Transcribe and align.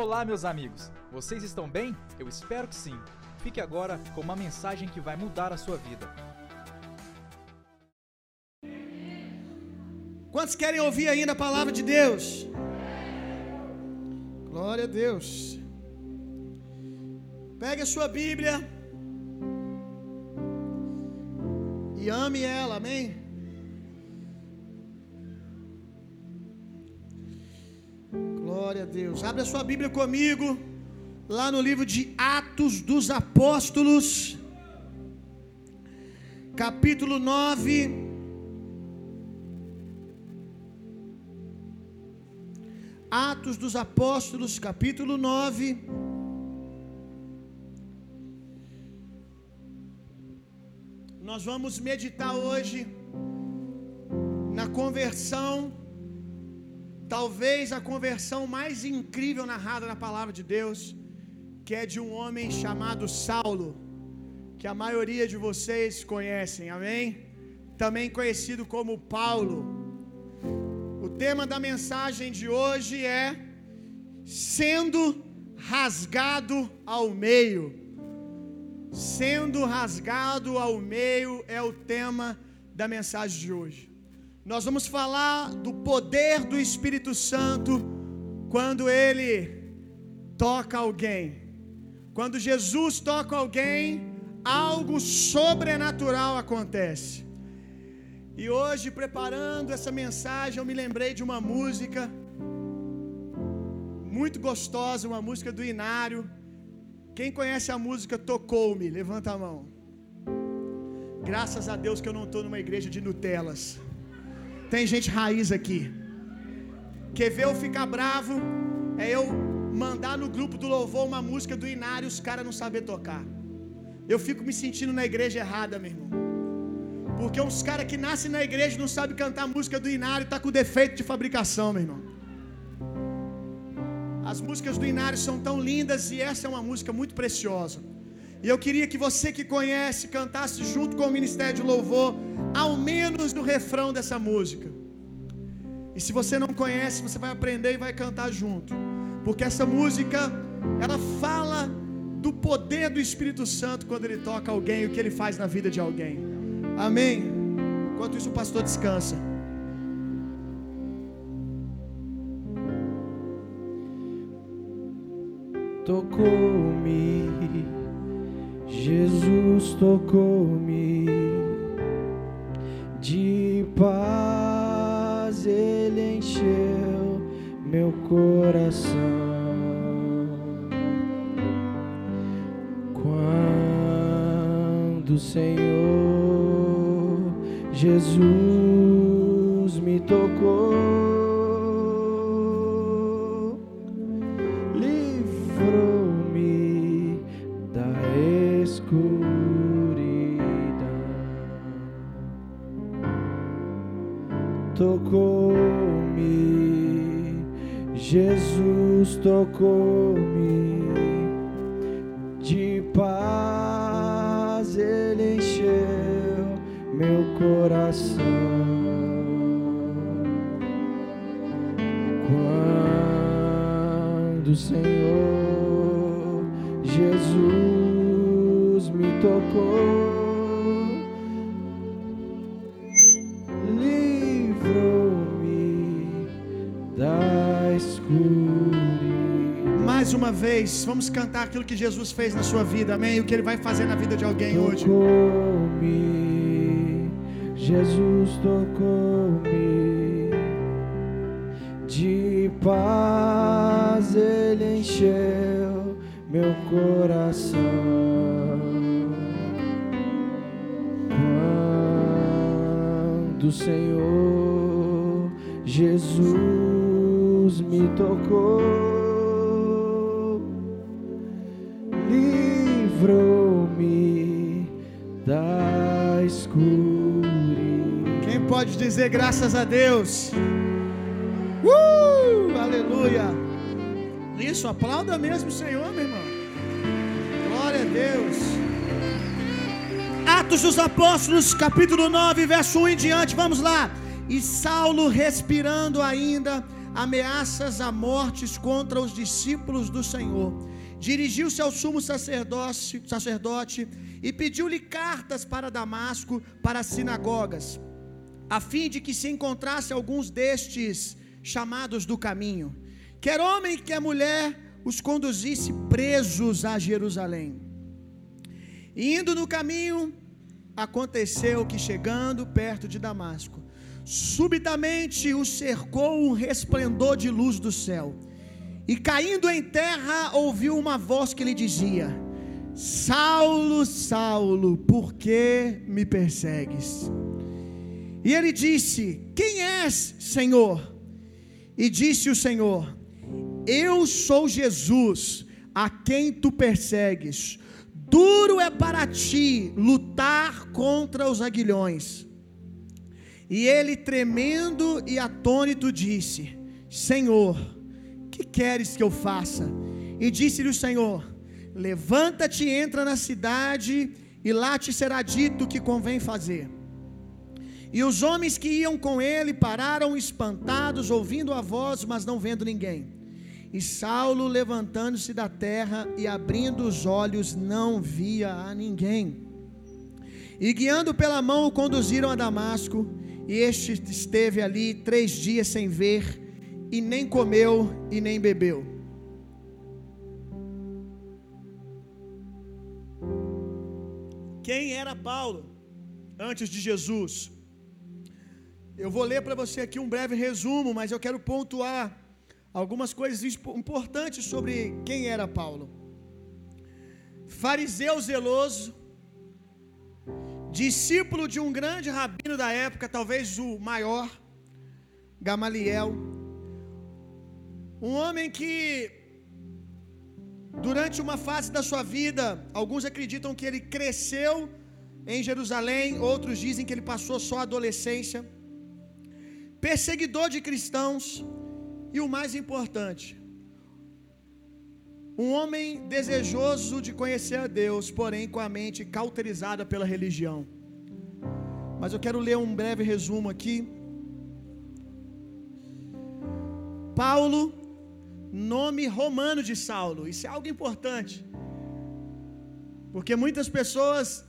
Olá, 0.00 0.24
meus 0.24 0.44
amigos. 0.44 0.92
Vocês 1.10 1.42
estão 1.42 1.68
bem? 1.68 1.92
Eu 2.20 2.28
espero 2.28 2.68
que 2.68 2.74
sim. 2.76 2.96
Fique 3.38 3.60
agora 3.60 4.00
com 4.14 4.20
uma 4.20 4.36
mensagem 4.36 4.86
que 4.86 5.00
vai 5.00 5.16
mudar 5.16 5.52
a 5.52 5.56
sua 5.56 5.76
vida. 5.76 6.08
Quantos 10.30 10.54
querem 10.54 10.78
ouvir 10.78 11.08
ainda 11.08 11.32
a 11.32 11.34
palavra 11.34 11.72
de 11.72 11.82
Deus? 11.82 12.46
Glória 14.44 14.84
a 14.84 14.86
Deus. 14.86 15.58
Pegue 17.58 17.82
a 17.82 17.86
sua 17.86 18.06
Bíblia 18.06 18.60
e 21.96 22.08
ame 22.08 22.42
ela, 22.42 22.76
amém? 22.76 23.27
Glória 28.68 28.82
a 28.82 28.92
Deus. 29.00 29.24
Abra 29.24 29.42
a 29.44 29.46
sua 29.46 29.64
Bíblia 29.64 29.88
comigo, 29.88 30.46
lá 31.26 31.50
no 31.50 31.58
livro 31.58 31.86
de 31.86 32.00
Atos 32.18 32.82
dos 32.82 33.08
Apóstolos, 33.10 34.36
capítulo 36.54 37.18
9. 37.18 37.72
Atos 43.10 43.56
dos 43.56 43.74
Apóstolos, 43.74 44.58
capítulo 44.58 45.16
9. 45.16 45.78
Nós 51.22 51.42
vamos 51.42 51.80
meditar 51.80 52.34
hoje 52.34 52.86
na 54.52 54.68
conversão, 54.68 55.72
talvez 57.16 57.72
a 57.78 57.80
conversão 57.90 58.40
mais 58.56 58.84
incrível 58.84 59.44
narrada 59.52 59.86
na 59.92 59.96
palavra 60.06 60.32
de 60.38 60.44
Deus, 60.56 60.80
que 61.64 61.74
é 61.80 61.84
de 61.92 61.98
um 62.04 62.10
homem 62.20 62.48
chamado 62.62 63.06
Saulo, 63.26 63.68
que 64.58 64.66
a 64.72 64.74
maioria 64.84 65.26
de 65.32 65.36
vocês 65.46 66.04
conhecem, 66.12 66.68
amém? 66.76 67.02
Também 67.82 68.06
conhecido 68.18 68.64
como 68.74 69.02
Paulo. 69.16 69.58
O 71.06 71.08
tema 71.24 71.46
da 71.52 71.58
mensagem 71.68 72.30
de 72.38 72.46
hoje 72.48 72.96
é 73.04 73.26
sendo 74.24 75.02
rasgado 75.56 76.58
ao 76.84 77.06
meio. 77.26 77.64
Sendo 78.92 79.64
rasgado 79.64 80.58
ao 80.58 80.74
meio 80.96 81.44
é 81.46 81.60
o 81.62 81.72
tema 81.72 82.26
da 82.74 82.86
mensagem 82.96 83.38
de 83.44 83.52
hoje. 83.52 83.82
Nós 84.50 84.64
vamos 84.66 84.84
falar 84.96 85.40
do 85.64 85.72
poder 85.88 86.36
do 86.50 86.58
Espírito 86.66 87.12
Santo 87.30 87.72
quando 88.54 88.84
ele 88.88 89.32
toca 90.42 90.76
alguém. 90.84 91.24
Quando 92.18 92.44
Jesus 92.46 92.94
toca 93.08 93.34
alguém, 93.36 93.82
algo 94.42 94.98
sobrenatural 95.32 96.32
acontece. 96.42 97.16
E 98.42 98.44
hoje, 98.58 98.86
preparando 99.00 99.74
essa 99.76 99.92
mensagem, 100.02 100.58
eu 100.60 100.66
me 100.70 100.76
lembrei 100.82 101.10
de 101.18 101.22
uma 101.26 101.40
música 101.52 102.02
muito 104.18 104.40
gostosa, 104.48 105.10
uma 105.12 105.20
música 105.28 105.52
do 105.58 105.64
Inário. 105.74 106.22
Quem 107.18 107.30
conhece 107.40 107.70
a 107.76 107.78
música 107.88 108.16
Tocou-me? 108.30 108.88
Levanta 109.00 109.32
a 109.34 109.38
mão. 109.44 109.58
Graças 111.30 111.68
a 111.74 111.76
Deus 111.86 112.00
que 112.00 112.08
eu 112.12 112.16
não 112.20 112.24
estou 112.30 112.42
numa 112.46 112.60
igreja 112.64 112.88
de 112.96 113.02
Nutelas. 113.08 113.62
Tem 114.72 114.86
gente 114.92 115.08
raiz 115.18 115.50
aqui. 115.58 115.80
Quer 117.18 117.30
ver 117.36 117.44
eu 117.48 117.54
ficar 117.64 117.86
bravo? 117.86 118.34
É 119.04 119.08
eu 119.16 119.24
mandar 119.84 120.16
no 120.22 120.28
grupo 120.36 120.56
do 120.62 120.68
louvor 120.74 121.06
uma 121.06 121.22
música 121.30 121.56
do 121.56 121.66
Inário 121.66 122.06
e 122.06 122.12
os 122.14 122.20
caras 122.20 122.44
não 122.48 122.52
saber 122.52 122.82
tocar. 122.82 123.24
Eu 124.12 124.18
fico 124.18 124.42
me 124.48 124.52
sentindo 124.52 124.92
na 124.92 125.04
igreja 125.10 125.38
errada, 125.44 125.78
meu 125.78 125.90
irmão. 125.92 126.08
Porque 127.18 127.40
uns 127.40 127.62
caras 127.68 127.86
que 127.90 127.96
nascem 127.96 128.30
na 128.30 128.42
igreja 128.48 128.78
não 128.78 128.88
sabem 128.96 129.16
cantar 129.16 129.44
a 129.44 129.52
música 129.56 129.78
do 129.84 129.88
Inário 129.98 130.26
tá 130.26 130.38
com 130.38 130.50
defeito 130.60 130.96
de 130.96 131.02
fabricação, 131.02 131.72
meu 131.72 131.82
irmão. 131.82 132.02
As 134.30 134.40
músicas 134.40 134.76
do 134.76 134.86
Inário 134.94 135.18
são 135.26 135.36
tão 135.40 135.56
lindas 135.68 136.10
e 136.10 136.20
essa 136.20 136.46
é 136.46 136.50
uma 136.50 136.62
música 136.62 136.92
muito 136.92 137.14
preciosa. 137.14 137.80
E 138.42 138.48
eu 138.48 138.58
queria 138.58 138.86
que 138.86 138.96
você 138.96 139.32
que 139.32 139.44
conhece 139.44 140.08
cantasse 140.08 140.64
junto 140.64 140.96
com 140.96 141.06
o 141.06 141.10
Ministério 141.10 141.54
de 141.54 141.62
Louvor, 141.62 142.14
ao 142.54 142.76
menos 142.76 143.32
no 143.32 143.42
refrão 143.42 143.92
dessa 143.92 144.18
música. 144.18 144.68
E 145.94 146.00
se 146.00 146.12
você 146.12 146.38
não 146.38 146.48
conhece, 146.48 147.02
você 147.02 147.18
vai 147.18 147.30
aprender 147.30 147.74
e 147.74 147.76
vai 147.76 147.92
cantar 147.92 148.30
junto. 148.30 148.72
Porque 149.24 149.42
essa 149.42 149.66
música, 149.66 150.30
ela 150.80 150.98
fala 151.20 151.68
do 152.22 152.32
poder 152.32 152.90
do 152.90 153.00
Espírito 153.00 153.44
Santo 153.44 153.86
quando 153.86 154.04
ele 154.04 154.18
toca 154.18 154.52
alguém, 154.52 154.86
o 154.86 154.90
que 154.90 155.00
ele 155.00 155.10
faz 155.10 155.36
na 155.36 155.46
vida 155.46 155.68
de 155.68 155.80
alguém. 155.80 156.18
Amém. 156.76 157.24
Enquanto 157.94 158.16
isso, 158.16 158.28
o 158.28 158.32
pastor 158.32 158.62
descansa. 158.62 159.16
Tocou-me, 165.84 167.22
Jesus 168.68 169.74
tocou-me, 169.74 171.06
de 173.00 173.66
paz 173.74 175.46
Ele 175.46 176.18
encheu 176.18 177.20
meu 177.64 177.92
coração. 178.08 178.98
Quando 182.94 185.14
o 185.14 185.18
Senhor 185.18 185.58
Jesus 187.72 189.78
me 189.78 190.00
tocou, 190.00 190.67
tocou-me, 204.78 206.24
Jesus 207.96 209.16
tocou-me, 209.16 210.84
de 212.40 212.80
paz 212.94 214.76
Ele 214.78 215.34
encheu 215.34 216.56
meu 216.94 217.24
coração. 217.40 218.24
Quando 224.36 224.52
o 224.52 224.56
Senhor 224.56 226.44
Jesus 226.84 227.67
uma 240.28 240.32
vez, 240.32 240.84
vamos 240.84 241.08
cantar 241.08 241.44
aquilo 241.44 241.64
que 241.64 241.74
Jesus 241.74 242.12
fez 242.12 242.34
na 242.34 242.42
sua 242.42 242.62
vida, 242.62 242.96
amém? 242.96 243.18
O 243.18 243.24
que 243.24 243.32
ele 243.32 243.42
vai 243.42 243.56
fazer 243.56 243.86
na 243.86 243.94
vida 243.94 244.14
de 244.14 244.26
alguém 244.26 244.58
hoje. 244.58 244.84
Tocou-me, 244.84 246.30
Jesus 247.56 248.32
tocou-me, 248.42 249.48
de 251.86 252.50
paz 252.62 254.14
Ele 254.14 254.80
encheu 254.80 255.96
meu 256.28 256.54
coração. 256.68 257.58
Quando 263.32 263.44
o 263.44 263.52
Senhor 263.52 265.32
Jesus 265.64 267.62
me 267.62 267.88
tocou, 267.96 268.77
livrou-me 272.98 274.68
da 275.24 276.24
escuridão. 276.26 277.28
Quem 278.24 278.40
pode 278.40 278.76
dizer 278.76 279.08
graças 279.08 279.54
a 279.54 279.64
Deus? 279.64 280.32
Uh! 281.62 282.58
Aleluia! 282.58 283.26
Isso, 284.38 284.66
aplauda 284.66 285.16
mesmo 285.16 285.48
o 285.48 285.52
Senhor, 285.52 285.92
meu 285.92 286.02
irmão. 286.02 286.22
Glória 287.48 287.82
a 287.82 287.84
Deus. 287.84 288.36
Atos 290.26 290.62
dos 290.62 290.78
Apóstolos, 290.78 291.54
capítulo 291.54 292.08
9, 292.08 292.46
verso 292.46 292.80
1 292.80 292.88
em 292.88 292.96
diante, 292.96 293.36
vamos 293.36 293.60
lá. 293.60 293.90
E 294.28 294.40
Saulo, 294.40 295.08
respirando 295.08 296.02
ainda 296.02 296.64
ameaças 296.94 297.80
a 297.80 297.92
mortes 297.92 298.58
contra 298.58 299.00
os 299.00 299.14
discípulos 299.14 299.88
do 299.88 300.02
Senhor. 300.02 300.52
Dirigiu-se 300.98 301.60
ao 301.62 301.70
sumo 301.70 302.00
sacerdote, 302.00 303.88
e 304.22 304.32
pediu-lhe 304.32 304.80
cartas 304.80 305.44
para 305.44 305.70
Damasco, 305.70 306.42
para 306.62 306.80
as 306.80 306.86
sinagogas, 306.86 307.80
a 308.50 308.60
fim 308.60 308.88
de 308.88 309.00
que 309.00 309.14
se 309.14 309.28
encontrasse 309.28 309.92
alguns 309.92 310.30
destes 310.30 311.16
chamados 311.42 312.04
do 312.04 312.18
caminho, 312.18 312.74
quer 313.20 313.40
homem, 313.40 313.78
quer 313.78 314.00
mulher, 314.00 314.58
os 314.84 315.00
conduzisse 315.00 315.72
presos 315.88 316.64
a 316.64 316.78
Jerusalém. 316.78 317.60
E 318.96 319.14
indo 319.16 319.34
no 319.34 319.46
caminho, 319.46 320.12
aconteceu 320.76 321.64
que 321.66 321.78
chegando 321.78 322.46
perto 322.46 322.88
de 322.88 322.98
Damasco, 322.98 323.62
subitamente 324.04 325.34
o 325.34 325.44
cercou 325.44 326.12
um 326.26 326.32
resplendor 326.32 327.16
de 327.16 327.30
luz 327.30 327.60
do 327.60 327.70
céu. 327.70 328.18
E 328.88 328.96
caindo 328.96 329.50
em 329.50 329.62
terra, 329.62 330.32
ouviu 330.32 330.78
uma 330.78 330.96
voz 330.96 331.34
que 331.34 331.44
lhe 331.44 331.52
dizia: 331.52 332.08
Saulo, 332.74 333.84
Saulo, 333.84 334.78
por 334.78 335.12
que 335.12 335.82
me 335.86 336.06
persegues? 336.06 337.10
E 338.24 338.34
ele 338.34 338.50
disse: 338.50 339.20
Quem 339.34 339.60
és, 339.60 340.14
Senhor? 340.18 340.96
E 341.76 341.90
disse 341.90 342.30
o 342.30 342.34
Senhor: 342.34 342.96
Eu 343.66 344.06
sou 344.06 344.48
Jesus, 344.48 345.44
a 345.74 345.90
quem 345.90 346.32
tu 346.32 346.50
persegues. 346.50 347.58
Duro 347.92 348.58
é 348.58 348.70
para 348.70 349.06
ti 349.06 349.70
lutar 349.76 350.72
contra 350.72 351.30
os 351.30 351.42
aguilhões. 351.42 352.26
E 353.50 353.66
ele, 353.66 353.96
tremendo 353.96 355.02
e 355.06 355.18
atônito, 355.18 355.92
disse: 355.92 356.58
Senhor, 356.88 357.77
que 358.38 358.44
queres 358.44 358.96
que 358.96 359.02
eu 359.02 359.10
faça? 359.10 359.68
E 360.20 360.30
disse-lhe 360.30 360.68
o 360.68 360.74
Senhor: 360.74 361.20
Levanta-te, 361.74 362.68
entra 362.68 363.04
na 363.04 363.16
cidade, 363.16 364.10
e 364.44 364.52
lá 364.52 364.78
te 364.78 364.92
será 364.92 365.20
dito 365.22 365.64
o 365.64 365.66
que 365.66 365.80
convém 365.80 366.20
fazer. 366.20 366.68
E 367.92 368.04
os 368.04 368.22
homens 368.22 368.56
que 368.58 368.68
iam 368.68 368.96
com 368.98 369.20
ele 369.20 369.52
pararam 369.52 370.16
espantados, 370.16 371.10
ouvindo 371.10 371.52
a 371.52 371.60
voz, 371.60 372.04
mas 372.04 372.24
não 372.24 372.38
vendo 372.38 372.64
ninguém. 372.64 373.16
E 373.72 373.80
Saulo, 373.80 374.46
levantando-se 374.46 375.34
da 375.34 375.48
terra 375.48 376.06
e 376.16 376.26
abrindo 376.26 376.84
os 376.84 377.04
olhos, 377.06 377.54
não 377.54 378.00
via 378.00 378.52
a 378.52 378.74
ninguém. 378.74 379.46
E 380.60 380.72
guiando 380.72 381.14
pela 381.14 381.40
mão, 381.40 381.66
o 381.66 381.70
conduziram 381.70 382.30
a 382.30 382.34
Damasco. 382.34 383.06
E 383.46 383.54
este 383.54 383.92
esteve 383.92 384.60
ali 384.60 384.94
três 384.94 385.30
dias 385.30 385.68
sem 385.68 385.88
ver, 385.88 386.47
e 386.90 387.00
nem 387.00 387.26
comeu 387.28 387.74
e 388.10 388.20
nem 388.20 388.38
bebeu. 388.40 388.78
Quem 394.68 394.94
era 395.02 395.14
Paulo 395.16 395.60
antes 396.38 396.68
de 396.68 396.80
Jesus? 396.88 397.50
Eu 398.96 399.10
vou 399.10 399.24
ler 399.24 399.40
para 399.42 399.54
você 399.54 399.80
aqui 399.82 399.98
um 399.98 400.08
breve 400.14 400.34
resumo, 400.34 400.92
mas 400.92 401.10
eu 401.10 401.20
quero 401.24 401.38
pontuar 401.38 402.04
algumas 402.72 403.12
coisas 403.20 403.42
importantes 403.82 404.44
sobre 404.44 404.74
quem 405.06 405.28
era 405.34 405.46
Paulo. 405.60 405.86
Fariseu 407.62 408.20
zeloso, 408.20 408.94
discípulo 410.70 411.46
de 411.48 411.58
um 411.58 411.72
grande 411.72 412.10
rabino 412.10 412.56
da 412.56 412.70
época, 412.70 413.08
talvez 413.08 413.58
o 413.58 413.78
maior, 413.78 414.28
Gamaliel. 415.40 416.37
Um 418.06 418.12
homem 418.22 418.48
que, 418.58 418.74
durante 420.86 421.20
uma 421.26 421.36
fase 421.48 421.70
da 421.76 421.82
sua 421.88 422.02
vida, 422.18 422.44
alguns 422.80 423.04
acreditam 423.10 423.54
que 423.58 423.66
ele 423.68 423.80
cresceu 423.96 424.54
em 425.34 425.42
Jerusalém, 425.48 426.20
outros 426.30 426.58
dizem 426.66 426.86
que 426.86 426.94
ele 426.96 427.06
passou 427.12 427.38
só 427.48 427.56
a 427.58 427.66
adolescência. 427.68 428.40
Perseguidor 429.88 430.48
de 430.54 430.60
cristãos, 430.68 431.24
e 432.16 432.20
o 432.20 432.28
mais 432.36 432.54
importante, 432.60 433.26
um 435.44 435.50
homem 435.58 436.08
desejoso 436.14 436.96
de 437.06 437.12
conhecer 437.20 437.58
a 437.64 437.68
Deus, 437.82 438.06
porém 438.20 438.44
com 438.54 438.62
a 438.66 438.70
mente 438.78 439.04
cauterizada 439.16 439.84
pela 439.92 440.06
religião. 440.14 440.58
Mas 442.00 442.12
eu 442.12 442.20
quero 442.24 442.40
ler 442.48 442.56
um 442.56 442.72
breve 442.80 443.02
resumo 443.12 443.48
aqui. 443.54 443.76
Paulo, 447.22 447.60
nome 448.52 449.06
romano 449.06 449.62
de 449.62 449.74
Saulo. 449.76 450.28
Isso 450.28 450.46
é 450.46 450.50
algo 450.50 450.68
importante. 450.68 451.44
Porque 453.12 453.34
muitas 453.36 453.68
pessoas 453.68 454.44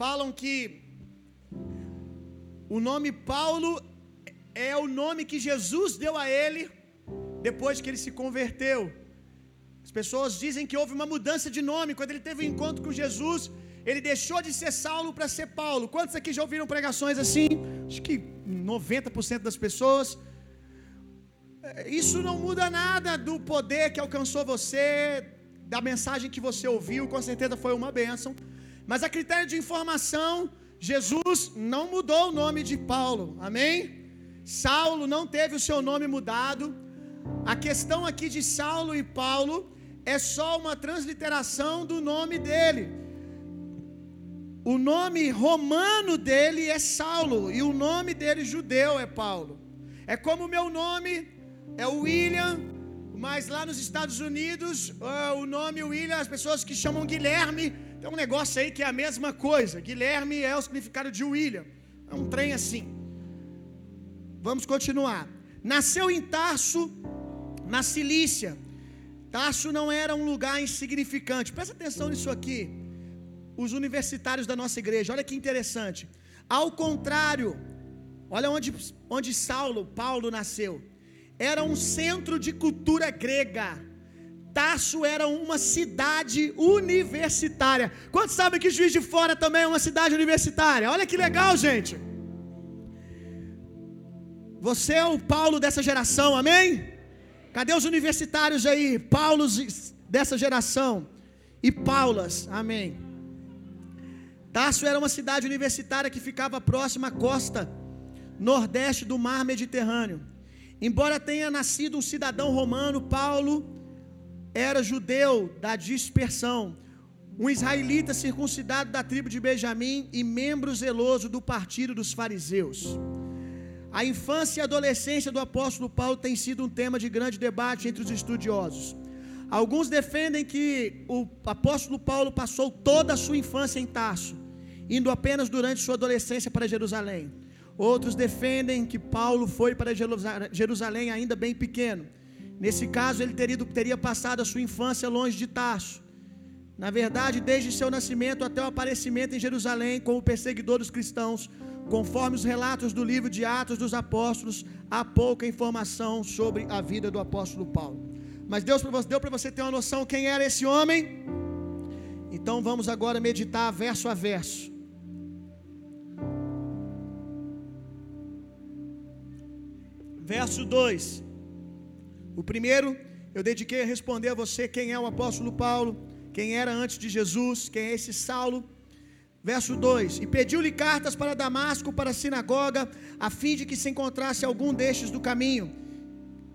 falam 0.00 0.30
que 0.40 0.54
o 2.68 2.80
nome 2.80 3.10
Paulo 3.12 3.70
é 4.54 4.74
o 4.76 4.86
nome 5.02 5.24
que 5.30 5.38
Jesus 5.48 5.96
deu 6.04 6.14
a 6.16 6.28
ele 6.28 6.62
depois 7.48 7.80
que 7.80 7.90
ele 7.90 8.02
se 8.04 8.12
converteu. 8.22 8.80
As 9.86 9.90
pessoas 9.90 10.38
dizem 10.44 10.66
que 10.70 10.76
houve 10.80 10.92
uma 10.98 11.06
mudança 11.14 11.50
de 11.56 11.62
nome 11.72 11.94
quando 11.98 12.12
ele 12.12 12.24
teve 12.28 12.40
um 12.42 12.50
encontro 12.52 12.82
com 12.84 12.92
Jesus. 13.02 13.50
Ele 13.84 14.00
deixou 14.00 14.40
de 14.46 14.52
ser 14.58 14.72
Saulo 14.84 15.12
para 15.16 15.26
ser 15.36 15.48
Paulo. 15.62 15.88
Quantos 15.94 16.14
aqui 16.18 16.32
já 16.32 16.42
ouviram 16.46 16.66
pregações 16.74 17.18
assim? 17.24 17.48
Acho 17.88 18.02
que 18.08 18.16
90% 18.46 19.38
das 19.48 19.56
pessoas. 19.56 20.16
Isso 21.86 22.18
não 22.26 22.36
muda 22.44 22.68
nada 22.68 23.16
do 23.26 23.34
poder 23.52 23.84
que 23.92 24.00
alcançou 24.00 24.44
você, 24.44 25.24
da 25.74 25.80
mensagem 25.90 26.28
que 26.34 26.40
você 26.48 26.66
ouviu, 26.76 27.02
com 27.12 27.22
certeza 27.28 27.56
foi 27.64 27.72
uma 27.80 27.90
bênção. 28.00 28.34
Mas 28.90 29.02
a 29.06 29.08
critério 29.16 29.48
de 29.52 29.56
informação, 29.62 30.50
Jesus 30.90 31.52
não 31.72 31.84
mudou 31.94 32.22
o 32.28 32.36
nome 32.42 32.62
de 32.70 32.76
Paulo. 32.94 33.26
Amém? 33.48 33.74
Saulo 34.44 35.06
não 35.14 35.24
teve 35.36 35.54
o 35.58 35.64
seu 35.68 35.80
nome 35.90 36.06
mudado. 36.16 36.64
A 37.52 37.54
questão 37.66 38.00
aqui 38.10 38.28
de 38.36 38.42
Saulo 38.42 38.92
e 39.00 39.04
Paulo 39.22 39.56
é 40.04 40.18
só 40.18 40.48
uma 40.62 40.74
transliteração 40.84 41.86
do 41.86 42.00
nome 42.12 42.38
dele. 42.48 42.84
O 44.64 44.76
nome 44.78 45.22
romano 45.30 46.16
dele 46.30 46.64
é 46.68 46.78
Saulo 46.78 47.40
e 47.56 47.62
o 47.62 47.72
nome 47.72 48.14
dele 48.22 48.44
judeu 48.44 48.98
é 48.98 49.06
Paulo. 49.06 49.54
É 50.06 50.16
como 50.16 50.44
o 50.44 50.52
meu 50.56 50.68
nome 50.82 51.12
é 51.76 51.86
William, 51.86 52.60
mas 53.14 53.48
lá 53.48 53.64
nos 53.64 53.78
Estados 53.78 54.20
Unidos 54.20 54.92
o 55.40 55.46
nome 55.46 55.82
William, 55.82 56.16
as 56.16 56.28
pessoas 56.28 56.64
que 56.64 56.74
chamam 56.74 57.06
Guilherme, 57.06 57.66
tem 58.00 58.10
um 58.10 58.16
negócio 58.24 58.60
aí 58.60 58.70
que 58.70 58.82
é 58.82 58.86
a 58.86 58.92
mesma 58.92 59.32
coisa. 59.32 59.80
Guilherme 59.80 60.38
é 60.40 60.54
o 60.56 60.62
significado 60.62 61.10
de 61.10 61.22
William. 61.22 61.64
É 62.10 62.14
um 62.14 62.26
trem 62.28 62.52
assim. 62.52 62.84
Vamos 64.48 64.66
continuar. 64.66 65.22
Nasceu 65.62 66.10
em 66.10 66.20
Tarso, 66.20 66.80
na 67.74 67.82
Cilícia. 67.82 68.52
Tarso 69.30 69.70
não 69.78 69.86
era 69.90 70.14
um 70.20 70.24
lugar 70.24 70.56
insignificante. 70.60 71.52
Presta 71.52 71.74
atenção 71.74 72.08
nisso 72.08 72.28
aqui. 72.36 72.60
Os 73.56 73.72
universitários 73.72 74.46
da 74.50 74.56
nossa 74.62 74.78
igreja, 74.84 75.12
olha 75.12 75.24
que 75.28 75.34
interessante. 75.34 76.08
Ao 76.48 76.70
contrário, 76.72 77.56
olha 78.28 78.50
onde, 78.50 78.74
onde 79.08 79.32
Saulo, 79.32 79.86
Paulo 79.86 80.30
nasceu. 80.38 80.82
Era 81.50 81.62
um 81.70 81.76
centro 81.98 82.36
de 82.44 82.52
cultura 82.62 83.06
grega. 83.24 83.68
Tarso 84.58 84.98
era 85.14 85.26
uma 85.26 85.56
cidade 85.74 86.42
universitária. 86.56 87.86
Quantos 88.14 88.36
sabem 88.40 88.60
que 88.62 88.70
Juiz 88.76 88.92
de 88.96 89.02
Fora 89.12 89.34
também 89.34 89.62
é 89.62 89.66
uma 89.72 89.82
cidade 89.86 90.14
universitária? 90.14 90.90
Olha 90.94 91.06
que 91.10 91.16
legal, 91.16 91.52
gente. 91.56 91.94
Você 94.68 94.92
é 94.94 95.04
o 95.04 95.18
Paulo 95.18 95.58
dessa 95.58 95.82
geração, 95.82 96.30
amém? 96.36 96.66
Cadê 97.52 97.72
os 97.74 97.86
universitários 97.92 98.64
aí? 98.72 98.98
Paulos 98.98 99.52
dessa 100.08 100.38
geração. 100.44 101.08
E 101.60 101.72
Paulas, 101.72 102.48
amém. 102.60 102.88
Tarso 104.52 104.86
era 104.90 104.98
uma 105.02 105.08
cidade 105.18 105.46
universitária 105.52 106.12
que 106.14 106.20
ficava 106.20 106.60
próxima 106.60 107.08
à 107.08 107.10
costa 107.10 107.62
nordeste 108.38 109.04
do 109.04 109.18
mar 109.18 109.44
Mediterrâneo. 109.44 110.20
Embora 110.88 111.20
tenha 111.30 111.48
nascido 111.58 111.96
um 111.96 112.04
cidadão 112.12 112.48
romano, 112.58 113.00
Paulo 113.00 113.54
era 114.52 114.82
judeu 114.82 115.32
da 115.64 115.74
dispersão, 115.76 116.76
um 117.38 117.48
israelita 117.48 118.12
circuncidado 118.12 118.90
da 118.90 119.02
tribo 119.10 119.28
de 119.34 119.38
Benjamim 119.38 120.08
e 120.12 120.24
membro 120.24 120.74
zeloso 120.74 121.28
do 121.28 121.40
partido 121.40 121.94
dos 121.94 122.12
fariseus. 122.12 122.80
A 123.92 124.04
infância 124.04 124.60
e 124.60 124.64
adolescência 124.64 125.30
do 125.30 125.38
apóstolo 125.38 125.88
Paulo 125.88 126.16
tem 126.16 126.34
sido 126.34 126.64
um 126.64 126.68
tema 126.68 126.98
de 126.98 127.08
grande 127.08 127.38
debate 127.38 127.86
entre 127.88 128.02
os 128.02 128.10
estudiosos. 128.10 128.96
Alguns 129.58 129.88
defendem 129.88 130.44
que 130.44 131.04
o 131.08 131.28
apóstolo 131.44 131.98
Paulo 132.10 132.32
passou 132.32 132.70
toda 132.70 133.12
a 133.12 133.22
sua 133.24 133.36
infância 133.36 133.78
em 133.78 133.86
Tarso, 133.86 134.34
indo 134.90 135.10
apenas 135.10 135.48
durante 135.48 135.80
sua 135.80 135.94
adolescência 135.94 136.50
para 136.50 136.66
Jerusalém. 136.66 137.30
Outros 137.76 138.14
defendem 138.14 138.84
que 138.84 138.98
Paulo 138.98 139.46
foi 139.46 139.74
para 139.74 139.92
Jerusalém 140.52 141.10
ainda 141.10 141.34
bem 141.34 141.54
pequeno. 141.54 142.06
Nesse 142.60 142.86
caso, 142.86 143.22
ele 143.22 143.34
teria, 143.34 143.56
teria 143.58 143.96
passado 143.96 144.40
a 144.40 144.44
sua 144.44 144.60
infância 144.60 145.08
longe 145.08 145.36
de 145.36 145.46
Tarso. 145.46 146.02
Na 146.78 146.90
verdade, 146.90 147.40
desde 147.40 147.72
seu 147.72 147.90
nascimento 147.90 148.44
até 148.44 148.60
o 148.62 148.66
aparecimento 148.66 149.34
em 149.34 149.40
Jerusalém 149.40 150.00
como 150.00 150.22
perseguidor 150.22 150.78
dos 150.78 150.90
cristãos, 150.90 151.50
conforme 151.88 152.36
os 152.36 152.44
relatos 152.44 152.92
do 152.92 153.04
livro 153.04 153.28
de 153.30 153.44
Atos 153.44 153.78
dos 153.78 153.94
Apóstolos, 153.94 154.64
há 154.90 155.04
pouca 155.04 155.46
informação 155.46 156.24
sobre 156.24 156.66
a 156.68 156.80
vida 156.80 157.10
do 157.10 157.18
apóstolo 157.18 157.66
Paulo. 157.66 158.12
Mas 158.48 158.64
Deus 158.64 158.82
deu 159.06 159.20
para 159.20 159.30
você 159.30 159.50
ter 159.50 159.62
uma 159.62 159.70
noção 159.70 160.04
quem 160.04 160.26
era 160.26 160.44
esse 160.44 160.64
homem? 160.66 161.24
Então 162.30 162.62
vamos 162.62 162.88
agora 162.88 163.20
meditar 163.20 163.72
verso 163.72 164.08
a 164.08 164.14
verso. 164.14 164.71
Verso 170.34 170.62
2. 170.64 171.22
O 172.40 172.42
primeiro, 172.50 172.88
eu 173.36 173.42
dediquei 173.48 173.80
a 173.82 173.90
responder 173.94 174.30
a 174.30 174.38
você 174.42 174.62
quem 174.76 174.86
é 174.96 174.98
o 174.98 175.08
apóstolo 175.10 175.52
Paulo, 175.64 175.90
quem 176.36 176.48
era 176.62 176.72
antes 176.82 176.96
de 177.02 177.08
Jesus, 177.16 177.68
quem 177.72 177.82
é 177.88 177.92
esse 177.98 178.12
Saulo. 178.26 178.58
Verso 179.50 179.74
2: 179.88 180.20
E 180.24 180.26
pediu-lhe 180.36 180.72
cartas 180.86 181.14
para 181.20 181.38
Damasco, 181.42 181.92
para 181.98 182.10
a 182.12 182.18
sinagoga, 182.22 182.82
a 183.26 183.30
fim 183.40 183.54
de 183.58 183.66
que 183.68 183.78
se 183.82 183.90
encontrasse 183.92 184.42
algum 184.50 184.72
destes 184.80 185.10
do 185.16 185.20
caminho, 185.28 185.66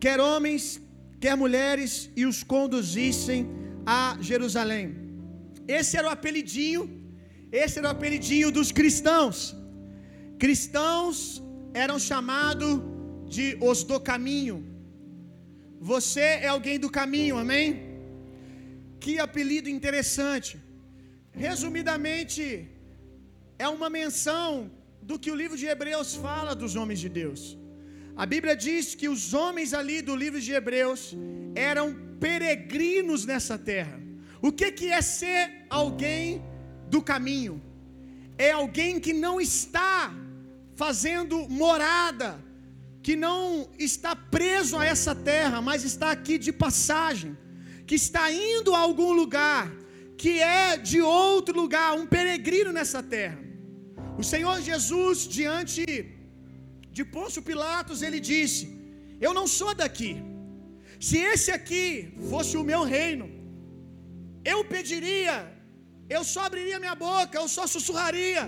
quer 0.03 0.17
homens, 0.29 0.63
quer 1.23 1.35
mulheres, 1.43 1.93
e 2.19 2.25
os 2.31 2.41
conduzissem 2.55 3.39
a 3.99 4.01
Jerusalém. 4.31 4.85
Esse 5.79 5.93
era 5.99 6.07
o 6.09 6.15
apelidinho, 6.17 6.83
esse 7.63 7.77
era 7.77 7.89
o 7.89 7.95
apelidinho 7.97 8.51
dos 8.59 8.71
cristãos. 8.81 9.37
Cristãos 10.43 11.17
eram 11.85 11.99
chamados 12.11 12.96
de 13.35 13.57
os 13.69 13.83
do 13.83 13.99
caminho. 14.11 14.57
Você 15.79 16.27
é 16.45 16.47
alguém 16.47 16.79
do 16.85 16.89
caminho, 16.99 17.37
amém? 17.43 17.65
Que 19.03 19.13
apelido 19.27 19.69
interessante. 19.77 20.53
Resumidamente, 21.45 22.43
é 23.65 23.67
uma 23.67 23.89
menção 23.89 24.71
do 25.09 25.17
que 25.21 25.31
o 25.31 25.39
livro 25.41 25.57
de 25.61 25.67
Hebreus 25.73 26.15
fala 26.15 26.53
dos 26.63 26.75
homens 26.75 26.99
de 27.05 27.09
Deus. 27.21 27.41
A 28.23 28.25
Bíblia 28.25 28.55
diz 28.55 28.95
que 28.99 29.07
os 29.15 29.33
homens 29.39 29.73
ali 29.79 29.97
do 30.01 30.15
livro 30.15 30.39
de 30.45 30.51
Hebreus 30.59 31.01
eram 31.69 31.87
peregrinos 32.19 33.23
nessa 33.31 33.57
terra. 33.57 33.97
O 34.41 34.51
que, 34.51 34.71
que 34.71 34.87
é 34.99 35.01
ser 35.01 35.65
alguém 35.69 36.41
do 36.89 37.01
caminho? 37.01 37.61
É 38.37 38.51
alguém 38.51 38.99
que 38.99 39.13
não 39.13 39.35
está 39.39 40.13
fazendo 40.75 41.47
morada, 41.49 42.29
que 43.07 43.15
não 43.15 43.41
está 43.89 44.13
preso 44.37 44.73
a 44.77 44.85
essa 44.93 45.13
terra, 45.15 45.57
mas 45.67 45.85
está 45.89 46.07
aqui 46.15 46.35
de 46.45 46.51
passagem, 46.63 47.31
que 47.89 47.95
está 47.95 48.23
indo 48.29 48.71
a 48.77 48.79
algum 48.87 49.11
lugar, 49.19 49.63
que 50.21 50.33
é 50.41 50.75
de 50.89 50.99
outro 51.01 51.53
lugar, 51.61 51.87
um 52.01 52.05
peregrino 52.15 52.73
nessa 52.77 53.01
terra. 53.15 53.39
O 54.21 54.25
Senhor 54.31 54.55
Jesus, 54.69 55.17
diante 55.37 55.85
de 56.97 57.05
Pôncio 57.15 57.41
Pilatos, 57.49 58.01
ele 58.07 58.19
disse: 58.31 58.63
Eu 59.25 59.33
não 59.39 59.47
sou 59.57 59.73
daqui. 59.83 60.13
Se 61.07 61.17
esse 61.33 61.49
aqui 61.59 61.87
fosse 62.31 62.55
o 62.61 62.67
meu 62.71 62.83
reino, 62.97 63.27
eu 64.53 64.59
pediria, 64.75 65.35
eu 66.17 66.25
só 66.33 66.41
abriria 66.49 66.83
minha 66.85 66.97
boca, 67.09 67.37
eu 67.37 67.47
só 67.57 67.65
sussurraria, 67.75 68.43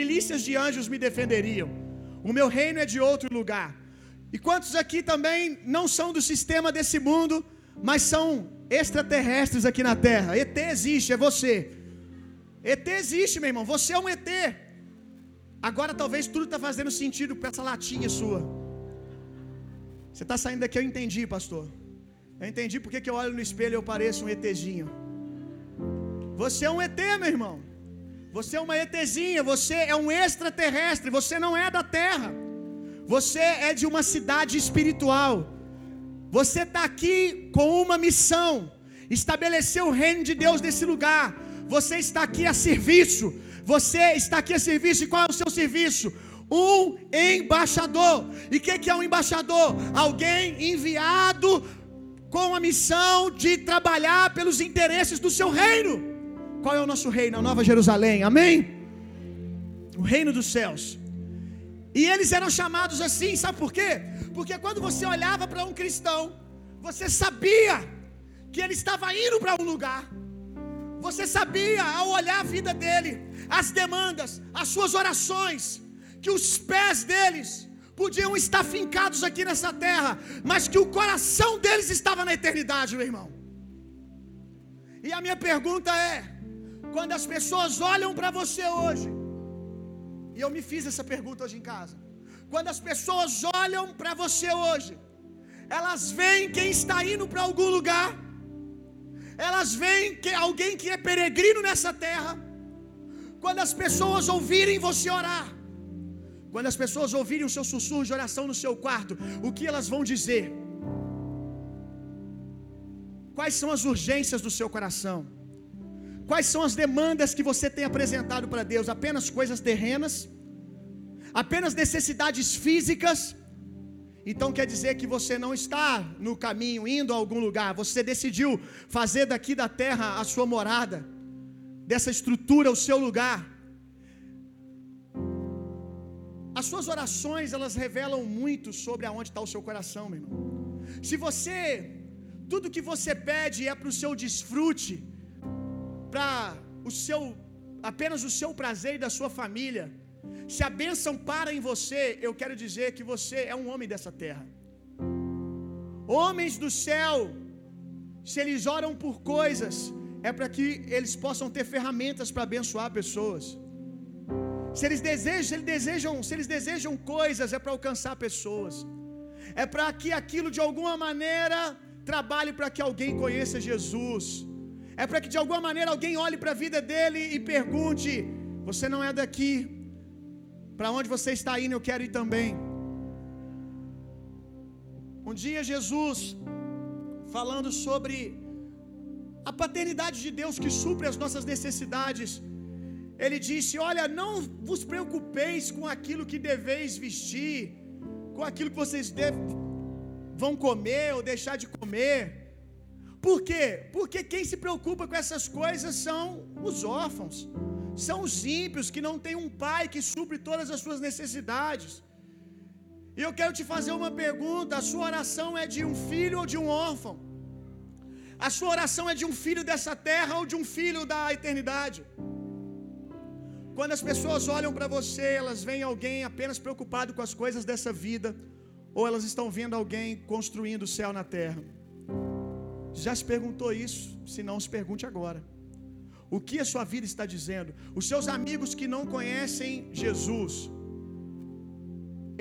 milícias 0.00 0.42
de 0.48 0.54
anjos 0.66 0.86
me 0.94 1.00
defenderiam. 1.08 1.83
O 2.28 2.32
meu 2.38 2.48
reino 2.58 2.78
é 2.84 2.86
de 2.92 2.98
outro 3.10 3.28
lugar. 3.38 3.68
E 4.34 4.38
quantos 4.46 4.72
aqui 4.82 5.00
também 5.12 5.40
não 5.76 5.84
são 5.96 6.08
do 6.16 6.22
sistema 6.30 6.68
desse 6.76 6.98
mundo, 7.08 7.36
mas 7.88 8.00
são 8.12 8.26
extraterrestres 8.80 9.64
aqui 9.70 9.82
na 9.88 9.94
terra? 10.08 10.36
ET 10.42 10.56
existe, 10.74 11.12
é 11.16 11.18
você. 11.26 11.52
ET 12.72 12.86
existe, 13.00 13.38
meu 13.40 13.50
irmão, 13.52 13.64
você 13.74 13.92
é 13.92 14.00
um 14.04 14.08
ET. 14.14 14.30
Agora 15.70 15.92
talvez 16.02 16.26
tudo 16.34 16.46
está 16.46 16.58
fazendo 16.66 16.90
sentido 17.02 17.36
com 17.36 17.46
essa 17.50 17.62
latinha 17.70 18.08
sua. 18.18 18.40
Você 20.12 20.24
está 20.26 20.36
saindo 20.44 20.62
daqui, 20.64 20.78
eu 20.78 20.86
entendi, 20.90 21.22
pastor. 21.36 21.64
Eu 22.40 22.48
entendi 22.52 22.78
porque 22.84 23.00
que 23.02 23.10
eu 23.12 23.16
olho 23.22 23.34
no 23.38 23.44
espelho 23.48 23.74
e 23.74 23.78
eu 23.80 23.86
pareço 23.92 24.24
um 24.24 24.30
ETzinho. 24.34 24.88
Você 26.42 26.64
é 26.64 26.70
um 26.70 26.80
ET, 26.86 27.00
meu 27.22 27.30
irmão. 27.36 27.54
Você 28.36 28.56
é 28.56 28.60
uma 28.66 28.76
ETzinha, 28.76 29.42
você 29.44 29.74
é 29.92 29.94
um 29.94 30.10
extraterrestre, 30.10 31.08
você 31.18 31.38
não 31.44 31.56
é 31.56 31.70
da 31.70 31.82
terra. 31.84 32.30
Você 33.06 33.44
é 33.68 33.72
de 33.80 33.86
uma 33.90 34.02
cidade 34.02 34.54
espiritual. 34.62 35.34
Você 36.36 36.62
está 36.62 36.82
aqui 36.82 37.16
com 37.56 37.66
uma 37.80 37.96
missão: 37.96 38.72
estabelecer 39.08 39.84
o 39.84 39.92
reino 40.02 40.24
de 40.28 40.34
Deus 40.34 40.60
nesse 40.60 40.84
lugar. 40.84 41.26
Você 41.74 41.98
está 42.06 42.22
aqui 42.24 42.44
a 42.44 42.52
serviço. 42.52 43.32
Você 43.72 44.04
está 44.22 44.38
aqui 44.38 44.54
a 44.54 44.58
serviço. 44.58 45.04
E 45.04 45.10
qual 45.12 45.26
é 45.26 45.30
o 45.30 45.38
seu 45.40 45.48
serviço? 45.48 46.12
Um 46.50 46.96
embaixador. 47.12 48.16
E 48.50 48.56
o 48.56 48.60
que, 48.64 48.76
que 48.80 48.90
é 48.90 48.96
um 48.96 49.04
embaixador? 49.04 49.76
Alguém 49.94 50.72
enviado 50.72 51.52
com 52.30 52.52
a 52.52 52.58
missão 52.58 53.30
de 53.30 53.58
trabalhar 53.58 54.34
pelos 54.34 54.60
interesses 54.60 55.20
do 55.20 55.30
seu 55.30 55.50
reino. 55.50 56.13
Qual 56.64 56.74
é 56.78 56.82
o 56.84 56.90
nosso 56.92 57.08
reino? 57.18 57.36
A 57.38 57.42
Nova 57.48 57.62
Jerusalém. 57.70 58.18
Amém? 58.28 58.52
O 60.02 60.04
reino 60.12 60.32
dos 60.36 60.46
céus. 60.54 60.82
E 61.98 62.02
eles 62.12 62.30
eram 62.38 62.48
chamados 62.58 62.98
assim, 63.06 63.32
sabe 63.42 63.56
por 63.62 63.70
quê? 63.78 63.90
Porque 64.36 64.54
quando 64.64 64.80
você 64.86 65.04
olhava 65.14 65.44
para 65.50 65.62
um 65.68 65.74
cristão, 65.80 66.22
você 66.86 67.06
sabia 67.22 67.76
que 68.52 68.62
ele 68.64 68.76
estava 68.80 69.08
indo 69.24 69.38
para 69.42 69.54
um 69.60 69.66
lugar. 69.72 70.02
Você 71.06 71.26
sabia, 71.36 71.84
ao 71.98 72.08
olhar 72.18 72.40
a 72.40 72.50
vida 72.56 72.72
dele, 72.82 73.12
as 73.60 73.70
demandas, 73.80 74.40
as 74.62 74.68
suas 74.74 74.94
orações, 75.02 75.62
que 76.22 76.32
os 76.38 76.46
pés 76.72 77.04
deles 77.12 77.50
podiam 78.02 78.34
estar 78.42 78.64
fincados 78.76 79.22
aqui 79.28 79.44
nessa 79.50 79.72
terra, 79.86 80.12
mas 80.50 80.66
que 80.72 80.80
o 80.84 80.90
coração 80.98 81.52
deles 81.66 81.90
estava 81.98 82.24
na 82.28 82.34
eternidade, 82.40 82.96
meu 82.96 83.06
irmão. 83.10 83.28
E 85.06 85.12
a 85.12 85.20
minha 85.24 85.36
pergunta 85.50 85.92
é: 86.12 86.33
quando 86.94 87.12
as 87.18 87.26
pessoas 87.34 87.72
olham 87.92 88.10
para 88.18 88.30
você 88.38 88.64
hoje, 88.82 89.08
e 90.36 90.40
eu 90.44 90.50
me 90.56 90.62
fiz 90.70 90.82
essa 90.90 91.04
pergunta 91.12 91.44
hoje 91.44 91.56
em 91.60 91.64
casa, 91.72 91.96
quando 92.52 92.68
as 92.72 92.80
pessoas 92.88 93.32
olham 93.62 93.86
para 94.00 94.12
você 94.22 94.50
hoje, 94.66 94.92
elas 95.78 96.02
veem 96.20 96.52
quem 96.56 96.68
está 96.78 96.98
indo 97.12 97.26
para 97.32 97.42
algum 97.48 97.68
lugar, 97.76 98.08
elas 99.48 99.70
veem 99.82 100.08
que 100.24 100.32
alguém 100.46 100.72
que 100.80 100.90
é 100.96 100.98
peregrino 101.10 101.62
nessa 101.68 101.92
terra, 102.06 102.32
quando 103.44 103.60
as 103.66 103.72
pessoas 103.82 104.28
ouvirem 104.36 104.78
você 104.88 105.08
orar, 105.20 105.46
quando 106.52 106.68
as 106.72 106.76
pessoas 106.82 107.12
ouvirem 107.20 107.46
o 107.48 107.54
seu 107.56 107.64
sussurro 107.72 108.04
de 108.08 108.12
oração 108.18 108.44
no 108.50 108.56
seu 108.64 108.74
quarto, 108.84 109.14
o 109.46 109.52
que 109.56 109.66
elas 109.70 109.88
vão 109.94 110.02
dizer? 110.12 110.44
Quais 113.38 113.54
são 113.60 113.70
as 113.76 113.84
urgências 113.92 114.42
do 114.46 114.52
seu 114.58 114.68
coração? 114.76 115.18
Quais 116.30 116.46
são 116.52 116.62
as 116.68 116.74
demandas 116.82 117.34
que 117.36 117.46
você 117.50 117.68
tem 117.76 117.84
apresentado 117.90 118.46
para 118.52 118.62
Deus? 118.72 118.88
Apenas 118.96 119.24
coisas 119.38 119.60
terrenas? 119.70 120.14
Apenas 121.42 121.74
necessidades 121.82 122.48
físicas? 122.64 123.20
Então 124.32 124.48
quer 124.56 124.66
dizer 124.74 124.92
que 125.00 125.08
você 125.14 125.34
não 125.44 125.52
está 125.60 125.88
no 126.26 126.34
caminho, 126.44 126.82
indo 126.98 127.12
a 127.14 127.18
algum 127.22 127.40
lugar. 127.46 127.70
Você 127.82 128.02
decidiu 128.12 128.50
fazer 128.96 129.24
daqui 129.32 129.54
da 129.62 129.68
terra 129.82 130.06
a 130.20 130.24
sua 130.32 130.46
morada, 130.54 130.98
dessa 131.92 132.10
estrutura 132.16 132.74
o 132.76 132.80
seu 132.86 132.98
lugar. 133.06 133.38
As 136.60 136.66
suas 136.70 136.86
orações, 136.94 137.52
elas 137.56 137.74
revelam 137.84 138.22
muito 138.42 138.70
sobre 138.84 139.04
aonde 139.06 139.30
está 139.30 139.42
o 139.46 139.50
seu 139.54 139.62
coração, 139.68 140.04
meu 140.10 140.20
irmão. 140.20 140.42
Se 141.08 141.16
você, 141.24 141.58
tudo 142.52 142.74
que 142.74 142.84
você 142.92 143.12
pede 143.30 143.60
é 143.72 143.74
para 143.80 143.90
o 143.92 143.96
seu 144.02 144.12
desfrute, 144.24 144.94
o 146.88 146.92
seu, 147.04 147.20
apenas 147.90 148.22
o 148.28 148.32
seu 148.40 148.50
prazer 148.60 148.94
e 148.96 149.02
da 149.04 149.10
sua 149.18 149.30
família, 149.40 149.86
se 150.54 150.62
a 150.68 150.70
bênção 150.82 151.14
para 151.30 151.50
em 151.56 151.60
você, 151.70 152.02
eu 152.26 152.32
quero 152.40 152.54
dizer 152.64 152.88
que 152.96 153.04
você 153.12 153.38
é 153.52 153.56
um 153.62 153.66
homem 153.72 153.88
dessa 153.92 154.12
terra. 154.24 154.44
Homens 156.20 156.54
do 156.64 156.70
céu, 156.86 157.16
se 158.30 158.38
eles 158.42 158.66
oram 158.76 158.92
por 159.04 159.14
coisas, 159.34 159.76
é 160.28 160.32
para 160.38 160.48
que 160.54 160.66
eles 160.96 161.14
possam 161.24 161.48
ter 161.56 161.64
ferramentas 161.74 162.30
para 162.34 162.44
abençoar 162.48 162.88
pessoas. 163.00 163.44
Se 164.76 164.84
eles 164.86 165.00
desejam, 165.10 165.44
se 165.48 165.54
eles 165.56 165.66
desejam, 165.74 166.14
se 166.26 166.32
eles 166.34 166.48
desejam 166.56 166.94
coisas, 167.14 167.52
é 167.56 167.60
para 167.64 167.74
alcançar 167.76 168.14
pessoas. 168.26 168.74
É 169.62 169.66
para 169.74 169.86
que 170.00 170.10
aquilo 170.20 170.50
de 170.56 170.60
alguma 170.66 170.94
maneira 171.06 171.60
trabalhe 172.10 172.52
para 172.58 172.68
que 172.74 172.82
alguém 172.88 173.12
conheça 173.24 173.66
Jesus. 173.70 174.24
É 175.02 175.06
para 175.10 175.20
que 175.22 175.30
de 175.34 175.38
alguma 175.42 175.60
maneira 175.68 175.90
alguém 175.94 176.14
olhe 176.26 176.38
para 176.42 176.52
a 176.54 176.60
vida 176.64 176.80
dele 176.90 177.20
e 177.36 177.38
pergunte: 177.54 178.10
Você 178.68 178.88
não 178.94 179.02
é 179.08 179.12
daqui, 179.22 179.52
Para 180.78 180.90
onde 180.98 181.08
você 181.14 181.30
está 181.38 181.52
indo, 181.64 181.74
eu 181.76 181.84
quero 181.88 182.04
ir 182.06 182.12
também. 182.20 182.48
Um 185.28 185.34
dia 185.42 185.60
Jesus 185.72 186.18
falando 187.36 187.70
sobre 187.84 188.16
a 189.50 189.52
paternidade 189.62 190.18
de 190.24 190.30
Deus 190.40 190.58
que 190.64 190.70
supre 190.82 191.06
as 191.12 191.18
nossas 191.22 191.44
necessidades. 191.52 192.30
Ele 193.24 193.38
disse: 193.50 193.74
Olha, 193.88 194.04
não 194.20 194.30
vos 194.68 194.82
preocupeis 194.92 195.70
com 195.76 195.86
aquilo 195.96 196.28
que 196.30 196.40
deveis 196.50 196.96
vestir, 197.06 197.58
com 198.36 198.44
aquilo 198.50 198.70
que 198.72 198.82
vocês 198.84 199.08
deve, 199.20 199.38
vão 200.42 200.54
comer 200.66 201.06
ou 201.16 201.22
deixar 201.32 201.56
de 201.64 201.68
comer. 201.78 202.20
Por 203.26 203.38
quê? 203.48 203.66
Porque 203.96 204.20
quem 204.32 204.42
se 204.48 204.56
preocupa 204.64 205.04
com 205.08 205.16
essas 205.20 205.44
coisas 205.60 205.92
são 206.06 206.22
os 206.68 206.78
órfãos, 207.02 207.36
são 208.06 208.16
os 208.26 208.34
ímpios 208.62 208.88
que 208.94 209.02
não 209.06 209.14
têm 209.24 209.36
um 209.44 209.50
pai 209.66 209.82
que 209.92 210.00
supre 210.14 210.38
todas 210.48 210.68
as 210.74 210.80
suas 210.84 210.98
necessidades. 211.08 211.92
E 213.18 213.22
eu 213.26 213.32
quero 213.38 213.52
te 213.58 213.64
fazer 213.72 213.92
uma 214.00 214.10
pergunta: 214.22 214.72
a 214.80 214.84
sua 214.90 215.04
oração 215.10 215.50
é 215.62 215.66
de 215.74 215.82
um 215.90 215.94
filho 216.10 216.38
ou 216.40 216.46
de 216.52 216.58
um 216.62 216.68
órfão? 216.88 217.14
A 218.46 218.50
sua 218.56 218.70
oração 218.76 219.06
é 219.12 219.14
de 219.20 219.26
um 219.30 219.34
filho 219.44 219.62
dessa 219.70 219.94
terra 220.10 220.32
ou 220.40 220.44
de 220.52 220.56
um 220.60 220.64
filho 220.76 221.04
da 221.12 221.20
eternidade? 221.36 222.00
Quando 223.78 223.92
as 223.96 224.02
pessoas 224.10 224.42
olham 224.56 224.72
para 224.78 224.88
você, 224.96 225.28
elas 225.42 225.62
veem 225.68 225.84
alguém 225.92 226.18
apenas 226.30 226.60
preocupado 226.66 227.14
com 227.16 227.22
as 227.28 227.32
coisas 227.44 227.64
dessa 227.70 227.92
vida, 228.08 228.28
ou 228.98 229.06
elas 229.10 229.24
estão 229.30 229.46
vendo 229.60 229.74
alguém 229.80 230.10
construindo 230.34 230.84
o 230.88 230.92
céu 230.98 231.12
na 231.20 231.24
terra? 231.38 231.62
Já 233.02 233.12
se 233.20 233.24
perguntou 233.32 233.70
isso? 233.86 234.02
Se 234.32 234.42
não, 234.48 234.58
se 234.64 234.70
pergunte 234.76 235.04
agora. 235.10 235.40
O 236.36 236.40
que 236.48 236.58
a 236.64 236.66
sua 236.72 236.84
vida 236.92 237.06
está 237.12 237.24
dizendo? 237.34 237.70
Os 237.98 238.06
seus 238.10 238.26
amigos 238.36 238.70
que 238.78 238.86
não 238.94 239.02
conhecem 239.14 239.70
Jesus, 240.02 240.54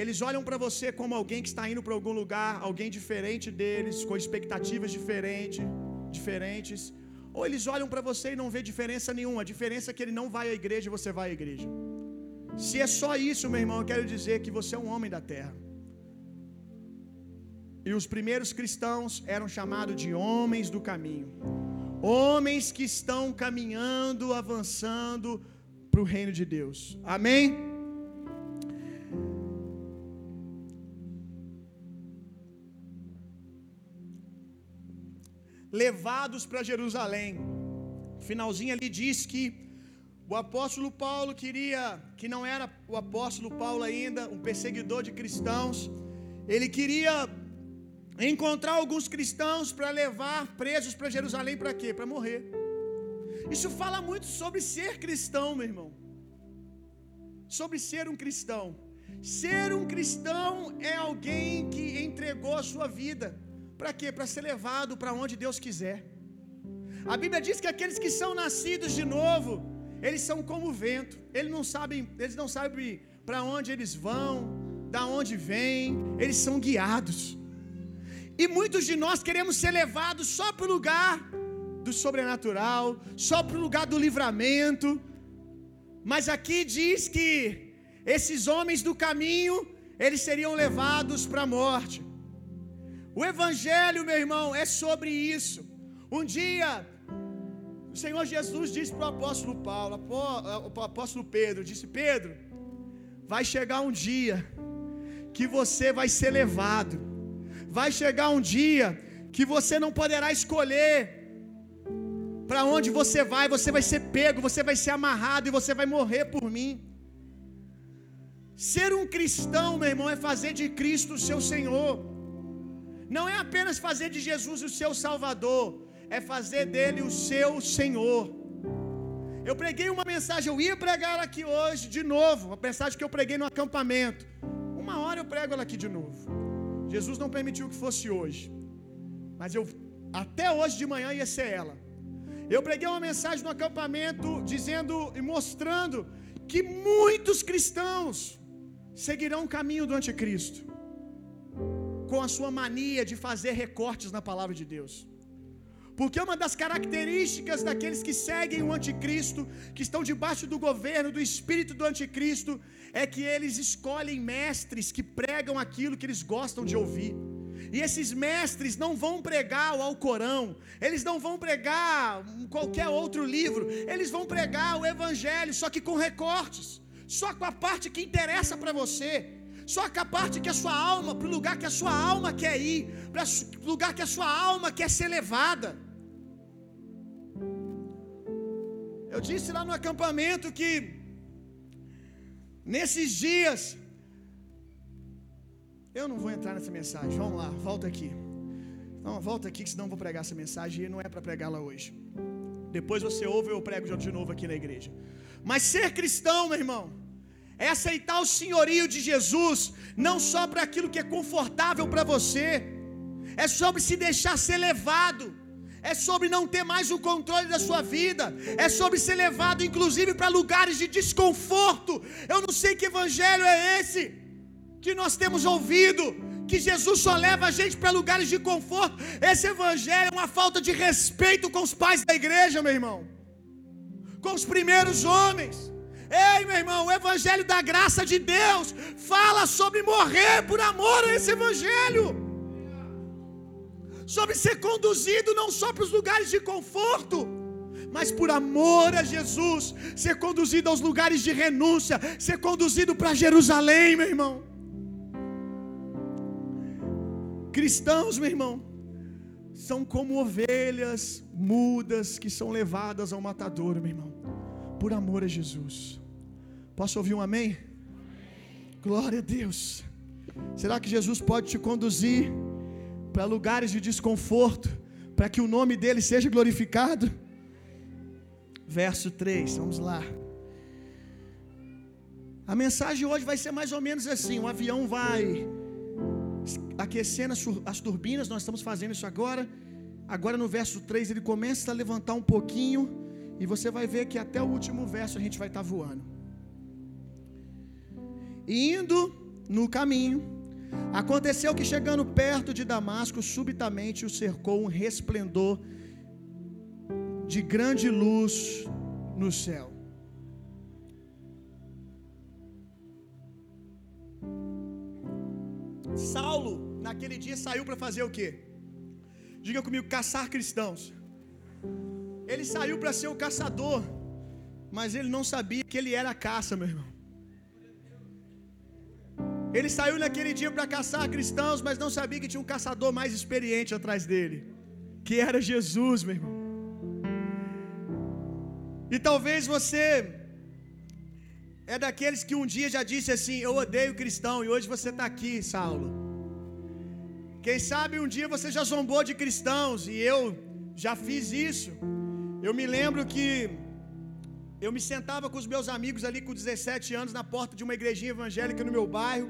eles 0.02 0.20
olham 0.28 0.44
para 0.48 0.58
você 0.66 0.88
como 1.00 1.14
alguém 1.20 1.42
que 1.44 1.52
está 1.54 1.64
indo 1.72 1.84
para 1.86 1.96
algum 1.98 2.14
lugar, 2.22 2.52
alguém 2.70 2.90
diferente 3.00 3.48
deles, 3.62 3.98
com 4.10 4.16
expectativas 4.24 4.92
diferentes, 4.98 5.66
diferentes, 6.18 6.82
ou 7.36 7.44
eles 7.48 7.66
olham 7.76 7.88
para 7.94 8.02
você 8.10 8.28
e 8.34 8.40
não 8.42 8.50
vê 8.56 8.62
diferença 8.72 9.14
nenhuma. 9.20 9.42
A 9.42 9.50
diferença 9.54 9.90
é 9.90 9.94
que 9.96 10.04
ele 10.06 10.16
não 10.20 10.28
vai 10.36 10.46
à 10.50 10.56
igreja 10.62 10.88
e 10.88 10.96
você 10.98 11.12
vai 11.20 11.28
à 11.30 11.34
igreja. 11.40 11.68
Se 12.66 12.80
é 12.86 12.88
só 13.02 13.12
isso, 13.32 13.50
meu 13.54 13.62
irmão, 13.66 13.80
eu 13.82 13.88
quero 13.92 14.06
dizer 14.16 14.36
que 14.46 14.52
você 14.60 14.76
é 14.76 14.82
um 14.86 14.90
homem 14.96 15.10
da 15.16 15.22
terra. 15.34 15.54
E 17.86 17.94
os 17.94 18.08
primeiros 18.08 18.54
cristãos 18.54 19.24
eram 19.26 19.48
chamados 19.48 19.96
de 19.96 20.14
homens 20.14 20.70
do 20.70 20.80
caminho. 20.80 21.30
Homens 22.02 22.72
que 22.72 22.84
estão 22.84 23.32
caminhando, 23.32 24.34
avançando 24.34 25.42
para 25.92 26.02
o 26.02 26.04
reino 26.04 26.32
de 26.32 26.46
Deus. 26.46 26.98
Amém? 27.04 27.74
levados 35.82 36.46
para 36.50 36.68
Jerusalém. 36.72 37.30
Finalzinho 38.30 38.74
ali 38.76 38.88
diz 39.02 39.26
que 39.32 39.44
o 40.32 40.36
apóstolo 40.44 40.90
Paulo 41.06 41.34
queria, 41.44 41.84
que 42.20 42.28
não 42.34 42.46
era 42.56 42.66
o 42.88 42.96
apóstolo 42.96 43.50
Paulo 43.64 43.84
ainda, 43.84 44.22
um 44.36 44.40
perseguidor 44.50 45.02
de 45.08 45.12
cristãos, 45.20 45.78
ele 46.48 46.70
queria 46.78 47.14
encontrar 48.20 48.74
alguns 48.74 49.08
cristãos 49.08 49.72
para 49.72 49.90
levar 49.90 50.56
presos 50.56 50.94
para 50.94 51.10
Jerusalém 51.10 51.58
para 51.58 51.74
quê? 51.74 51.94
Para 51.94 52.06
morrer. 52.06 52.42
Isso 53.50 53.70
fala 53.70 54.02
muito 54.02 54.26
sobre 54.26 54.62
ser 54.62 55.00
cristão, 55.00 55.56
meu 55.56 55.68
irmão. 55.72 55.92
Sobre 57.48 57.78
ser 57.80 58.08
um 58.08 58.16
cristão. 58.16 58.76
Ser 59.22 59.74
um 59.74 59.86
cristão 59.86 60.78
é 60.80 60.96
alguém 60.96 61.70
que 61.70 62.04
entregou 62.04 62.56
a 62.56 62.64
sua 62.64 62.88
vida. 62.88 63.28
Para 63.78 63.92
quê? 63.94 64.12
Para 64.12 64.28
ser 64.28 64.42
levado 64.42 64.96
para 64.96 65.14
onde 65.14 65.36
Deus 65.36 65.60
quiser. 65.60 65.98
A 67.06 67.18
Bíblia 67.18 67.42
diz 67.42 67.60
que 67.60 67.68
aqueles 67.68 68.00
que 68.00 68.10
são 68.10 68.34
nascidos 68.34 68.94
de 68.94 69.04
novo, 69.04 69.54
eles 70.02 70.22
são 70.22 70.42
como 70.42 70.70
o 70.70 70.74
vento. 70.74 71.18
Eles 71.34 71.52
não 71.52 71.64
sabem, 71.64 72.10
eles 72.18 72.36
não 72.36 72.48
sabem 72.48 73.02
para 73.26 73.44
onde 73.44 73.72
eles 73.72 73.94
vão, 73.94 74.34
da 74.90 75.06
onde 75.06 75.36
vêm, 75.36 75.98
eles 76.20 76.38
são 76.38 76.60
guiados. 76.60 77.38
E 78.42 78.48
muitos 78.58 78.86
de 78.90 78.96
nós 78.96 79.22
queremos 79.28 79.56
ser 79.64 79.72
levados 79.72 80.28
só 80.38 80.52
para 80.52 80.68
o 80.68 80.74
lugar 80.76 81.16
do 81.86 81.94
sobrenatural, 82.04 82.86
só 83.30 83.40
para 83.44 83.58
o 83.58 83.64
lugar 83.66 83.86
do 83.92 84.00
livramento. 84.06 84.90
Mas 86.12 86.28
aqui 86.36 86.60
diz 86.78 87.08
que 87.16 87.28
esses 88.16 88.48
homens 88.54 88.82
do 88.88 88.94
caminho, 89.06 89.56
eles 90.06 90.22
seriam 90.30 90.54
levados 90.64 91.22
para 91.32 91.44
a 91.44 91.52
morte. 91.60 92.00
O 93.20 93.24
evangelho, 93.34 94.06
meu 94.10 94.18
irmão, 94.24 94.48
é 94.62 94.66
sobre 94.82 95.12
isso. 95.38 95.62
Um 96.18 96.24
dia, 96.38 96.70
o 97.94 97.98
Senhor 98.04 98.26
Jesus 98.34 98.68
disse 98.78 98.92
para 98.96 99.08
o 99.08 99.14
apóstolo 99.16 99.56
Paulo, 99.70 99.96
o 100.78 100.82
apóstolo 100.92 101.24
Pedro, 101.38 101.68
disse: 101.72 101.86
Pedro, 102.02 102.32
vai 103.34 103.44
chegar 103.54 103.82
um 103.88 103.94
dia 104.08 104.38
que 105.36 105.46
você 105.58 105.88
vai 106.00 106.08
ser 106.20 106.32
levado. 106.42 107.13
Vai 107.78 107.90
chegar 108.00 108.30
um 108.38 108.42
dia 108.56 108.88
que 109.36 109.46
você 109.54 109.76
não 109.84 109.92
poderá 110.00 110.30
escolher 110.38 110.96
para 112.50 112.62
onde 112.76 112.90
você 113.00 113.22
vai, 113.34 113.46
você 113.56 113.70
vai 113.76 113.84
ser 113.90 114.02
pego, 114.16 114.46
você 114.48 114.62
vai 114.70 114.76
ser 114.84 114.92
amarrado 114.98 115.48
e 115.48 115.56
você 115.58 115.74
vai 115.80 115.88
morrer 115.96 116.26
por 116.34 116.46
mim. 116.58 116.72
Ser 118.74 118.90
um 119.00 119.06
cristão, 119.16 119.70
meu 119.82 119.90
irmão, 119.94 120.10
é 120.16 120.18
fazer 120.28 120.52
de 120.60 120.68
Cristo 120.80 121.14
o 121.16 121.24
seu 121.28 121.40
Senhor. 121.52 121.94
Não 123.18 123.26
é 123.34 123.38
apenas 123.46 123.80
fazer 123.88 124.10
de 124.16 124.20
Jesus 124.30 124.62
o 124.68 124.72
seu 124.80 124.92
Salvador, 125.06 125.68
é 126.18 126.22
fazer 126.34 126.66
dele 126.76 127.02
o 127.10 127.12
seu 127.30 127.50
Senhor. 127.78 128.24
Eu 129.50 129.56
preguei 129.64 129.90
uma 129.96 130.06
mensagem, 130.14 130.48
eu 130.54 130.62
ia 130.68 130.78
pregar 130.86 131.12
ela 131.16 131.26
aqui 131.30 131.44
hoje 131.58 131.88
de 131.98 132.04
novo, 132.16 132.54
a 132.54 132.60
mensagem 132.70 132.98
que 133.00 133.08
eu 133.08 133.14
preguei 133.18 133.38
no 133.42 133.50
acampamento. 133.52 134.26
Uma 134.84 134.98
hora 135.04 135.20
eu 135.22 135.28
prego 135.36 135.54
ela 135.56 135.64
aqui 135.68 135.78
de 135.86 135.90
novo. 135.98 136.43
Jesus 136.96 137.18
não 137.22 137.30
permitiu 137.38 137.68
que 137.72 137.78
fosse 137.84 138.06
hoje, 138.18 138.44
mas 139.42 139.54
eu 139.58 139.64
até 140.24 140.48
hoje 140.58 140.76
de 140.82 140.88
manhã 140.94 141.10
ia 141.20 141.28
ser 141.36 141.48
ela. 141.62 141.76
Eu 142.56 142.62
preguei 142.68 142.88
uma 142.94 143.04
mensagem 143.10 143.44
no 143.46 143.54
acampamento 143.56 144.30
dizendo 144.54 144.96
e 145.20 145.22
mostrando 145.32 146.00
que 146.52 146.62
muitos 146.90 147.40
cristãos 147.50 148.18
seguirão 149.08 149.42
o 149.46 149.52
caminho 149.58 149.86
do 149.90 149.96
anticristo 150.00 150.62
com 152.10 152.20
a 152.26 152.30
sua 152.36 152.52
mania 152.62 153.04
de 153.12 153.16
fazer 153.28 153.54
recortes 153.64 154.12
na 154.16 154.22
palavra 154.30 154.56
de 154.60 154.66
Deus. 154.76 154.94
Porque 155.96 156.20
uma 156.20 156.36
das 156.36 156.56
características 156.56 157.62
daqueles 157.68 158.02
que 158.02 158.14
seguem 158.14 158.64
o 158.64 158.74
anticristo, 158.74 159.48
que 159.76 159.84
estão 159.84 160.02
debaixo 160.04 160.48
do 160.48 160.58
governo 160.58 161.12
do 161.12 161.22
espírito 161.22 161.74
do 161.74 161.86
anticristo, 161.86 162.60
é 162.92 163.06
que 163.06 163.22
eles 163.22 163.58
escolhem 163.58 164.20
mestres 164.20 164.92
que 164.92 165.04
pregam 165.04 165.58
aquilo 165.58 165.98
que 165.98 166.06
eles 166.06 166.24
gostam 166.24 166.66
de 166.66 166.76
ouvir. 166.76 167.14
E 167.72 167.80
esses 167.80 168.12
mestres 168.12 168.76
não 168.76 168.96
vão 168.96 169.22
pregar 169.22 169.76
o 169.78 169.82
Alcorão, 169.82 170.56
eles 170.82 171.04
não 171.04 171.20
vão 171.20 171.38
pregar 171.38 172.24
qualquer 172.50 172.88
outro 172.88 173.24
livro, 173.26 173.70
eles 173.94 174.10
vão 174.10 174.26
pregar 174.26 174.80
o 174.80 174.86
Evangelho, 174.86 175.54
só 175.54 175.70
que 175.70 175.82
com 175.82 175.96
recortes, 175.96 176.82
só 177.08 177.34
com 177.34 177.46
a 177.46 177.52
parte 177.52 177.90
que 177.90 178.02
interessa 178.02 178.58
para 178.58 178.74
você. 178.74 179.12
Só 179.66 179.88
que 179.88 180.00
a 180.00 180.06
parte 180.06 180.42
que 180.42 180.50
a 180.50 180.54
sua 180.54 180.76
alma, 180.76 181.16
para 181.16 181.28
o 181.28 181.32
lugar 181.32 181.58
que 181.58 181.66
a 181.66 181.70
sua 181.70 181.94
alma 182.12 182.34
quer 182.34 182.60
ir, 182.60 182.82
para 183.14 183.24
o 183.24 183.66
lugar 183.66 183.94
que 183.94 184.02
a 184.02 184.06
sua 184.06 184.30
alma 184.30 184.72
quer 184.72 184.90
ser 184.90 185.08
levada. 185.08 185.83
Eu 189.14 189.22
disse 189.30 189.50
lá 189.56 189.62
no 189.68 189.74
acampamento 189.80 190.48
que 190.60 190.70
nesses 192.76 193.10
dias 193.24 193.62
eu 196.00 196.06
não 196.12 196.18
vou 196.24 196.32
entrar 196.36 196.54
nessa 196.56 196.72
mensagem. 196.80 197.16
Vamos 197.24 197.38
lá, 197.42 197.50
volta 197.68 197.86
aqui. 197.92 198.10
Não, 199.06 199.16
volta 199.30 199.46
aqui, 199.50 199.62
que 199.66 199.72
senão 199.74 199.86
eu 199.86 199.94
vou 199.94 200.02
pregar 200.06 200.22
essa 200.26 200.38
mensagem 200.44 200.86
e 200.86 200.92
não 200.94 201.02
é 201.06 201.10
para 201.14 201.22
pregá-la 201.28 201.60
hoje. 201.68 201.88
Depois 202.78 203.02
você 203.08 203.24
ouve 203.36 203.50
eu 203.56 203.62
prego 203.70 203.98
de 204.06 204.12
novo 204.18 204.32
aqui 204.36 204.48
na 204.52 204.58
igreja. 204.62 204.92
Mas 205.50 205.62
ser 205.74 205.88
cristão, 206.00 206.42
meu 206.50 206.60
irmão, 206.64 206.84
é 207.66 207.70
aceitar 207.76 208.20
o 208.24 208.30
senhorio 208.40 208.86
de 208.94 209.00
Jesus, 209.10 209.60
não 210.08 210.18
só 210.32 210.44
para 210.52 210.64
aquilo 210.68 210.92
que 210.94 211.02
é 211.04 211.12
confortável 211.16 211.86
para 211.94 212.04
você, 212.14 212.48
é 213.44 213.48
sobre 213.60 213.80
se 213.88 213.96
deixar 214.08 214.36
ser 214.48 214.58
levado, 214.70 215.26
é 215.84 215.94
sobre 215.94 216.28
não 216.36 216.48
ter 216.48 216.64
mais 216.64 216.90
o 216.96 216.98
controle 216.98 217.48
da 217.54 217.60
sua 217.60 217.82
vida, 217.82 218.26
é 218.66 218.68
sobre 218.70 218.98
ser 219.06 219.16
levado 219.16 219.64
inclusive 219.70 220.14
para 220.14 220.30
lugares 220.40 220.78
de 220.82 220.88
desconforto. 220.88 222.02
Eu 222.34 222.42
não 222.42 222.54
sei 222.62 222.76
que 222.76 222.86
evangelho 222.86 223.44
é 223.44 223.80
esse 223.80 224.04
que 224.82 224.96
nós 225.02 225.16
temos 225.16 225.44
ouvido, 225.46 226.06
que 226.48 226.58
Jesus 226.60 227.00
só 227.00 227.16
leva 227.16 227.46
a 227.48 227.52
gente 227.52 227.76
para 227.78 227.92
lugares 227.92 228.30
de 228.30 228.40
conforto. 228.40 228.96
Esse 229.32 229.48
evangelho 229.48 230.10
é 230.12 230.16
uma 230.20 230.28
falta 230.40 230.60
de 230.62 230.72
respeito 230.72 231.50
com 231.50 231.62
os 231.68 231.74
pais 231.74 232.04
da 232.06 232.16
igreja, 232.16 232.62
meu 232.62 232.74
irmão, 232.80 232.98
com 234.22 234.34
os 234.34 234.46
primeiros 234.46 235.04
homens. 235.04 235.72
Ei, 236.10 236.46
meu 236.46 236.58
irmão, 236.64 236.86
o 236.86 236.92
evangelho 236.92 237.44
da 237.44 237.62
graça 237.62 238.06
de 238.06 238.20
Deus 238.20 238.74
fala 238.98 239.46
sobre 239.48 239.82
morrer 239.84 240.44
por 240.44 240.62
amor 240.62 241.02
a 241.06 241.14
esse 241.16 241.32
evangelho. 241.32 242.33
Sobre 244.16 244.36
ser 244.44 244.56
conduzido 244.68 245.30
não 245.40 245.50
só 245.60 245.68
para 245.74 245.86
os 245.86 245.94
lugares 245.98 246.28
de 246.34 246.40
conforto, 246.50 247.20
mas 247.96 248.10
por 248.20 248.30
amor 248.42 248.90
a 249.02 249.04
Jesus, 249.14 249.74
ser 250.04 250.16
conduzido 250.26 250.68
aos 250.72 250.82
lugares 250.88 251.22
de 251.28 251.32
renúncia, 251.44 251.98
ser 252.28 252.38
conduzido 252.48 252.94
para 253.00 253.20
Jerusalém, 253.24 253.96
meu 254.00 254.10
irmão. 254.14 254.34
Cristãos, 257.58 258.20
meu 258.22 258.30
irmão, 258.36 258.54
são 259.68 259.80
como 259.96 260.22
ovelhas 260.26 261.04
mudas 261.34 262.20
que 262.22 262.30
são 262.38 262.50
levadas 262.60 263.12
ao 263.14 263.22
matadouro, 263.28 263.82
meu 263.82 263.92
irmão, 263.96 264.12
por 264.80 264.94
amor 265.02 265.24
a 265.24 265.32
Jesus. 265.40 265.76
Posso 266.76 266.98
ouvir 267.02 267.16
um 267.16 267.22
amém? 267.30 267.58
Glória 268.88 269.20
a 269.24 269.28
Deus. 269.40 269.84
Será 270.56 270.80
que 270.80 270.90
Jesus 270.98 271.20
pode 271.32 271.48
te 271.54 271.60
conduzir 271.70 272.32
para 273.14 273.26
lugares 273.26 273.72
de 273.76 273.80
desconforto, 273.90 274.70
para 275.18 275.30
que 275.30 275.42
o 275.46 275.48
nome 275.48 275.76
dele 275.84 276.02
seja 276.02 276.30
glorificado? 276.36 277.06
Verso 278.68 279.10
3, 279.12 279.58
vamos 279.58 279.80
lá. 279.88 280.02
A 282.46 282.56
mensagem 282.56 283.06
hoje 283.12 283.24
vai 283.32 283.38
ser 283.44 283.52
mais 283.60 283.72
ou 283.72 283.82
menos 283.88 284.06
assim: 284.16 284.38
o 284.40 284.48
avião 284.48 284.80
vai 284.88 285.48
aquecendo 286.78 287.34
as 287.66 287.80
turbinas, 287.80 288.28
nós 288.28 288.42
estamos 288.42 288.62
fazendo 288.62 288.92
isso 288.92 289.06
agora. 289.06 289.48
Agora 290.16 290.38
no 290.38 290.48
verso 290.48 290.82
3 290.82 291.12
ele 291.12 291.22
começa 291.22 291.72
a 291.72 291.74
levantar 291.74 292.14
um 292.14 292.26
pouquinho, 292.34 292.82
e 293.40 293.46
você 293.46 293.70
vai 293.72 293.86
ver 293.88 294.06
que 294.08 294.18
até 294.18 294.42
o 294.42 294.50
último 294.58 294.86
verso 294.86 295.18
a 295.18 295.22
gente 295.22 295.40
vai 295.40 295.48
estar 295.48 295.62
voando. 295.62 296.04
E 298.48 298.74
indo 298.74 299.00
no 299.48 299.70
caminho, 299.70 300.43
aconteceu 301.02 301.52
que 301.58 301.66
chegando 301.74 302.06
perto 302.06 302.54
de 302.54 302.64
Damasco, 302.74 303.22
subitamente 303.22 304.06
o 304.06 304.10
cercou 304.10 304.58
um 304.64 304.70
resplendor 304.82 305.60
de 307.34 307.42
grande 307.54 307.90
luz 307.90 308.66
no 309.24 309.32
céu. 309.32 309.68
Saulo, 315.96 316.54
naquele 316.88 317.18
dia, 317.18 317.38
saiu 317.46 317.64
para 317.66 317.76
fazer 317.76 318.04
o 318.04 318.10
quê? 318.18 318.28
Diga 319.42 319.62
comigo, 319.62 319.88
caçar 319.88 320.30
cristãos. 320.30 320.94
Ele 322.28 322.46
saiu 322.46 322.78
para 322.82 322.94
ser 322.94 323.08
o 323.08 323.20
caçador, 323.24 323.84
mas 324.72 324.96
ele 324.96 325.10
não 325.10 325.24
sabia 325.24 325.64
que 325.64 325.78
ele 325.78 325.94
era 325.94 326.12
a 326.12 326.20
caça, 326.28 326.56
meu 326.56 326.68
irmão. 326.68 326.93
Ele 329.58 329.70
saiu 329.78 329.98
naquele 330.04 330.32
dia 330.40 330.52
para 330.56 330.66
caçar 330.76 331.04
cristãos, 331.16 331.60
mas 331.68 331.78
não 331.84 331.90
sabia 331.98 332.20
que 332.22 332.32
tinha 332.32 332.44
um 332.46 332.52
caçador 332.54 332.92
mais 333.00 333.12
experiente 333.20 333.72
atrás 333.78 334.04
dele, 334.12 334.38
que 335.08 335.16
era 335.28 335.40
Jesus, 335.52 336.04
meu 336.08 336.16
irmão. 336.18 336.34
E 338.94 339.00
talvez 339.08 339.42
você 339.56 339.86
é 341.74 341.78
daqueles 341.86 342.24
que 342.28 342.36
um 342.42 342.48
dia 342.56 342.70
já 342.76 342.84
disse 342.94 343.12
assim: 343.18 343.38
Eu 343.48 343.54
odeio 343.64 344.00
cristão, 344.02 344.38
e 344.46 344.50
hoje 344.54 344.68
você 344.76 344.90
está 344.94 345.06
aqui, 345.12 345.34
Saulo. 345.54 345.90
Quem 347.46 347.60
sabe 347.72 348.02
um 348.04 348.10
dia 348.16 348.28
você 348.36 348.50
já 348.58 348.64
zombou 348.74 349.02
de 349.10 349.14
cristãos, 349.22 349.88
e 349.94 349.98
eu 350.14 350.22
já 350.86 350.94
fiz 351.06 351.32
isso. 351.50 351.72
Eu 352.48 352.54
me 352.60 352.66
lembro 352.78 353.02
que 353.14 353.26
eu 354.66 354.72
me 354.76 354.82
sentava 354.92 355.30
com 355.32 355.38
os 355.42 355.48
meus 355.54 355.68
amigos 355.76 356.04
ali 356.10 356.20
com 356.26 356.34
17 356.34 356.96
anos 357.00 357.14
na 357.18 357.24
porta 357.24 357.54
de 357.58 357.64
uma 357.66 357.74
igrejinha 357.78 358.12
evangélica 358.18 358.64
no 358.68 358.72
meu 358.78 358.86
bairro, 358.98 359.30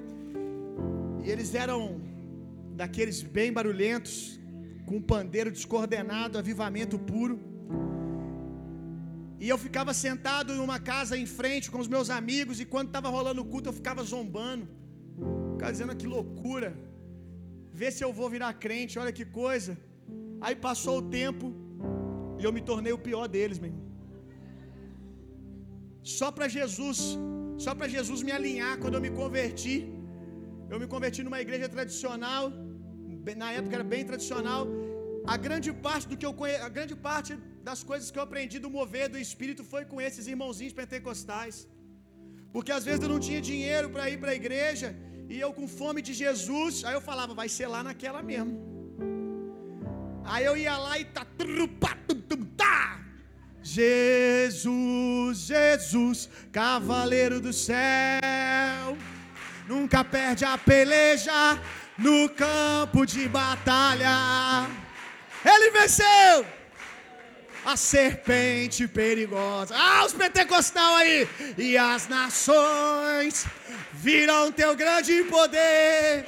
e 1.24 1.30
eles 1.34 1.56
eram 1.64 1.80
daqueles 2.82 3.22
bem 3.38 3.52
barulhentos, 3.58 4.40
com 4.88 5.02
pandeiro 5.02 5.52
descoordenado, 5.52 6.38
avivamento 6.38 6.98
puro. 7.12 7.36
E 9.40 9.48
eu 9.54 9.58
ficava 9.58 9.94
sentado 9.94 10.54
em 10.54 10.60
uma 10.68 10.80
casa 10.80 11.18
em 11.18 11.26
frente 11.26 11.72
com 11.72 11.80
os 11.84 11.88
meus 11.96 12.10
amigos, 12.10 12.60
e 12.60 12.66
quando 12.74 12.88
estava 12.88 13.10
rolando 13.10 13.42
o 13.42 13.46
culto, 13.46 13.70
eu 13.70 13.74
ficava 13.74 14.04
zombando. 14.04 14.68
Ficava 15.54 15.72
dizendo 15.72 15.96
que 15.96 16.08
loucura. 16.16 16.70
Vê 17.80 17.90
se 17.92 18.04
eu 18.04 18.12
vou 18.20 18.30
virar 18.30 18.54
crente, 18.66 19.00
olha 19.00 19.12
que 19.12 19.26
coisa. 19.26 19.78
Aí 20.42 20.56
passou 20.56 20.98
o 21.00 21.08
tempo 21.20 21.54
e 22.40 22.44
eu 22.44 22.54
me 22.58 22.62
tornei 22.62 22.94
o 22.94 23.04
pior 23.08 23.28
deles, 23.28 23.60
meu 23.60 23.72
irmão. 23.72 23.93
Só 26.04 26.30
para 26.36 26.48
Jesus, 26.56 27.00
só 27.66 27.74
para 27.74 27.88
Jesus 27.96 28.22
me 28.28 28.32
alinhar 28.38 28.78
quando 28.82 28.96
eu 28.98 29.04
me 29.08 29.12
converti. 29.22 29.76
Eu 30.72 30.80
me 30.82 30.88
converti 30.94 31.22
numa 31.28 31.40
igreja 31.46 31.68
tradicional, 31.76 32.52
na 33.44 33.52
época 33.60 33.76
era 33.80 33.88
bem 33.96 34.04
tradicional. 34.10 34.68
A 35.34 35.38
grande 35.46 35.72
parte 35.86 36.08
do 36.12 36.18
que 36.18 36.28
eu 36.30 36.34
conhe... 36.34 36.56
a 36.70 36.70
grande 36.78 36.96
parte 37.08 37.34
das 37.70 37.82
coisas 37.90 38.12
que 38.12 38.20
eu 38.20 38.26
aprendi 38.28 38.58
do 38.66 38.70
mover 38.78 39.08
do 39.14 39.20
espírito 39.26 39.64
foi 39.74 39.84
com 39.92 40.02
esses 40.08 40.28
irmãozinhos 40.34 40.74
pentecostais. 40.82 41.68
Porque 42.54 42.72
às 42.78 42.84
vezes 42.88 43.02
eu 43.06 43.12
não 43.14 43.22
tinha 43.28 43.42
dinheiro 43.52 43.90
para 43.94 44.10
ir 44.10 44.18
para 44.24 44.32
a 44.32 44.40
igreja 44.42 44.90
e 45.34 45.40
eu 45.46 45.52
com 45.60 45.68
fome 45.80 46.02
de 46.08 46.14
Jesus, 46.24 46.84
aí 46.86 46.94
eu 46.94 47.04
falava, 47.10 47.34
vai 47.42 47.50
ser 47.58 47.68
lá 47.76 47.82
naquela 47.90 48.22
mesmo. 48.32 48.54
Aí 50.26 50.44
eu 50.50 50.56
ia 50.58 50.78
lá 50.86 51.00
e 51.00 51.06
tá 51.06 51.26
tá 52.58 53.03
Jesus, 53.64 55.38
Jesus, 55.38 56.30
cavaleiro 56.52 57.40
do 57.40 57.54
céu, 57.54 58.98
nunca 59.68 60.04
perde 60.04 60.44
a 60.44 60.58
peleja 60.58 61.58
no 61.98 62.28
campo 62.30 63.06
de 63.06 63.28
batalha. 63.30 64.68
Ele 65.46 65.72
venceu 65.72 66.46
a 67.66 67.78
serpente 67.78 68.88
perigosa. 68.88 69.74
Ah, 69.78 70.06
os 70.06 70.14
pentecostal 70.14 70.96
aí! 70.96 71.28
E 71.58 71.78
as 71.78 72.10
nações 72.10 73.46
viram 73.94 74.52
teu 74.52 74.76
grande 74.76 75.24
poder. 75.24 76.28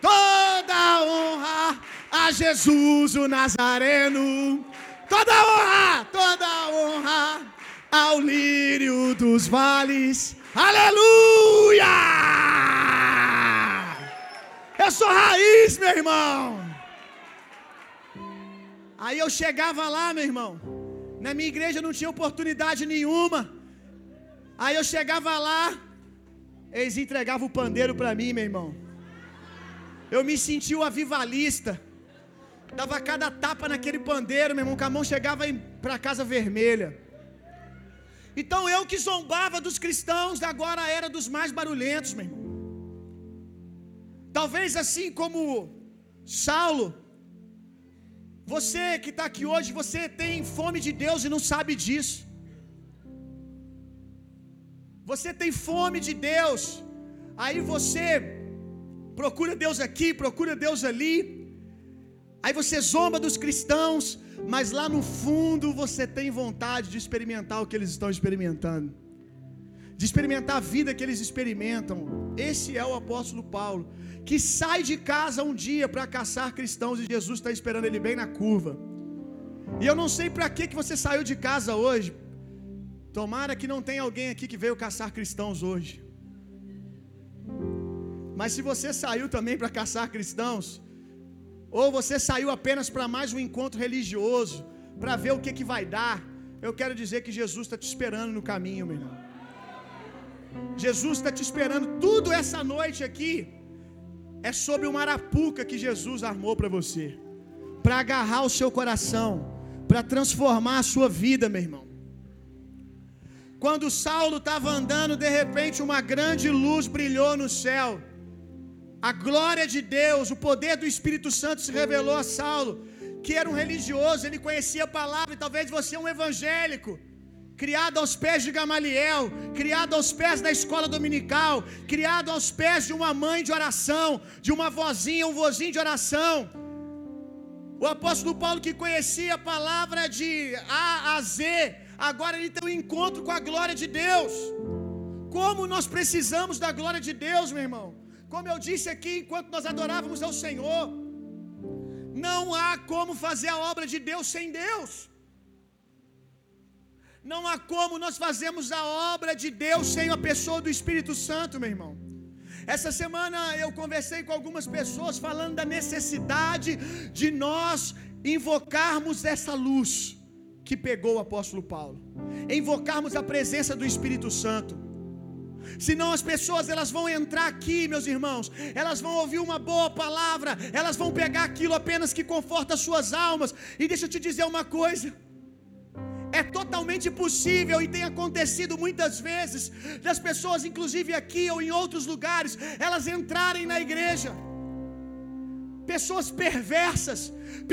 Toda 0.00 1.02
honra 1.02 1.80
a 2.10 2.32
Jesus 2.32 3.14
o 3.14 3.28
Nazareno. 3.28 4.73
Toda 5.14 5.34
honra, 5.48 6.04
toda 6.20 6.48
honra 6.76 7.22
ao 8.02 8.14
lírio 8.30 9.14
dos 9.14 9.42
vales. 9.46 10.18
Aleluia! 10.68 11.92
Eu 14.84 14.90
sou 14.98 15.10
raiz, 15.20 15.78
meu 15.82 15.92
irmão. 16.00 16.40
Aí 18.98 19.18
eu 19.24 19.30
chegava 19.40 19.88
lá, 19.96 20.06
meu 20.16 20.24
irmão. 20.30 20.52
Na 21.24 21.32
minha 21.36 21.50
igreja 21.54 21.80
não 21.86 21.92
tinha 21.98 22.10
oportunidade 22.16 22.84
nenhuma. 22.94 23.40
Aí 24.58 24.74
eu 24.80 24.84
chegava 24.92 25.38
lá, 25.48 25.62
eles 26.72 26.96
entregavam 27.04 27.46
o 27.46 27.56
pandeiro 27.60 27.94
para 28.00 28.16
mim, 28.20 28.32
meu 28.32 28.46
irmão. 28.50 28.68
Eu 30.10 30.22
me 30.28 30.36
sentia 30.36 30.78
o 30.78 30.86
avivalista. 30.90 31.72
Dava 32.80 32.98
cada 33.10 33.28
tapa 33.44 33.66
naquele 33.72 34.00
pandeiro, 34.10 34.54
meu 34.54 34.62
irmão, 34.64 34.76
que 34.80 34.86
a 34.88 34.94
mão 34.96 35.04
chegava 35.12 35.44
para 35.84 35.98
casa 36.06 36.24
vermelha. 36.34 36.88
Então 38.42 38.62
eu 38.74 38.82
que 38.90 38.98
zombava 39.08 39.58
dos 39.66 39.76
cristãos, 39.84 40.42
agora 40.52 40.82
era 40.98 41.08
dos 41.16 41.26
mais 41.36 41.52
barulhentos, 41.58 42.12
meu 42.18 42.26
irmão. 42.26 42.42
Talvez 44.38 44.70
assim 44.82 45.08
como 45.20 45.40
Saulo, 46.46 46.86
você 48.52 48.84
que 49.02 49.10
está 49.14 49.24
aqui 49.30 49.44
hoje, 49.52 49.76
você 49.80 50.02
tem 50.22 50.44
fome 50.58 50.78
de 50.86 50.92
Deus 51.04 51.20
e 51.26 51.32
não 51.34 51.42
sabe 51.52 51.74
disso. 51.84 52.16
Você 55.10 55.30
tem 55.40 55.50
fome 55.66 55.98
de 56.06 56.14
Deus, 56.32 56.62
aí 57.44 57.58
você 57.72 58.06
procura 59.20 59.54
Deus 59.64 59.78
aqui, 59.86 60.08
procura 60.24 60.54
Deus 60.66 60.82
ali, 60.90 61.12
aí 62.44 62.52
você 62.60 62.76
zomba 62.94 63.18
dos 63.24 63.36
cristãos, 63.44 64.04
mas 64.52 64.70
lá 64.78 64.86
no 64.94 65.02
fundo 65.20 65.66
você 65.82 66.04
tem 66.18 66.28
vontade 66.42 66.86
de 66.94 66.98
experimentar 67.02 67.58
o 67.62 67.66
que 67.68 67.76
eles 67.78 67.90
estão 67.94 68.10
experimentando, 68.14 68.88
de 70.00 70.04
experimentar 70.08 70.56
a 70.58 70.66
vida 70.74 70.94
que 70.96 71.04
eles 71.06 71.20
experimentam. 71.26 71.98
Esse 72.48 72.70
é 72.82 72.84
o 72.90 72.96
apóstolo 73.02 73.44
Paulo, 73.58 73.82
que 74.28 74.38
sai 74.58 74.80
de 74.90 74.96
casa 75.12 75.46
um 75.50 75.54
dia 75.66 75.88
para 75.94 76.06
caçar 76.16 76.48
cristãos 76.58 76.98
e 77.00 77.10
Jesus 77.14 77.38
está 77.38 77.52
esperando 77.56 77.88
ele 77.90 78.02
bem 78.08 78.16
na 78.22 78.28
curva. 78.40 78.74
E 79.82 79.86
eu 79.90 79.96
não 80.02 80.08
sei 80.18 80.28
para 80.36 80.48
que 80.56 80.66
que 80.70 80.80
você 80.82 80.96
saiu 81.06 81.24
de 81.30 81.36
casa 81.48 81.74
hoje. 81.86 82.10
Tomara 83.18 83.56
que 83.60 83.68
não 83.72 83.80
tenha 83.88 84.02
alguém 84.06 84.28
aqui 84.34 84.46
que 84.52 84.62
veio 84.64 84.82
caçar 84.84 85.10
cristãos 85.18 85.58
hoje. 85.70 85.92
Mas 88.40 88.52
se 88.54 88.62
você 88.70 88.88
saiu 89.02 89.26
também 89.36 89.56
para 89.60 89.70
caçar 89.78 90.06
cristãos, 90.14 90.66
ou 91.80 91.86
você 91.96 92.16
saiu 92.28 92.48
apenas 92.56 92.88
para 92.94 93.06
mais 93.14 93.28
um 93.36 93.40
encontro 93.46 93.78
religioso, 93.84 94.58
para 95.02 95.14
ver 95.22 95.32
o 95.36 95.40
que, 95.44 95.52
que 95.58 95.66
vai 95.72 95.82
dar, 95.98 96.16
eu 96.66 96.72
quero 96.80 96.94
dizer 97.00 97.18
que 97.24 97.32
Jesus 97.40 97.64
está 97.66 97.76
te 97.82 97.86
esperando 97.92 98.32
no 98.36 98.42
caminho, 98.50 98.86
meu 98.88 98.96
irmão. 98.98 99.16
Jesus 100.84 101.14
está 101.18 101.30
te 101.38 101.42
esperando. 101.48 101.86
Tudo 102.06 102.28
essa 102.40 102.60
noite 102.74 103.00
aqui 103.08 103.32
é 104.50 104.52
sobre 104.66 104.86
uma 104.90 105.00
arapuca 105.04 105.68
que 105.70 105.78
Jesus 105.86 106.22
armou 106.30 106.54
para 106.60 106.70
você, 106.76 107.06
para 107.82 107.98
agarrar 108.04 108.42
o 108.48 108.54
seu 108.58 108.70
coração, 108.78 109.30
para 109.90 110.02
transformar 110.14 110.78
a 110.78 110.88
sua 110.94 111.08
vida, 111.24 111.48
meu 111.54 111.62
irmão. 111.66 111.84
Quando 113.64 113.94
Saulo 114.04 114.38
estava 114.42 114.70
andando, 114.78 115.22
de 115.24 115.30
repente 115.38 115.82
uma 115.88 116.00
grande 116.12 116.48
luz 116.64 116.86
brilhou 116.98 117.32
no 117.42 117.48
céu. 117.64 117.90
A 119.08 119.12
glória 119.24 119.64
de 119.72 119.80
Deus, 120.02 120.30
o 120.34 120.36
poder 120.44 120.74
do 120.82 120.86
Espírito 120.90 121.30
Santo 121.38 121.60
se 121.64 121.72
revelou 121.78 122.16
a 122.20 122.26
Saulo, 122.36 122.72
que 123.24 123.32
era 123.40 123.48
um 123.50 123.56
religioso, 123.62 124.24
ele 124.26 124.38
conhecia 124.46 124.84
a 124.84 124.94
palavra, 125.00 125.32
e 125.34 125.40
talvez 125.42 125.66
você 125.76 125.90
é 125.96 126.00
um 126.02 126.08
evangélico, 126.12 126.92
criado 127.62 127.98
aos 128.02 128.12
pés 128.22 128.40
de 128.44 128.52
Gamaliel, 128.58 129.24
criado 129.58 129.92
aos 129.98 130.10
pés 130.20 130.40
da 130.46 130.50
escola 130.58 130.88
dominical, 130.94 131.56
criado 131.92 132.30
aos 132.34 132.46
pés 132.60 132.86
de 132.88 132.94
uma 132.98 133.10
mãe 133.24 133.40
de 133.48 133.52
oração, 133.58 134.08
de 134.46 134.52
uma 134.56 134.68
vozinha, 134.78 135.30
um 135.32 135.36
vozinho 135.42 135.74
de 135.76 135.82
oração. 135.86 136.36
O 137.84 137.88
apóstolo 137.94 138.34
Paulo 138.44 138.64
que 138.66 138.74
conhecia 138.84 139.34
a 139.34 139.44
palavra 139.52 140.04
de 140.18 140.30
A 140.86 141.16
a 141.16 141.20
Z, 141.34 141.44
agora 142.10 142.38
ele 142.38 142.52
tem 142.54 142.64
um 142.68 142.76
encontro 142.80 143.22
com 143.26 143.34
a 143.38 143.42
glória 143.50 143.76
de 143.82 143.88
Deus. 144.04 144.32
Como 145.36 145.68
nós 145.74 145.88
precisamos 145.96 146.58
da 146.64 146.72
glória 146.80 147.02
de 147.08 147.14
Deus, 147.28 147.52
meu 147.52 147.64
irmão. 147.68 148.03
Como 148.34 148.48
eu 148.52 148.58
disse 148.68 148.88
aqui, 148.94 149.12
enquanto 149.22 149.48
nós 149.54 149.66
adorávamos 149.72 150.20
ao 150.26 150.32
Senhor, 150.44 150.84
não 152.26 152.42
há 152.60 152.72
como 152.92 153.12
fazer 153.26 153.50
a 153.52 153.58
obra 153.70 153.86
de 153.92 153.98
Deus 154.08 154.26
sem 154.34 154.46
Deus. 154.62 154.92
Não 157.32 157.40
há 157.50 157.56
como 157.72 158.00
nós 158.04 158.16
fazemos 158.24 158.66
a 158.78 158.82
obra 159.14 159.32
de 159.42 159.50
Deus 159.66 159.86
sem 159.96 160.08
a 160.16 160.18
pessoa 160.28 160.58
do 160.64 160.72
Espírito 160.76 161.14
Santo, 161.28 161.60
meu 161.62 161.70
irmão. 161.74 161.92
Essa 162.74 162.90
semana 163.00 163.40
eu 163.64 163.70
conversei 163.80 164.20
com 164.26 164.34
algumas 164.38 164.66
pessoas 164.78 165.18
falando 165.26 165.54
da 165.60 165.66
necessidade 165.76 166.72
de 167.20 167.30
nós 167.44 167.80
invocarmos 168.36 169.24
essa 169.34 169.54
luz 169.68 169.88
que 170.68 170.76
pegou 170.88 171.14
o 171.16 171.24
apóstolo 171.26 171.62
Paulo, 171.76 171.98
invocarmos 172.58 173.14
a 173.20 173.22
presença 173.34 173.74
do 173.80 173.86
Espírito 173.92 174.30
Santo. 174.44 174.83
Senão 175.78 176.12
as 176.12 176.22
pessoas 176.22 176.68
elas 176.68 176.90
vão 176.90 177.08
entrar 177.08 177.46
aqui, 177.46 177.88
meus 177.88 178.06
irmãos, 178.06 178.50
elas 178.74 179.00
vão 179.00 179.14
ouvir 179.22 179.38
uma 179.38 179.58
boa 179.58 179.90
palavra, 179.90 180.56
elas 180.72 180.96
vão 180.96 181.10
pegar 181.12 181.44
aquilo 181.44 181.74
apenas 181.74 182.12
que 182.12 182.24
conforta 182.24 182.74
as 182.74 182.80
suas 182.80 183.12
almas. 183.12 183.54
E 183.78 183.88
deixa 183.88 184.06
eu 184.06 184.12
te 184.14 184.20
dizer 184.28 184.44
uma 184.44 184.64
coisa. 184.64 185.12
É 186.40 186.42
totalmente 186.58 187.08
possível 187.22 187.78
e 187.80 187.86
tem 187.96 188.04
acontecido 188.12 188.76
muitas 188.84 189.20
vezes 189.28 189.62
das 190.06 190.18
pessoas, 190.28 190.64
inclusive 190.70 191.12
aqui 191.20 191.44
ou 191.54 191.60
em 191.66 191.70
outros 191.82 192.06
lugares, 192.12 192.58
elas 192.86 193.06
entrarem 193.06 193.66
na 193.72 193.78
igreja. 193.86 194.32
Pessoas 195.92 196.26
perversas, 196.44 197.20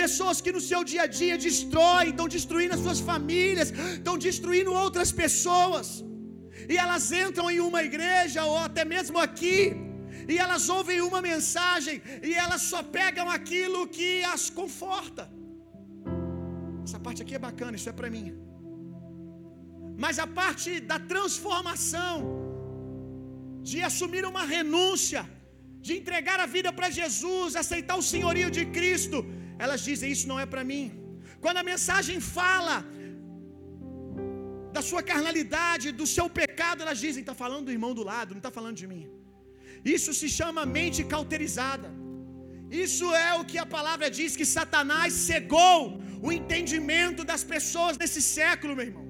pessoas 0.02 0.42
que 0.44 0.52
no 0.56 0.62
seu 0.70 0.82
dia 0.92 1.04
a 1.08 1.12
dia 1.22 1.38
destroem, 1.48 2.10
estão 2.12 2.28
destruindo 2.38 2.76
as 2.78 2.82
suas 2.86 3.02
famílias, 3.10 3.70
estão 3.98 4.16
destruindo 4.28 4.72
outras 4.86 5.12
pessoas. 5.24 5.88
E 6.70 6.78
elas 6.78 7.12
entram 7.12 7.50
em 7.52 7.60
uma 7.60 7.84
igreja 7.90 8.44
ou 8.44 8.58
até 8.58 8.84
mesmo 8.94 9.18
aqui, 9.28 9.58
e 10.32 10.38
elas 10.38 10.70
ouvem 10.78 11.00
uma 11.10 11.22
mensagem 11.22 12.02
e 12.30 12.34
elas 12.44 12.62
só 12.72 12.82
pegam 12.98 13.28
aquilo 13.38 13.88
que 13.88 14.10
as 14.34 14.44
conforta. 14.50 15.24
Essa 16.86 17.00
parte 17.06 17.22
aqui 17.24 17.36
é 17.40 17.44
bacana, 17.50 17.76
isso 17.80 17.90
é 17.90 17.96
para 18.00 18.10
mim. 18.16 18.28
Mas 20.04 20.18
a 20.26 20.28
parte 20.42 20.72
da 20.92 20.98
transformação, 21.14 22.14
de 23.70 23.80
assumir 23.90 24.24
uma 24.32 24.44
renúncia, 24.56 25.22
de 25.86 25.94
entregar 26.00 26.40
a 26.40 26.48
vida 26.56 26.72
para 26.78 26.90
Jesus, 27.00 27.56
aceitar 27.64 27.96
o 28.02 28.08
senhorio 28.14 28.50
de 28.58 28.64
Cristo, 28.78 29.20
elas 29.64 29.82
dizem: 29.90 30.12
Isso 30.16 30.28
não 30.32 30.40
é 30.40 30.48
para 30.54 30.64
mim. 30.72 30.86
Quando 31.44 31.60
a 31.62 31.70
mensagem 31.72 32.20
fala 32.38 32.76
da 34.76 34.82
sua 34.90 35.02
carnalidade, 35.12 35.96
do 36.02 36.08
seu 36.16 36.28
pecado, 36.42 36.82
elas 36.84 37.00
dizem: 37.06 37.22
Está 37.24 37.36
falando 37.44 37.66
do 37.68 37.76
irmão 37.78 37.94
do 38.00 38.04
lado, 38.12 38.36
não 38.36 38.44
está 38.44 38.54
falando 38.60 38.78
de 38.84 38.88
mim. 38.94 39.04
Isso 39.96 40.12
se 40.20 40.30
chama 40.38 40.72
mente 40.78 41.04
cauterizada. 41.14 41.90
Isso 42.86 43.08
é 43.28 43.32
o 43.40 43.46
que 43.50 43.58
a 43.64 43.68
palavra 43.78 44.10
diz 44.18 44.36
que 44.40 44.48
Satanás 44.58 45.14
cegou 45.30 45.78
o 46.28 46.32
entendimento 46.38 47.22
das 47.32 47.44
pessoas 47.54 47.98
nesse 48.02 48.22
século, 48.38 48.76
meu 48.78 48.86
irmão. 48.92 49.08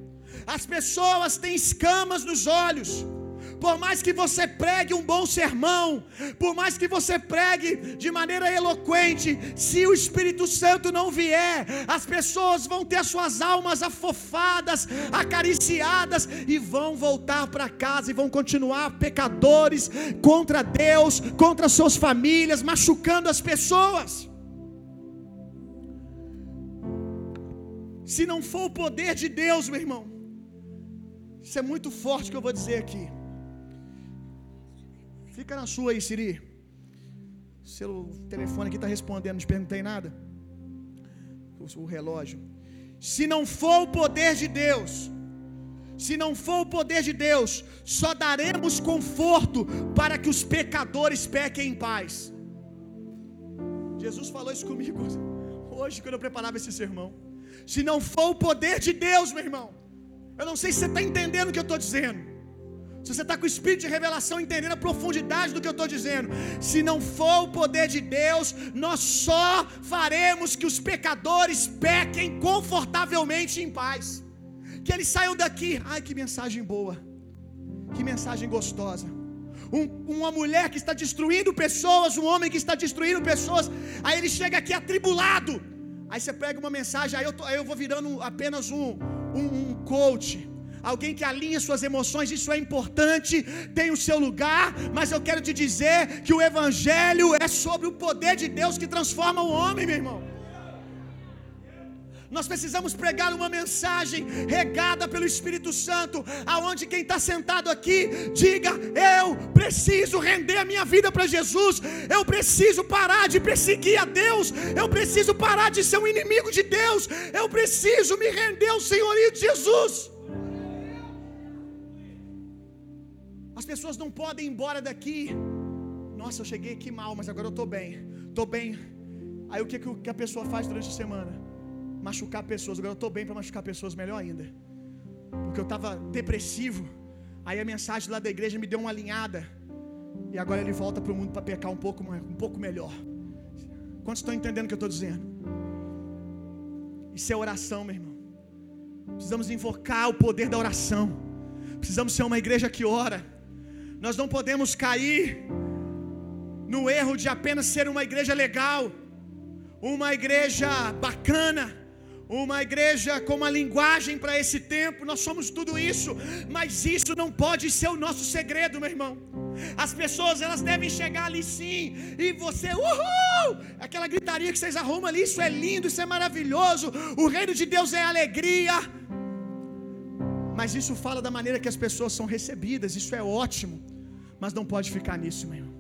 As 0.56 0.64
pessoas 0.76 1.38
têm 1.44 1.56
escamas 1.64 2.24
nos 2.30 2.44
olhos. 2.66 2.92
Por 3.66 3.78
mais 3.78 4.02
que 4.02 4.12
você 4.12 4.48
pregue 4.48 4.94
um 4.96 5.04
bom 5.04 5.24
sermão, 5.28 6.04
por 6.40 6.56
mais 6.60 6.80
que 6.80 6.88
você 6.88 7.20
pregue 7.20 7.96
de 8.04 8.10
maneira 8.10 8.52
eloquente, 8.52 9.38
se 9.56 9.86
o 9.86 9.94
Espírito 9.94 10.48
Santo 10.48 10.92
não 10.92 11.12
vier, 11.12 11.68
as 11.88 12.04
pessoas 12.04 12.66
vão 12.66 12.84
ter 12.84 12.96
as 13.04 13.12
suas 13.14 13.40
almas 13.40 13.84
afofadas, 13.84 14.88
acariciadas 15.12 16.28
e 16.48 16.58
vão 16.58 16.96
voltar 16.96 17.46
para 17.54 17.70
casa 17.70 18.10
e 18.10 18.18
vão 18.22 18.28
continuar 18.40 18.98
pecadores 18.98 19.92
contra 20.24 20.64
Deus, 20.64 21.22
contra 21.38 21.70
suas 21.70 21.96
famílias, 21.96 22.64
machucando 22.64 23.30
as 23.30 23.40
pessoas. 23.52 24.28
Se 28.04 28.26
não 28.26 28.42
for 28.42 28.66
o 28.66 28.76
poder 28.84 29.14
de 29.14 29.30
Deus, 29.30 29.70
meu 29.70 29.80
irmão, 29.80 30.04
isso 31.44 31.60
é 31.60 31.62
muito 31.62 31.92
forte 31.92 32.32
que 32.32 32.38
eu 32.38 32.42
vou 32.42 32.52
dizer 32.52 32.78
aqui. 32.86 33.21
Fica 35.38 35.56
na 35.60 35.68
sua 35.74 35.92
aí, 35.92 36.02
Siri. 36.08 36.32
Seu 37.78 37.92
telefone 38.34 38.68
aqui 38.68 38.80
está 38.82 38.90
respondendo, 38.96 39.36
não 39.36 39.46
te 39.46 39.52
perguntei 39.54 39.82
nada. 39.92 40.10
O, 41.84 41.86
relógio. 41.96 42.40
Se 43.00 43.26
não 43.34 43.42
for 43.60 43.78
o 43.84 43.92
poder 44.00 44.32
de 44.42 44.48
Deus, 44.64 44.92
se 46.06 46.16
não 46.24 46.32
for 46.46 46.60
o 46.62 46.70
poder 46.78 47.02
de 47.08 47.14
Deus, 47.28 47.52
só 48.00 48.12
daremos 48.26 48.80
conforto 48.80 49.60
para 50.00 50.18
que 50.22 50.30
os 50.34 50.42
pecadores 50.56 51.22
pequem 51.38 51.68
em 51.72 51.78
paz. 51.88 52.34
Jesus 54.06 54.30
falou 54.30 54.52
isso 54.52 54.66
comigo 54.72 55.00
hoje, 55.80 56.02
quando 56.02 56.16
eu 56.18 56.24
preparava 56.28 56.58
esse 56.58 56.72
sermão. 56.82 57.10
Se 57.74 57.84
não 57.90 58.00
for 58.14 58.30
o 58.32 58.40
poder 58.48 58.80
de 58.80 58.94
Deus, 59.10 59.32
meu 59.36 59.44
irmão, 59.50 59.68
eu 60.40 60.46
não 60.50 60.56
sei 60.62 60.72
se 60.72 60.80
você 60.80 60.88
está 60.88 61.02
entendendo 61.10 61.50
o 61.50 61.54
que 61.54 61.62
eu 61.64 61.70
estou 61.70 61.78
dizendo. 61.78 62.31
Se 63.04 63.10
você 63.14 63.24
está 63.26 63.36
com 63.38 63.46
o 63.48 63.52
espírito 63.54 63.82
de 63.86 63.92
revelação, 63.96 64.40
entendendo 64.40 64.74
a 64.78 64.84
profundidade 64.86 65.54
do 65.54 65.62
que 65.62 65.70
eu 65.70 65.78
estou 65.78 65.88
dizendo. 65.96 66.30
Se 66.70 66.80
não 66.90 66.98
for 67.18 67.38
o 67.46 67.52
poder 67.60 67.88
de 67.96 68.02
Deus, 68.20 68.48
nós 68.86 69.00
só 69.00 69.48
faremos 69.94 70.56
que 70.56 70.68
os 70.72 70.80
pecadores 70.90 71.62
pequem 71.88 72.40
confortavelmente 72.48 73.56
em 73.64 73.72
paz. 73.82 74.24
Que 74.84 74.94
eles 74.96 75.08
saiam 75.16 75.36
daqui. 75.44 75.72
Ai, 75.94 76.02
que 76.08 76.14
mensagem 76.24 76.64
boa. 76.76 76.96
Que 77.96 78.04
mensagem 78.12 78.48
gostosa. 78.58 79.08
Um, 79.78 79.84
uma 80.18 80.32
mulher 80.40 80.66
que 80.70 80.80
está 80.84 80.94
destruindo 80.94 81.52
pessoas, 81.66 82.18
um 82.22 82.26
homem 82.26 82.52
que 82.54 82.62
está 82.64 82.76
destruindo 82.76 83.22
pessoas. 83.32 83.68
Aí 84.04 84.16
ele 84.20 84.32
chega 84.40 84.58
aqui 84.62 84.74
atribulado. 84.74 85.54
Aí 86.12 86.20
você 86.20 86.34
pega 86.34 86.60
uma 86.60 86.70
mensagem, 86.70 87.18
aí 87.18 87.26
eu, 87.26 87.34
tô, 87.34 87.44
aí 87.50 87.56
eu 87.56 87.64
vou 87.64 87.76
virando 87.84 88.10
apenas 88.22 88.70
um, 88.70 88.88
um, 89.40 89.46
um 89.60 89.76
coach 89.86 90.51
alguém 90.84 91.14
que 91.20 91.24
alinha 91.32 91.60
suas 91.60 91.84
emoções, 91.84 92.32
isso 92.32 92.52
é 92.52 92.58
importante, 92.58 93.44
tem 93.80 93.92
o 93.92 94.02
seu 94.08 94.20
lugar, 94.28 94.74
mas 94.98 95.12
eu 95.12 95.22
quero 95.22 95.42
te 95.42 95.54
dizer 95.54 96.22
que 96.26 96.34
o 96.34 96.42
Evangelho 96.42 97.30
é 97.46 97.48
sobre 97.48 97.88
o 97.88 97.98
poder 98.06 98.36
de 98.36 98.48
Deus 98.48 98.78
que 98.78 98.88
transforma 98.88 99.42
o 99.42 99.52
homem, 99.62 99.86
meu 99.86 99.98
irmão. 100.02 100.32
Nós 102.36 102.48
precisamos 102.52 102.94
pregar 103.02 103.30
uma 103.38 103.50
mensagem 103.50 104.22
regada 104.58 105.06
pelo 105.14 105.26
Espírito 105.32 105.72
Santo, 105.74 106.24
aonde 106.54 106.86
quem 106.92 107.02
está 107.02 107.18
sentado 107.20 107.70
aqui 107.70 107.98
diga: 108.44 108.72
Eu 109.16 109.36
preciso 109.60 110.18
render 110.30 110.58
a 110.60 110.64
minha 110.72 110.86
vida 110.94 111.12
para 111.12 111.28
Jesus, 111.36 111.82
eu 112.16 112.24
preciso 112.24 112.86
parar 112.86 113.28
de 113.34 113.42
perseguir 113.50 113.98
a 114.04 114.06
Deus, 114.06 114.54
eu 114.82 114.88
preciso 114.96 115.36
parar 115.36 115.70
de 115.78 115.84
ser 115.90 115.98
um 115.98 116.08
inimigo 116.14 116.50
de 116.58 116.64
Deus, 116.64 117.10
eu 117.34 117.50
preciso 117.50 118.18
me 118.18 118.30
render 118.42 118.70
ao 118.70 118.80
senhorio 118.80 119.30
de 119.34 119.42
Jesus. 119.48 120.10
Pessoas 123.72 123.98
não 124.04 124.10
podem 124.22 124.44
ir 124.46 124.52
embora 124.54 124.80
daqui. 124.88 125.20
Nossa, 126.22 126.38
eu 126.42 126.48
cheguei 126.52 126.74
aqui 126.78 126.90
mal, 127.02 127.12
mas 127.20 127.28
agora 127.32 127.48
eu 127.50 127.56
estou 127.56 127.68
bem. 127.76 127.90
Estou 128.30 128.46
bem. 128.56 128.68
Aí 129.52 129.62
o 129.64 129.68
que, 129.72 129.78
que 130.04 130.10
a 130.16 130.18
pessoa 130.24 130.44
faz 130.54 130.64
durante 130.72 130.90
a 130.94 130.98
semana? 131.02 131.32
Machucar 132.08 132.44
pessoas. 132.54 132.76
Agora 132.80 132.94
eu 132.96 133.00
estou 133.00 133.12
bem 133.18 133.26
para 133.28 133.36
machucar 133.40 133.64
pessoas, 133.72 133.94
melhor 134.02 134.18
ainda. 134.24 134.46
Porque 135.46 135.60
eu 135.64 135.68
estava 135.70 135.90
depressivo. 136.20 136.84
Aí 137.48 137.58
a 137.64 137.66
mensagem 137.74 138.10
lá 138.14 138.20
da 138.26 138.30
igreja 138.36 138.60
me 138.64 138.68
deu 138.74 138.80
uma 138.84 138.92
alinhada. 138.96 139.42
E 140.34 140.38
agora 140.44 140.60
ele 140.64 140.76
volta 140.84 141.00
para 141.04 141.14
o 141.14 141.18
mundo 141.20 141.32
para 141.36 141.44
pecar 141.52 141.72
um 141.76 141.82
pouco, 141.86 142.04
um 142.34 142.38
pouco 142.44 142.60
melhor. 142.68 142.94
Quantos 144.04 144.22
estão 144.22 144.34
entendendo 144.40 144.66
o 144.66 144.70
que 144.70 144.78
eu 144.78 144.84
estou 144.84 144.94
dizendo? 144.98 145.24
Isso 147.20 147.32
é 147.34 147.38
oração, 147.46 147.82
meu 147.88 147.96
irmão. 148.00 148.16
Precisamos 149.16 149.50
invocar 149.58 150.06
o 150.10 150.16
poder 150.26 150.48
da 150.54 150.58
oração. 150.66 151.06
Precisamos 151.82 152.14
ser 152.18 152.24
uma 152.24 152.40
igreja 152.44 152.70
que 152.78 152.86
ora. 152.86 153.20
Nós 154.06 154.18
não 154.20 154.28
podemos 154.36 154.70
cair 154.86 155.22
no 156.76 156.82
erro 157.00 157.14
de 157.22 157.28
apenas 157.36 157.66
ser 157.74 157.86
uma 157.92 158.04
igreja 158.08 158.34
legal, 158.44 158.84
uma 159.94 160.10
igreja 160.18 160.70
bacana, 161.06 161.66
uma 162.42 162.58
igreja 162.66 163.14
com 163.28 163.36
uma 163.40 163.52
linguagem 163.58 164.16
para 164.24 164.34
esse 164.42 164.60
tempo. 164.76 165.06
Nós 165.10 165.20
somos 165.28 165.50
tudo 165.58 165.74
isso, 165.92 166.12
mas 166.56 166.86
isso 166.98 167.14
não 167.22 167.30
pode 167.44 167.68
ser 167.80 167.90
o 167.90 168.00
nosso 168.06 168.24
segredo, 168.36 168.82
meu 168.84 168.92
irmão. 168.96 169.14
As 169.86 169.94
pessoas 170.02 170.42
elas 170.46 170.64
devem 170.72 170.90
chegar 171.00 171.26
ali 171.26 171.44
sim 171.44 171.82
e 172.26 172.32
você, 172.46 172.70
uhul! 172.86 173.50
Aquela 173.88 174.08
gritaria 174.16 174.52
que 174.54 174.62
vocês 174.62 174.78
arrumam 174.84 175.10
ali, 175.12 175.24
isso 175.30 175.42
é 175.48 175.52
lindo, 175.64 175.88
isso 175.92 176.02
é 176.06 176.10
maravilhoso. 176.16 176.90
O 177.24 177.28
reino 177.38 177.54
de 177.62 177.68
Deus 177.76 177.94
é 178.02 178.04
alegria. 178.14 178.80
Mas 180.60 180.74
isso 180.82 180.96
fala 181.06 181.22
da 181.22 181.32
maneira 181.40 181.60
que 181.64 181.72
as 181.74 181.80
pessoas 181.86 182.14
são 182.14 182.26
recebidas, 182.36 182.96
isso 182.96 183.14
é 183.22 183.24
ótimo. 183.46 183.91
Mas 184.42 184.54
não 184.54 184.66
pode 184.66 184.90
ficar 184.90 185.18
nisso, 185.18 185.48
meu 185.48 185.60
irmão. 185.60 185.74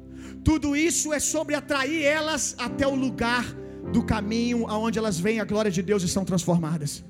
Tudo 0.43 0.75
isso 0.75 1.11
é 1.11 1.19
sobre 1.19 1.55
atrair 1.55 2.03
elas 2.03 2.55
até 2.59 2.85
o 2.87 2.95
lugar 2.95 3.43
do 3.91 4.03
caminho 4.03 4.67
aonde 4.67 4.99
elas 4.99 5.19
veem 5.19 5.39
a 5.39 5.43
glória 5.43 5.71
de 5.71 5.81
Deus 5.81 6.03
e 6.03 6.07
são 6.07 6.23
transformadas. 6.23 7.03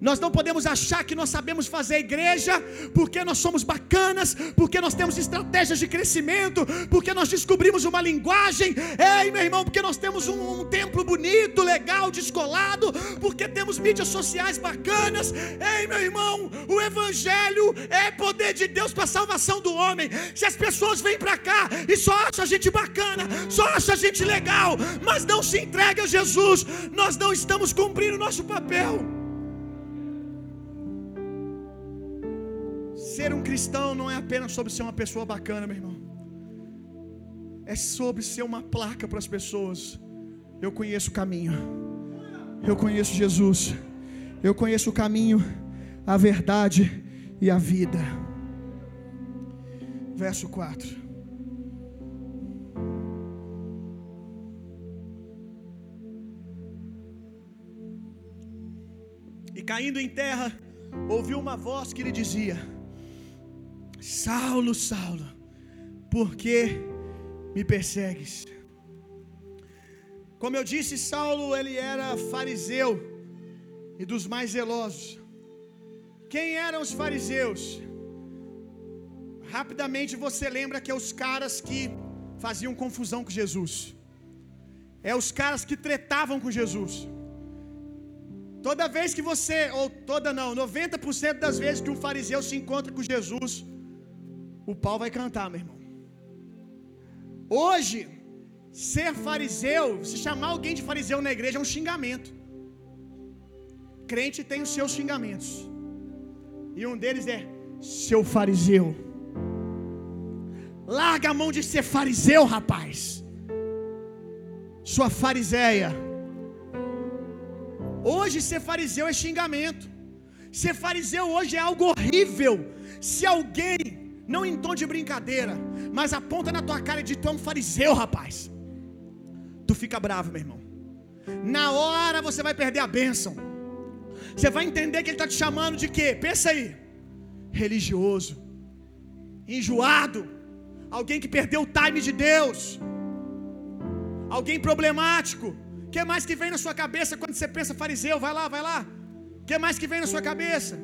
Nós 0.00 0.20
não 0.20 0.30
podemos 0.30 0.66
achar 0.66 1.04
que 1.04 1.14
nós 1.14 1.30
sabemos 1.30 1.66
fazer 1.66 1.98
igreja 1.98 2.60
porque 2.94 3.24
nós 3.24 3.38
somos 3.38 3.62
bacanas, 3.62 4.36
porque 4.54 4.80
nós 4.80 4.94
temos 4.94 5.16
estratégias 5.18 5.78
de 5.78 5.88
crescimento, 5.88 6.66
porque 6.90 7.14
nós 7.14 7.28
descobrimos 7.28 7.84
uma 7.84 8.00
linguagem. 8.00 8.74
Ei, 9.22 9.30
meu 9.30 9.42
irmão, 9.42 9.64
porque 9.64 9.82
nós 9.82 9.96
temos 9.96 10.28
um, 10.28 10.60
um 10.60 10.64
templo 10.64 11.04
bonito, 11.04 11.62
legal, 11.62 12.10
descolado, 12.10 12.92
porque 13.20 13.48
temos 13.48 13.78
mídias 13.78 14.08
sociais 14.08 14.58
bacanas. 14.58 15.32
Ei, 15.32 15.86
meu 15.86 16.00
irmão, 16.00 16.50
o 16.68 16.80
evangelho 16.80 17.74
é 17.90 18.10
poder 18.10 18.52
de 18.52 18.68
Deus 18.68 18.92
para 18.92 19.04
a 19.04 19.08
salvação 19.08 19.60
do 19.60 19.72
homem. 19.72 20.10
Se 20.34 20.44
as 20.44 20.56
pessoas 20.56 21.00
vêm 21.00 21.18
para 21.18 21.36
cá 21.38 21.68
e 21.88 21.96
só 21.96 22.14
acham 22.26 22.44
a 22.44 22.46
gente 22.46 22.70
bacana, 22.70 23.24
só 23.48 23.64
acham 23.68 23.94
a 23.94 23.98
gente 23.98 24.24
legal, 24.24 24.76
mas 25.02 25.24
não 25.24 25.42
se 25.42 25.58
entrega 25.58 26.02
a 26.02 26.06
Jesus, 26.06 26.66
nós 26.92 27.16
não 27.16 27.32
estamos 27.32 27.72
cumprindo 27.72 28.16
o 28.16 28.18
nosso 28.18 28.44
papel. 28.44 29.15
Ser 33.16 33.32
um 33.32 33.42
cristão 33.42 33.94
não 33.94 34.10
é 34.10 34.16
apenas 34.16 34.52
sobre 34.52 34.70
ser 34.70 34.82
uma 34.82 34.92
pessoa 34.92 35.24
bacana, 35.24 35.66
meu 35.66 35.76
irmão. 35.76 35.96
É 37.64 37.74
sobre 37.74 38.22
ser 38.22 38.42
uma 38.42 38.60
placa 38.74 39.08
para 39.08 39.18
as 39.18 39.26
pessoas. 39.26 39.98
Eu 40.60 40.70
conheço 40.70 41.08
o 41.08 41.14
caminho. 41.14 41.54
Eu 42.70 42.76
conheço 42.76 43.14
Jesus. 43.14 43.74
Eu 44.42 44.54
conheço 44.54 44.90
o 44.90 44.92
caminho, 44.92 45.38
a 46.06 46.18
verdade 46.18 46.82
e 47.40 47.50
a 47.50 47.56
vida. 47.56 47.98
Verso 50.14 50.46
4. 50.50 50.86
E 59.54 59.62
caindo 59.62 59.98
em 59.98 60.10
terra, 60.22 60.52
ouviu 61.08 61.40
uma 61.40 61.56
voz 61.56 61.94
que 61.94 62.02
lhe 62.02 62.12
dizia: 62.12 62.75
Saulo, 64.14 64.72
Saulo, 64.88 65.26
por 66.14 66.28
que 66.42 66.58
me 67.54 67.62
persegues? 67.72 68.34
Como 70.42 70.56
eu 70.58 70.64
disse, 70.72 70.94
Saulo 71.10 71.46
ele 71.58 71.74
era 71.92 72.06
fariseu 72.32 72.90
e 74.00 74.06
dos 74.12 74.24
mais 74.34 74.50
zelosos. 74.56 75.06
Quem 76.34 76.48
eram 76.68 76.80
os 76.86 76.92
fariseus? 77.00 77.62
Rapidamente 79.56 80.14
você 80.24 80.46
lembra 80.58 80.80
que 80.84 80.92
é 80.94 80.98
os 81.02 81.10
caras 81.24 81.60
que 81.68 81.80
faziam 82.46 82.80
confusão 82.84 83.22
com 83.24 83.38
Jesus. 83.42 83.74
É 85.10 85.14
os 85.22 85.30
caras 85.42 85.64
que 85.68 85.76
tretavam 85.88 86.38
com 86.44 86.56
Jesus. 86.60 86.94
Toda 88.68 88.92
vez 88.98 89.12
que 89.16 89.28
você, 89.32 89.58
ou 89.80 89.88
toda 90.12 90.32
não, 90.40 90.50
90% 90.66 91.40
das 91.46 91.58
vezes 91.64 91.82
que 91.84 91.94
um 91.94 92.02
fariseu 92.06 92.42
se 92.50 92.56
encontra 92.60 92.92
com 92.92 93.10
Jesus, 93.14 93.52
o 94.72 94.74
pau 94.84 94.98
vai 95.02 95.10
cantar, 95.18 95.48
meu 95.50 95.60
irmão. 95.60 95.78
Hoje, 97.48 97.98
ser 98.72 99.10
fariseu, 99.26 100.04
se 100.08 100.16
chamar 100.24 100.48
alguém 100.48 100.74
de 100.78 100.82
fariseu 100.88 101.20
na 101.26 101.32
igreja 101.36 101.58
é 101.58 101.64
um 101.64 101.72
xingamento. 101.74 102.30
Crente 104.12 104.42
tem 104.50 104.62
os 104.66 104.72
seus 104.76 104.92
xingamentos. 104.96 105.50
E 106.78 106.86
um 106.86 106.96
deles 107.02 107.26
é 107.26 107.40
seu 107.80 108.22
fariseu. 108.34 108.86
Larga 110.86 111.30
a 111.30 111.34
mão 111.40 111.50
de 111.56 111.62
ser 111.62 111.82
fariseu, 111.82 112.44
rapaz. 112.44 113.24
Sua 114.94 115.08
fariseia. 115.10 115.90
Hoje 118.04 118.40
ser 118.40 118.60
fariseu 118.60 119.06
é 119.08 119.12
xingamento. 119.12 119.86
Ser 120.52 120.74
fariseu 120.74 121.24
hoje 121.36 121.56
é 121.56 121.62
algo 121.70 121.86
horrível. 121.90 122.54
Se 123.00 123.26
alguém, 123.26 124.05
não 124.34 124.44
em 124.44 124.56
tom 124.64 124.74
de 124.80 124.86
brincadeira, 124.92 125.54
mas 125.98 126.12
aponta 126.20 126.50
na 126.56 126.62
tua 126.68 126.80
cara 126.88 127.02
de 127.08 127.16
tu 127.16 127.28
é 127.28 127.32
um 127.36 127.42
fariseu, 127.46 127.92
rapaz. 128.02 128.50
Tu 129.66 129.74
fica 129.82 129.98
bravo, 130.06 130.30
meu 130.32 130.40
irmão. 130.44 130.60
Na 131.56 131.66
hora 131.72 132.20
você 132.28 132.42
vai 132.48 132.54
perder 132.62 132.80
a 132.86 132.88
bênção. 132.98 133.34
Você 134.36 134.48
vai 134.56 134.64
entender 134.70 135.02
que 135.02 135.10
ele 135.10 135.18
está 135.20 135.28
te 135.32 135.36
chamando 135.42 135.76
de 135.82 135.88
quê? 135.96 136.08
Pensa 136.26 136.50
aí. 136.52 136.64
Religioso. 137.62 138.34
Enjoado. 139.56 140.20
Alguém 140.98 141.18
que 141.22 141.30
perdeu 141.36 141.62
o 141.62 141.70
time 141.78 142.00
de 142.06 142.12
Deus. 142.28 142.58
Alguém 144.36 144.58
problemático. 144.68 145.48
O 145.86 145.90
que 145.94 146.04
mais 146.10 146.24
que 146.28 146.36
vem 146.40 146.50
na 146.54 146.60
sua 146.64 146.74
cabeça 146.82 147.16
quando 147.20 147.34
você 147.34 147.48
pensa 147.56 147.80
fariseu? 147.82 148.18
Vai 148.26 148.32
lá, 148.38 148.46
vai 148.54 148.62
lá. 148.68 148.78
O 149.42 149.44
que 149.48 149.58
mais 149.64 149.78
que 149.80 149.88
vem 149.92 150.00
na 150.04 150.08
sua 150.12 150.22
cabeça? 150.30 150.74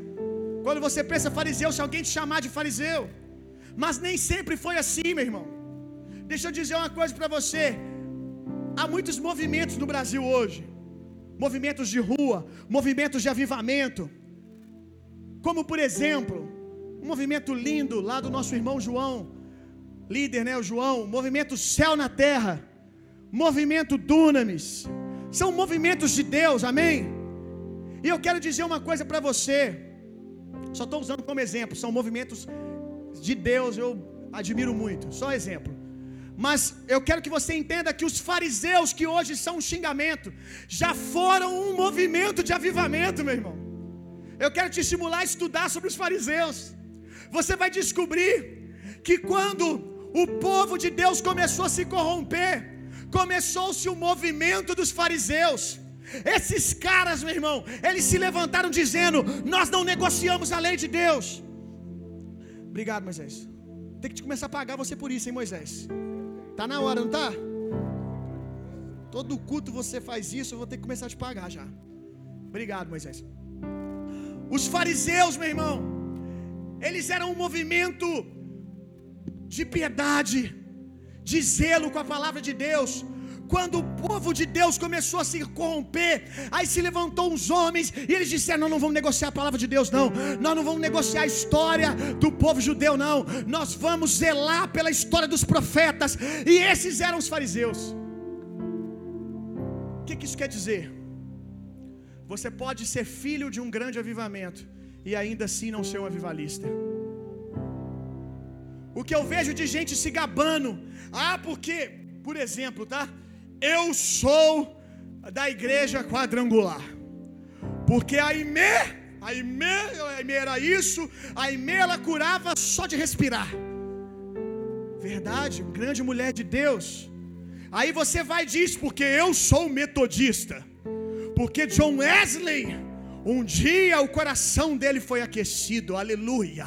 Quando 0.65 0.81
você 0.87 1.01
pensa 1.13 1.31
fariseu, 1.39 1.71
se 1.77 1.83
alguém 1.85 2.03
te 2.07 2.13
chamar 2.17 2.41
de 2.45 2.51
fariseu. 2.57 3.03
Mas 3.77 3.99
nem 3.99 4.17
sempre 4.17 4.57
foi 4.65 4.77
assim, 4.83 5.09
meu 5.15 5.25
irmão. 5.29 5.47
Deixa 6.33 6.49
eu 6.49 6.53
dizer 6.53 6.77
uma 6.77 6.91
coisa 6.91 7.15
para 7.15 7.29
você. 7.29 7.65
Há 8.77 8.87
muitos 8.95 9.19
movimentos 9.19 9.77
no 9.83 9.87
Brasil 9.93 10.23
hoje. 10.25 10.61
Movimentos 11.45 11.89
de 11.89 12.01
rua, 12.11 12.47
movimentos 12.69 13.23
de 13.23 13.29
avivamento. 13.29 14.11
Como 15.47 15.65
por 15.65 15.79
exemplo, 15.79 16.37
um 17.03 17.07
movimento 17.13 17.53
lindo 17.53 18.01
lá 18.01 18.21
do 18.25 18.31
nosso 18.31 18.55
irmão 18.59 18.77
João, 18.81 19.17
líder, 20.17 20.45
né, 20.49 20.57
o 20.57 20.63
João, 20.63 21.07
movimento 21.17 21.57
Céu 21.57 21.95
na 22.03 22.09
Terra, 22.09 22.55
movimento 23.45 23.97
Dunamis. 23.99 24.67
São 25.41 25.51
movimentos 25.51 26.11
de 26.13 26.23
Deus, 26.23 26.63
amém? 26.71 26.97
E 28.05 28.09
eu 28.09 28.19
quero 28.27 28.39
dizer 28.47 28.65
uma 28.71 28.81
coisa 28.89 29.05
para 29.11 29.21
você. 29.29 29.59
Só 30.79 30.85
estou 30.85 31.01
usando 31.01 31.23
como 31.29 31.41
exemplo, 31.41 31.75
são 31.83 31.91
movimentos 31.91 32.41
de 33.27 33.35
Deus, 33.35 33.77
eu 33.77 33.91
admiro 34.41 34.75
muito. 34.83 35.07
Só 35.21 35.29
exemplo. 35.33 35.73
Mas 36.47 36.61
eu 36.95 37.01
quero 37.09 37.23
que 37.25 37.35
você 37.37 37.53
entenda 37.63 37.97
que 37.99 38.07
os 38.11 38.19
fariseus 38.29 38.93
que 38.99 39.07
hoje 39.15 39.33
são 39.45 39.55
um 39.59 39.65
xingamento, 39.73 40.29
já 40.81 40.93
foram 40.95 41.51
um 41.65 41.77
movimento 41.83 42.43
de 42.49 42.53
avivamento, 42.59 43.25
meu 43.27 43.35
irmão. 43.41 43.57
Eu 44.45 44.51
quero 44.57 44.71
te 44.75 44.81
estimular 44.85 45.21
a 45.21 45.29
estudar 45.33 45.67
sobre 45.75 45.89
os 45.91 45.99
fariseus. 46.03 46.57
Você 47.37 47.55
vai 47.63 47.71
descobrir 47.81 48.35
que 49.07 49.17
quando 49.31 49.67
o 50.23 50.27
povo 50.49 50.75
de 50.85 50.91
Deus 51.03 51.21
começou 51.29 51.65
a 51.67 51.75
se 51.77 51.85
corromper, 51.95 52.55
começou-se 53.19 53.87
o 53.93 53.97
movimento 54.07 54.75
dos 54.81 54.91
fariseus. 54.91 55.63
Esses 56.37 56.65
caras, 56.89 57.23
meu 57.27 57.35
irmão, 57.39 57.57
eles 57.89 58.05
se 58.11 58.19
levantaram 58.27 58.71
dizendo: 58.81 59.19
Nós 59.55 59.69
não 59.75 59.83
negociamos 59.93 60.51
a 60.57 60.59
lei 60.67 60.77
de 60.83 60.89
Deus. 61.03 61.27
Obrigado, 62.73 63.03
Moisés. 63.09 63.35
Tem 64.01 64.09
que 64.11 64.17
te 64.19 64.25
começar 64.27 64.47
a 64.51 64.55
pagar 64.59 64.77
você 64.83 64.95
por 65.03 65.11
isso, 65.17 65.27
hein, 65.29 65.35
Moisés? 65.41 65.71
Tá 66.59 66.65
na 66.71 66.79
hora, 66.85 67.01
não 67.03 67.11
tá? 67.17 67.29
Todo 69.17 69.39
culto 69.51 69.71
você 69.81 69.99
faz 70.09 70.33
isso, 70.41 70.51
eu 70.53 70.61
vou 70.61 70.69
ter 70.71 70.79
que 70.79 70.87
começar 70.87 71.07
a 71.09 71.13
te 71.15 71.19
pagar 71.25 71.49
já. 71.57 71.67
Obrigado, 72.51 72.89
Moisés. 72.95 73.19
Os 74.57 74.65
fariseus, 74.75 75.37
meu 75.43 75.51
irmão, 75.55 75.75
eles 76.89 77.11
eram 77.17 77.29
um 77.33 77.39
movimento 77.45 78.09
de 79.55 79.65
piedade, 79.77 80.41
de 81.31 81.41
zelo 81.57 81.91
com 81.95 82.01
a 82.05 82.09
palavra 82.15 82.41
de 82.49 82.55
Deus. 82.69 82.93
Quando 83.53 83.77
o 83.81 83.87
povo 84.07 84.31
de 84.39 84.45
Deus 84.59 84.75
começou 84.85 85.19
a 85.23 85.25
se 85.31 85.39
corromper, 85.59 86.15
aí 86.57 86.67
se 86.73 86.81
levantou 86.87 87.27
uns 87.35 87.45
homens 87.57 87.87
e 88.09 88.13
eles 88.17 88.31
disseram: 88.35 88.61
Não, 88.63 88.71
não 88.75 88.81
vamos 88.85 88.97
negociar 89.01 89.29
a 89.29 89.39
palavra 89.41 89.59
de 89.63 89.69
Deus, 89.75 89.89
não. 89.97 90.07
Nós 90.45 90.55
não 90.59 90.65
vamos 90.69 90.81
negociar 90.87 91.23
a 91.25 91.31
história 91.33 91.91
do 92.23 92.31
povo 92.45 92.61
judeu, 92.69 92.95
não. 93.07 93.19
Nós 93.57 93.75
vamos 93.87 94.17
zelar 94.23 94.65
pela 94.77 94.91
história 94.97 95.29
dos 95.35 95.45
profetas. 95.53 96.17
E 96.53 96.57
esses 96.73 97.03
eram 97.09 97.19
os 97.23 97.29
fariseus. 97.35 97.81
O 100.01 100.05
que, 100.07 100.17
que 100.19 100.27
isso 100.29 100.41
quer 100.43 100.51
dizer? 100.57 100.83
Você 102.33 102.51
pode 102.65 102.83
ser 102.95 103.05
filho 103.23 103.49
de 103.55 103.61
um 103.65 103.71
grande 103.77 103.99
avivamento 104.05 104.63
e 105.09 105.15
ainda 105.23 105.45
assim 105.51 105.71
não 105.77 105.85
ser 105.91 105.99
um 106.03 106.09
avivalista. 106.13 106.69
O 109.01 109.05
que 109.09 109.17
eu 109.19 109.25
vejo 109.35 109.53
de 109.61 109.67
gente 109.77 109.93
se 110.05 110.13
gabando. 110.21 110.71
Ah, 111.27 111.37
porque, 111.49 111.77
por 112.29 112.37
exemplo, 112.47 112.87
tá? 112.95 113.05
Eu 113.63 113.95
sou 113.95 114.77
da 115.33 115.49
igreja 115.49 116.03
quadrangular. 116.03 116.83
Porque 117.87 118.19
a 118.19 118.35
Imê, 118.35 118.75
a 119.21 119.33
Imê, 119.33 119.77
a 120.15 120.21
Imê 120.21 120.33
era 120.33 120.59
isso, 120.59 121.09
a 121.35 121.51
Imê 121.51 121.75
ela 121.75 121.97
curava 121.97 122.55
só 122.57 122.87
de 122.87 122.97
respirar. 122.97 123.49
Verdade, 125.01 125.63
grande 125.79 126.03
mulher 126.03 126.33
de 126.33 126.43
Deus. 126.43 127.11
Aí 127.71 127.91
você 127.93 128.23
vai 128.23 128.45
diz, 128.45 128.77
porque 128.77 129.05
eu 129.05 129.33
sou 129.33 129.69
metodista. 129.69 130.57
Porque 131.37 131.67
John 131.67 131.97
Wesley, 131.99 132.77
um 133.25 133.43
dia 133.45 134.01
o 134.01 134.09
coração 134.09 134.77
dele 134.77 135.01
foi 135.01 135.23
aquecido, 135.23 135.97
aleluia. 135.97 136.67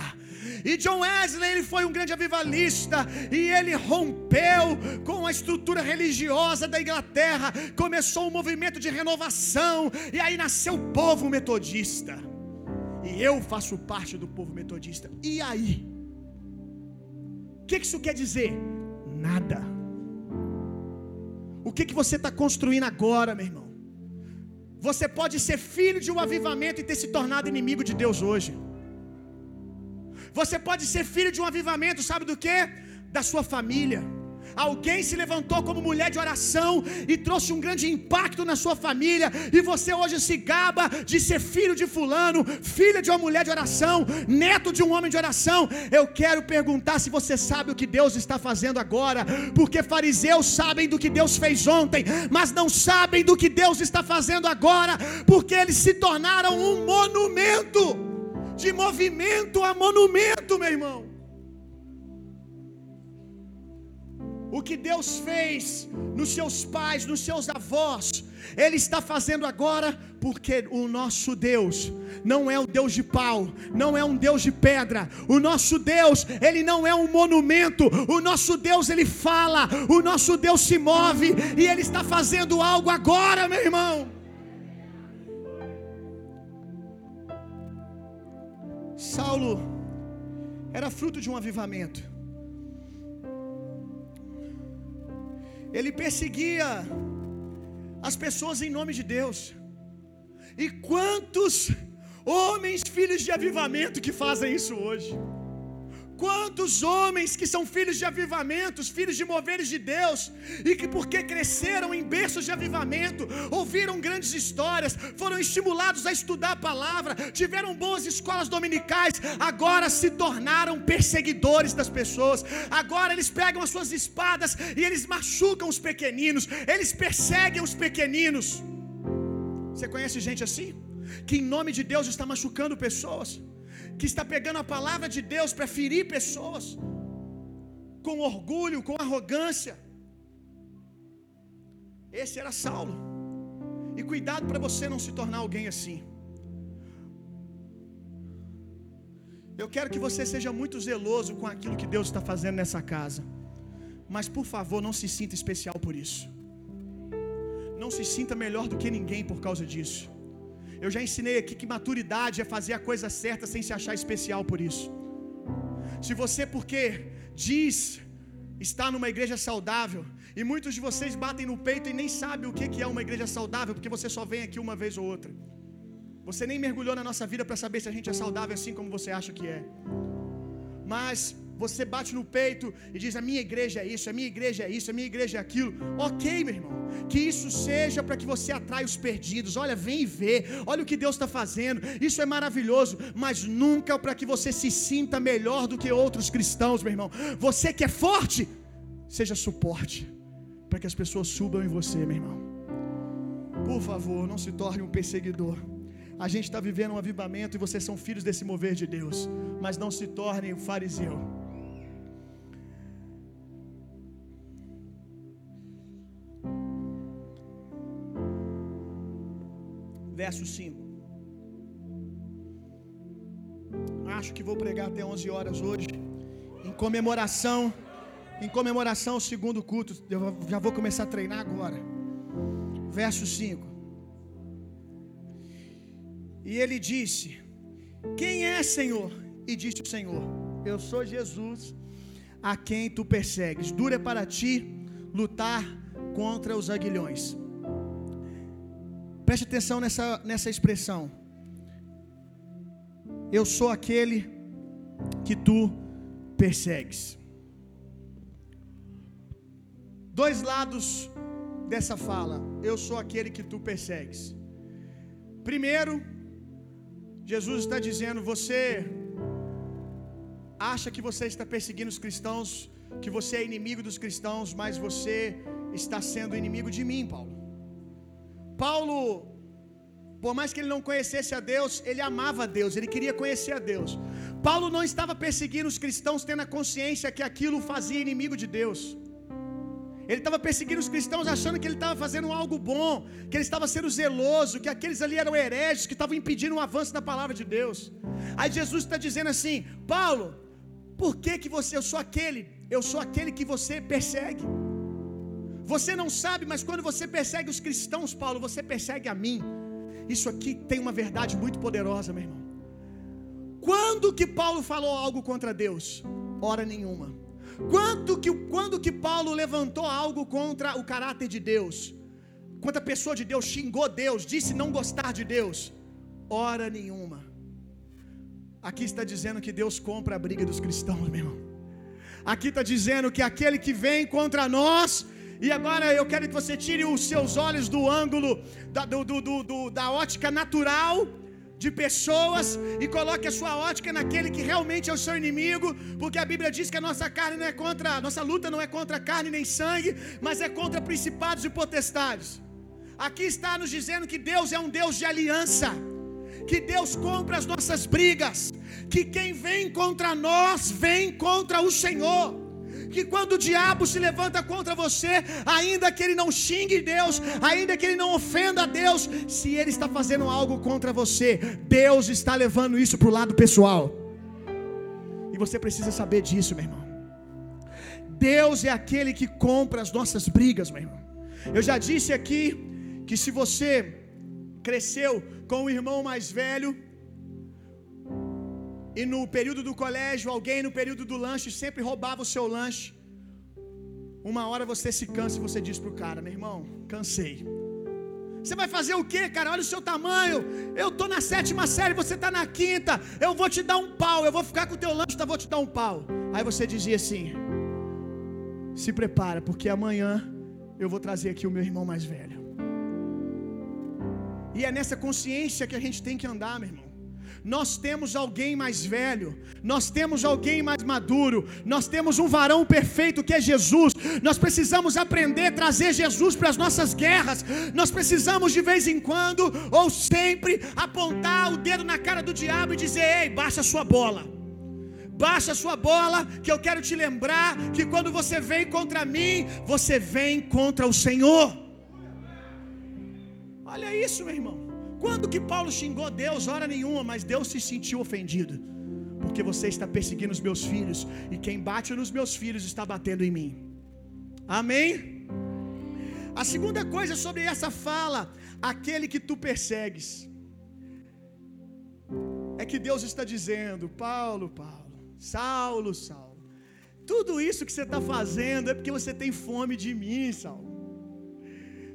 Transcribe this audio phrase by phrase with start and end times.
[0.69, 4.65] E John Wesley ele foi um grande avivalista e ele rompeu
[5.05, 10.85] com a estrutura religiosa da Inglaterra, começou um movimento de renovação e aí nasceu o
[10.91, 12.17] povo metodista.
[13.03, 15.07] E eu faço parte do povo metodista.
[15.21, 15.87] E aí?
[17.61, 18.51] O que isso quer dizer?
[19.29, 19.61] Nada.
[21.63, 23.67] O que, que você está construindo agora, meu irmão?
[24.79, 28.64] Você pode ser filho de um avivamento e ter se tornado inimigo de Deus hoje.
[30.39, 32.57] Você pode ser filho de um avivamento, sabe do que?
[33.15, 34.03] Da sua família.
[34.55, 39.31] Alguém se levantou como mulher de oração e trouxe um grande impacto na sua família,
[39.51, 43.51] e você hoje se gaba de ser filho de Fulano, filha de uma mulher de
[43.57, 45.67] oração, neto de um homem de oração.
[45.91, 50.87] Eu quero perguntar se você sabe o que Deus está fazendo agora, porque fariseus sabem
[50.87, 55.55] do que Deus fez ontem, mas não sabem do que Deus está fazendo agora, porque
[55.55, 58.04] eles se tornaram um monumento
[58.55, 61.15] de movimento a monumento, meu irmão.
[64.51, 68.23] O que Deus fez nos seus pais, nos seus avós,
[68.55, 71.91] Ele está fazendo agora, porque o nosso Deus
[72.23, 75.09] não é um Deus de pau, não é um Deus de pedra.
[75.27, 77.89] O nosso Deus, Ele não é um monumento.
[78.07, 82.89] O nosso Deus, Ele fala, o nosso Deus se move e Ele está fazendo algo
[82.89, 84.14] agora, meu irmão.
[89.15, 89.53] Saulo
[90.77, 92.01] era fruto de um avivamento.
[95.77, 96.67] Ele perseguia
[98.07, 99.39] as pessoas em nome de Deus.
[100.63, 101.53] E quantos
[102.25, 105.11] homens, filhos de avivamento, que fazem isso hoje?
[106.23, 110.19] Quantos homens que são filhos de avivamentos, filhos de moveres de Deus,
[110.69, 113.23] e que porque cresceram em berços de avivamento,
[113.59, 119.15] ouviram grandes histórias, foram estimulados a estudar a palavra, tiveram boas escolas dominicais,
[119.49, 122.43] agora se tornaram perseguidores das pessoas.
[122.81, 128.47] Agora eles pegam as suas espadas e eles machucam os pequeninos, eles perseguem os pequeninos.
[129.73, 130.69] Você conhece gente assim?
[131.27, 133.29] Que em nome de Deus está machucando pessoas
[133.99, 136.65] que está pegando a palavra de Deus para ferir pessoas,
[138.05, 139.75] com orgulho, com arrogância.
[142.23, 142.95] Esse era Saulo.
[143.99, 145.97] E cuidado para você não se tornar alguém assim.
[149.61, 153.21] Eu quero que você seja muito zeloso com aquilo que Deus está fazendo nessa casa.
[154.15, 156.25] Mas por favor, não se sinta especial por isso.
[157.83, 160.03] Não se sinta melhor do que ninguém por causa disso.
[160.83, 164.43] Eu já ensinei aqui que maturidade é fazer a coisa certa sem se achar especial
[164.51, 164.87] por isso.
[166.05, 166.81] Se você, porque
[167.47, 167.77] diz
[168.67, 170.03] estar numa igreja saudável,
[170.39, 173.27] e muitos de vocês batem no peito e nem sabem o que é uma igreja
[173.37, 175.31] saudável, porque você só vem aqui uma vez ou outra.
[176.29, 178.89] Você nem mergulhou na nossa vida para saber se a gente é saudável assim como
[178.97, 179.61] você acha que é.
[180.93, 181.17] Mas
[181.63, 184.69] você bate no peito e diz: A minha igreja é isso, a minha igreja é
[184.69, 185.73] isso, a minha igreja é aquilo.
[185.97, 186.73] Ok, meu irmão.
[187.09, 189.57] Que isso seja para que você atraia os perdidos.
[189.57, 190.45] Olha, vem e vê.
[190.65, 191.81] Olha o que Deus está fazendo.
[192.01, 192.97] Isso é maravilhoso.
[193.13, 197.09] Mas nunca para que você se sinta melhor do que outros cristãos, meu irmão.
[197.39, 198.47] Você que é forte,
[199.07, 199.99] seja suporte.
[200.69, 202.37] Para que as pessoas subam em você, meu irmão.
[203.69, 205.57] Por favor, não se torne um perseguidor.
[206.17, 209.29] A gente está vivendo um avivamento e vocês são filhos desse mover de Deus.
[209.61, 211.17] Mas não se tornem um fariseu.
[220.23, 220.83] Verso 5.
[224.17, 225.87] Acho que vou pregar até 11 horas hoje,
[226.67, 227.61] em comemoração,
[228.45, 229.93] em comemoração ao segundo culto.
[230.09, 231.79] Eu já vou começar a treinar agora.
[233.01, 233.67] Verso 5.
[236.51, 237.27] E ele disse:
[238.21, 239.11] Quem é, Senhor?
[239.49, 240.23] E disse o Senhor:
[240.71, 241.75] Eu sou Jesus,
[242.51, 243.71] a quem tu persegues.
[243.71, 244.53] Dura para ti
[245.13, 245.63] lutar
[246.19, 247.23] contra os aguilhões.
[249.27, 251.01] Preste atenção nessa, nessa expressão.
[253.37, 254.17] Eu sou aquele
[255.27, 255.59] que tu
[256.43, 256.99] persegues.
[260.21, 260.85] Dois lados
[261.73, 262.37] dessa fala.
[262.69, 264.19] Eu sou aquele que tu persegues.
[265.49, 265.95] Primeiro,
[267.33, 268.59] Jesus está dizendo: Você
[270.73, 272.49] acha que você está perseguindo os cristãos,
[273.03, 275.15] que você é inimigo dos cristãos, mas você
[275.81, 277.34] está sendo inimigo de mim, Paulo.
[278.63, 278.99] Paulo,
[280.23, 283.53] por mais que ele não conhecesse a Deus, ele amava a Deus, ele queria conhecer
[283.59, 283.91] a Deus.
[284.47, 288.79] Paulo não estava perseguindo os cristãos tendo a consciência que aquilo fazia inimigo de Deus.
[290.09, 292.91] Ele estava perseguindo os cristãos achando que ele estava fazendo algo bom,
[293.29, 296.93] que ele estava sendo zeloso, que aqueles ali eram hereges, que estavam impedindo o avanço
[296.97, 297.79] da palavra de Deus.
[298.37, 299.57] Aí Jesus está dizendo assim:
[299.95, 300.27] Paulo,
[301.01, 302.41] por que que você, eu sou aquele,
[302.75, 304.45] eu sou aquele que você persegue.
[305.73, 309.37] Você não sabe, mas quando você persegue os cristãos, Paulo, você persegue a mim.
[310.15, 312.41] Isso aqui tem uma verdade muito poderosa, meu irmão.
[313.67, 315.85] Quando que Paulo falou algo contra Deus?
[316.47, 317.07] Hora nenhuma.
[317.73, 321.77] Quando que, quando que Paulo levantou algo contra o caráter de Deus?
[322.63, 325.57] Quando a pessoa de Deus xingou Deus, disse não gostar de Deus?
[326.41, 327.19] Hora nenhuma.
[328.69, 331.37] Aqui está dizendo que Deus compra a briga dos cristãos, meu irmão.
[332.33, 334.89] Aqui está dizendo que aquele que vem contra nós,
[335.41, 339.43] e agora eu quero que você tire os seus olhos do ângulo, da, do, do,
[339.43, 341.07] do, da ótica natural
[341.57, 346.19] de pessoas e coloque a sua ótica naquele que realmente é o seu inimigo, porque
[346.19, 348.99] a Bíblia diz que a nossa carne não é contra, nossa luta não é contra
[348.99, 352.41] carne nem sangue, mas é contra principados e potestades.
[352.97, 355.71] Aqui está nos dizendo que Deus é um Deus de aliança,
[356.47, 358.53] que Deus compra as nossas brigas,
[358.89, 362.44] que quem vem contra nós vem contra o Senhor
[362.95, 365.13] que quando o diabo se levanta contra você,
[365.57, 367.15] ainda que ele não xingue Deus,
[367.49, 369.01] ainda que ele não ofenda a Deus,
[369.37, 371.29] se ele está fazendo algo contra você,
[371.79, 373.83] Deus está levando isso para o lado pessoal.
[375.33, 376.83] E você precisa saber disso, meu irmão.
[378.31, 381.01] Deus é aquele que compra as nossas brigas, meu irmão.
[381.57, 382.39] Eu já disse aqui
[383.07, 383.69] que se você
[384.67, 385.13] cresceu
[385.51, 386.69] com o irmão mais velho,
[388.99, 392.87] e no período do colégio, alguém no período do lanche sempre roubava o seu lanche.
[394.31, 396.57] Uma hora você se cansa e você diz pro cara, meu irmão,
[396.93, 397.35] cansei.
[398.45, 399.51] Você vai fazer o que, cara?
[399.53, 400.39] Olha o seu tamanho.
[400.83, 402.93] Eu tô na sétima série, você tá na quinta.
[403.25, 404.19] Eu vou te dar um pau.
[404.27, 405.25] Eu vou ficar com o teu lanche, tá?
[405.33, 405.95] Vou te dar um pau.
[406.35, 407.23] Aí você dizia assim:
[408.83, 410.11] Se prepara, porque amanhã
[410.83, 412.39] eu vou trazer aqui o meu irmão mais velho.
[414.57, 416.84] E é nessa consciência que a gente tem que andar, meu irmão.
[417.45, 423.23] Nós temos alguém mais velho, nós temos alguém mais maduro, nós temos um varão perfeito
[423.23, 423.93] que é Jesus.
[424.23, 427.45] Nós precisamos aprender a trazer Jesus para as nossas guerras.
[427.71, 432.73] Nós precisamos de vez em quando ou sempre apontar o dedo na cara do diabo
[432.73, 434.25] e dizer: "Ei, baixa a sua bola".
[435.25, 439.45] Baixa a sua bola, que eu quero te lembrar que quando você vem contra mim,
[439.65, 441.55] você vem contra o Senhor.
[443.63, 444.64] Olha isso, meu irmão.
[445.05, 446.43] Quando que Paulo xingou Deus?
[446.51, 448.53] Hora nenhuma, mas Deus se sentiu ofendido.
[449.23, 450.99] Porque você está perseguindo os meus filhos,
[451.33, 453.49] e quem bate nos meus filhos está batendo em mim.
[454.59, 454.89] Amém?
[456.41, 458.21] A segunda coisa sobre essa fala,
[458.71, 460.07] aquele que tu persegues,
[462.61, 464.99] é que Deus está dizendo: Paulo, Paulo,
[465.33, 466.43] Saulo, Saulo,
[467.13, 470.74] tudo isso que você está fazendo é porque você tem fome de mim, Saulo.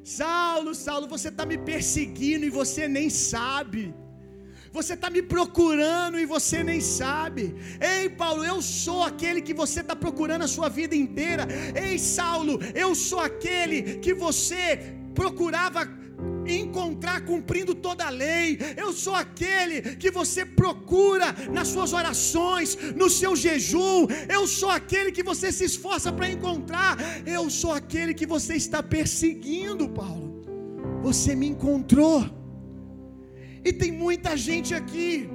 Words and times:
Saulo, 0.03 0.75
Saulo, 0.75 1.07
você 1.07 1.29
está 1.29 1.45
me 1.45 1.59
perseguindo 1.59 2.45
e 2.45 2.51
você 2.51 2.89
nem 2.89 3.11
sabe. 3.11 3.95
Você 4.73 4.95
está 4.95 5.11
me 5.11 5.21
procurando 5.21 6.19
e 6.19 6.25
você 6.25 6.63
nem 6.63 6.81
sabe. 6.81 7.55
Ei, 7.81 8.09
Paulo, 8.09 8.45
eu 8.45 8.63
sou 8.63 9.03
aquele 9.03 9.43
que 9.43 9.53
você 9.53 9.81
está 9.81 9.97
procurando 9.97 10.43
a 10.43 10.49
sua 10.49 10.69
vida 10.69 10.95
inteira. 10.95 11.47
Ei, 11.75 11.99
Saulo, 11.99 12.59
eu 12.75 12.95
sou 12.95 13.21
aquele 13.21 13.99
que 13.99 14.15
você 14.15 14.95
procurava 15.15 15.87
encontrar 16.59 17.25
cumprindo 17.25 17.75
toda 17.75 18.07
a 18.07 18.11
lei. 18.11 18.59
Eu 18.77 18.93
sou 18.93 19.15
aquele 19.15 19.97
que 19.97 20.11
você 20.11 20.45
procura 20.45 21.35
nas 21.53 21.69
suas 21.69 21.93
orações, 21.93 22.77
no 22.95 23.09
seu 23.09 23.35
jejum. 23.37 24.07
Eu 24.29 24.47
sou 24.47 24.71
aquele 24.71 25.13
que 25.13 25.23
você 25.23 25.53
se 25.53 25.65
esforça 25.65 26.13
para 26.13 26.31
encontrar. 26.31 26.97
Eu 27.27 27.49
sou 27.51 27.73
aquele 27.73 28.15
que 28.15 28.27
você 28.27 28.55
está 28.55 28.83
perseguindo, 28.83 29.89
Paulo. 29.89 30.43
Você 31.03 31.35
me 31.35 31.47
encontrou. 31.47 32.29
E 33.65 33.73
tem 33.73 33.93
muita 33.93 34.37
gente 34.37 34.75
aqui 34.75 35.29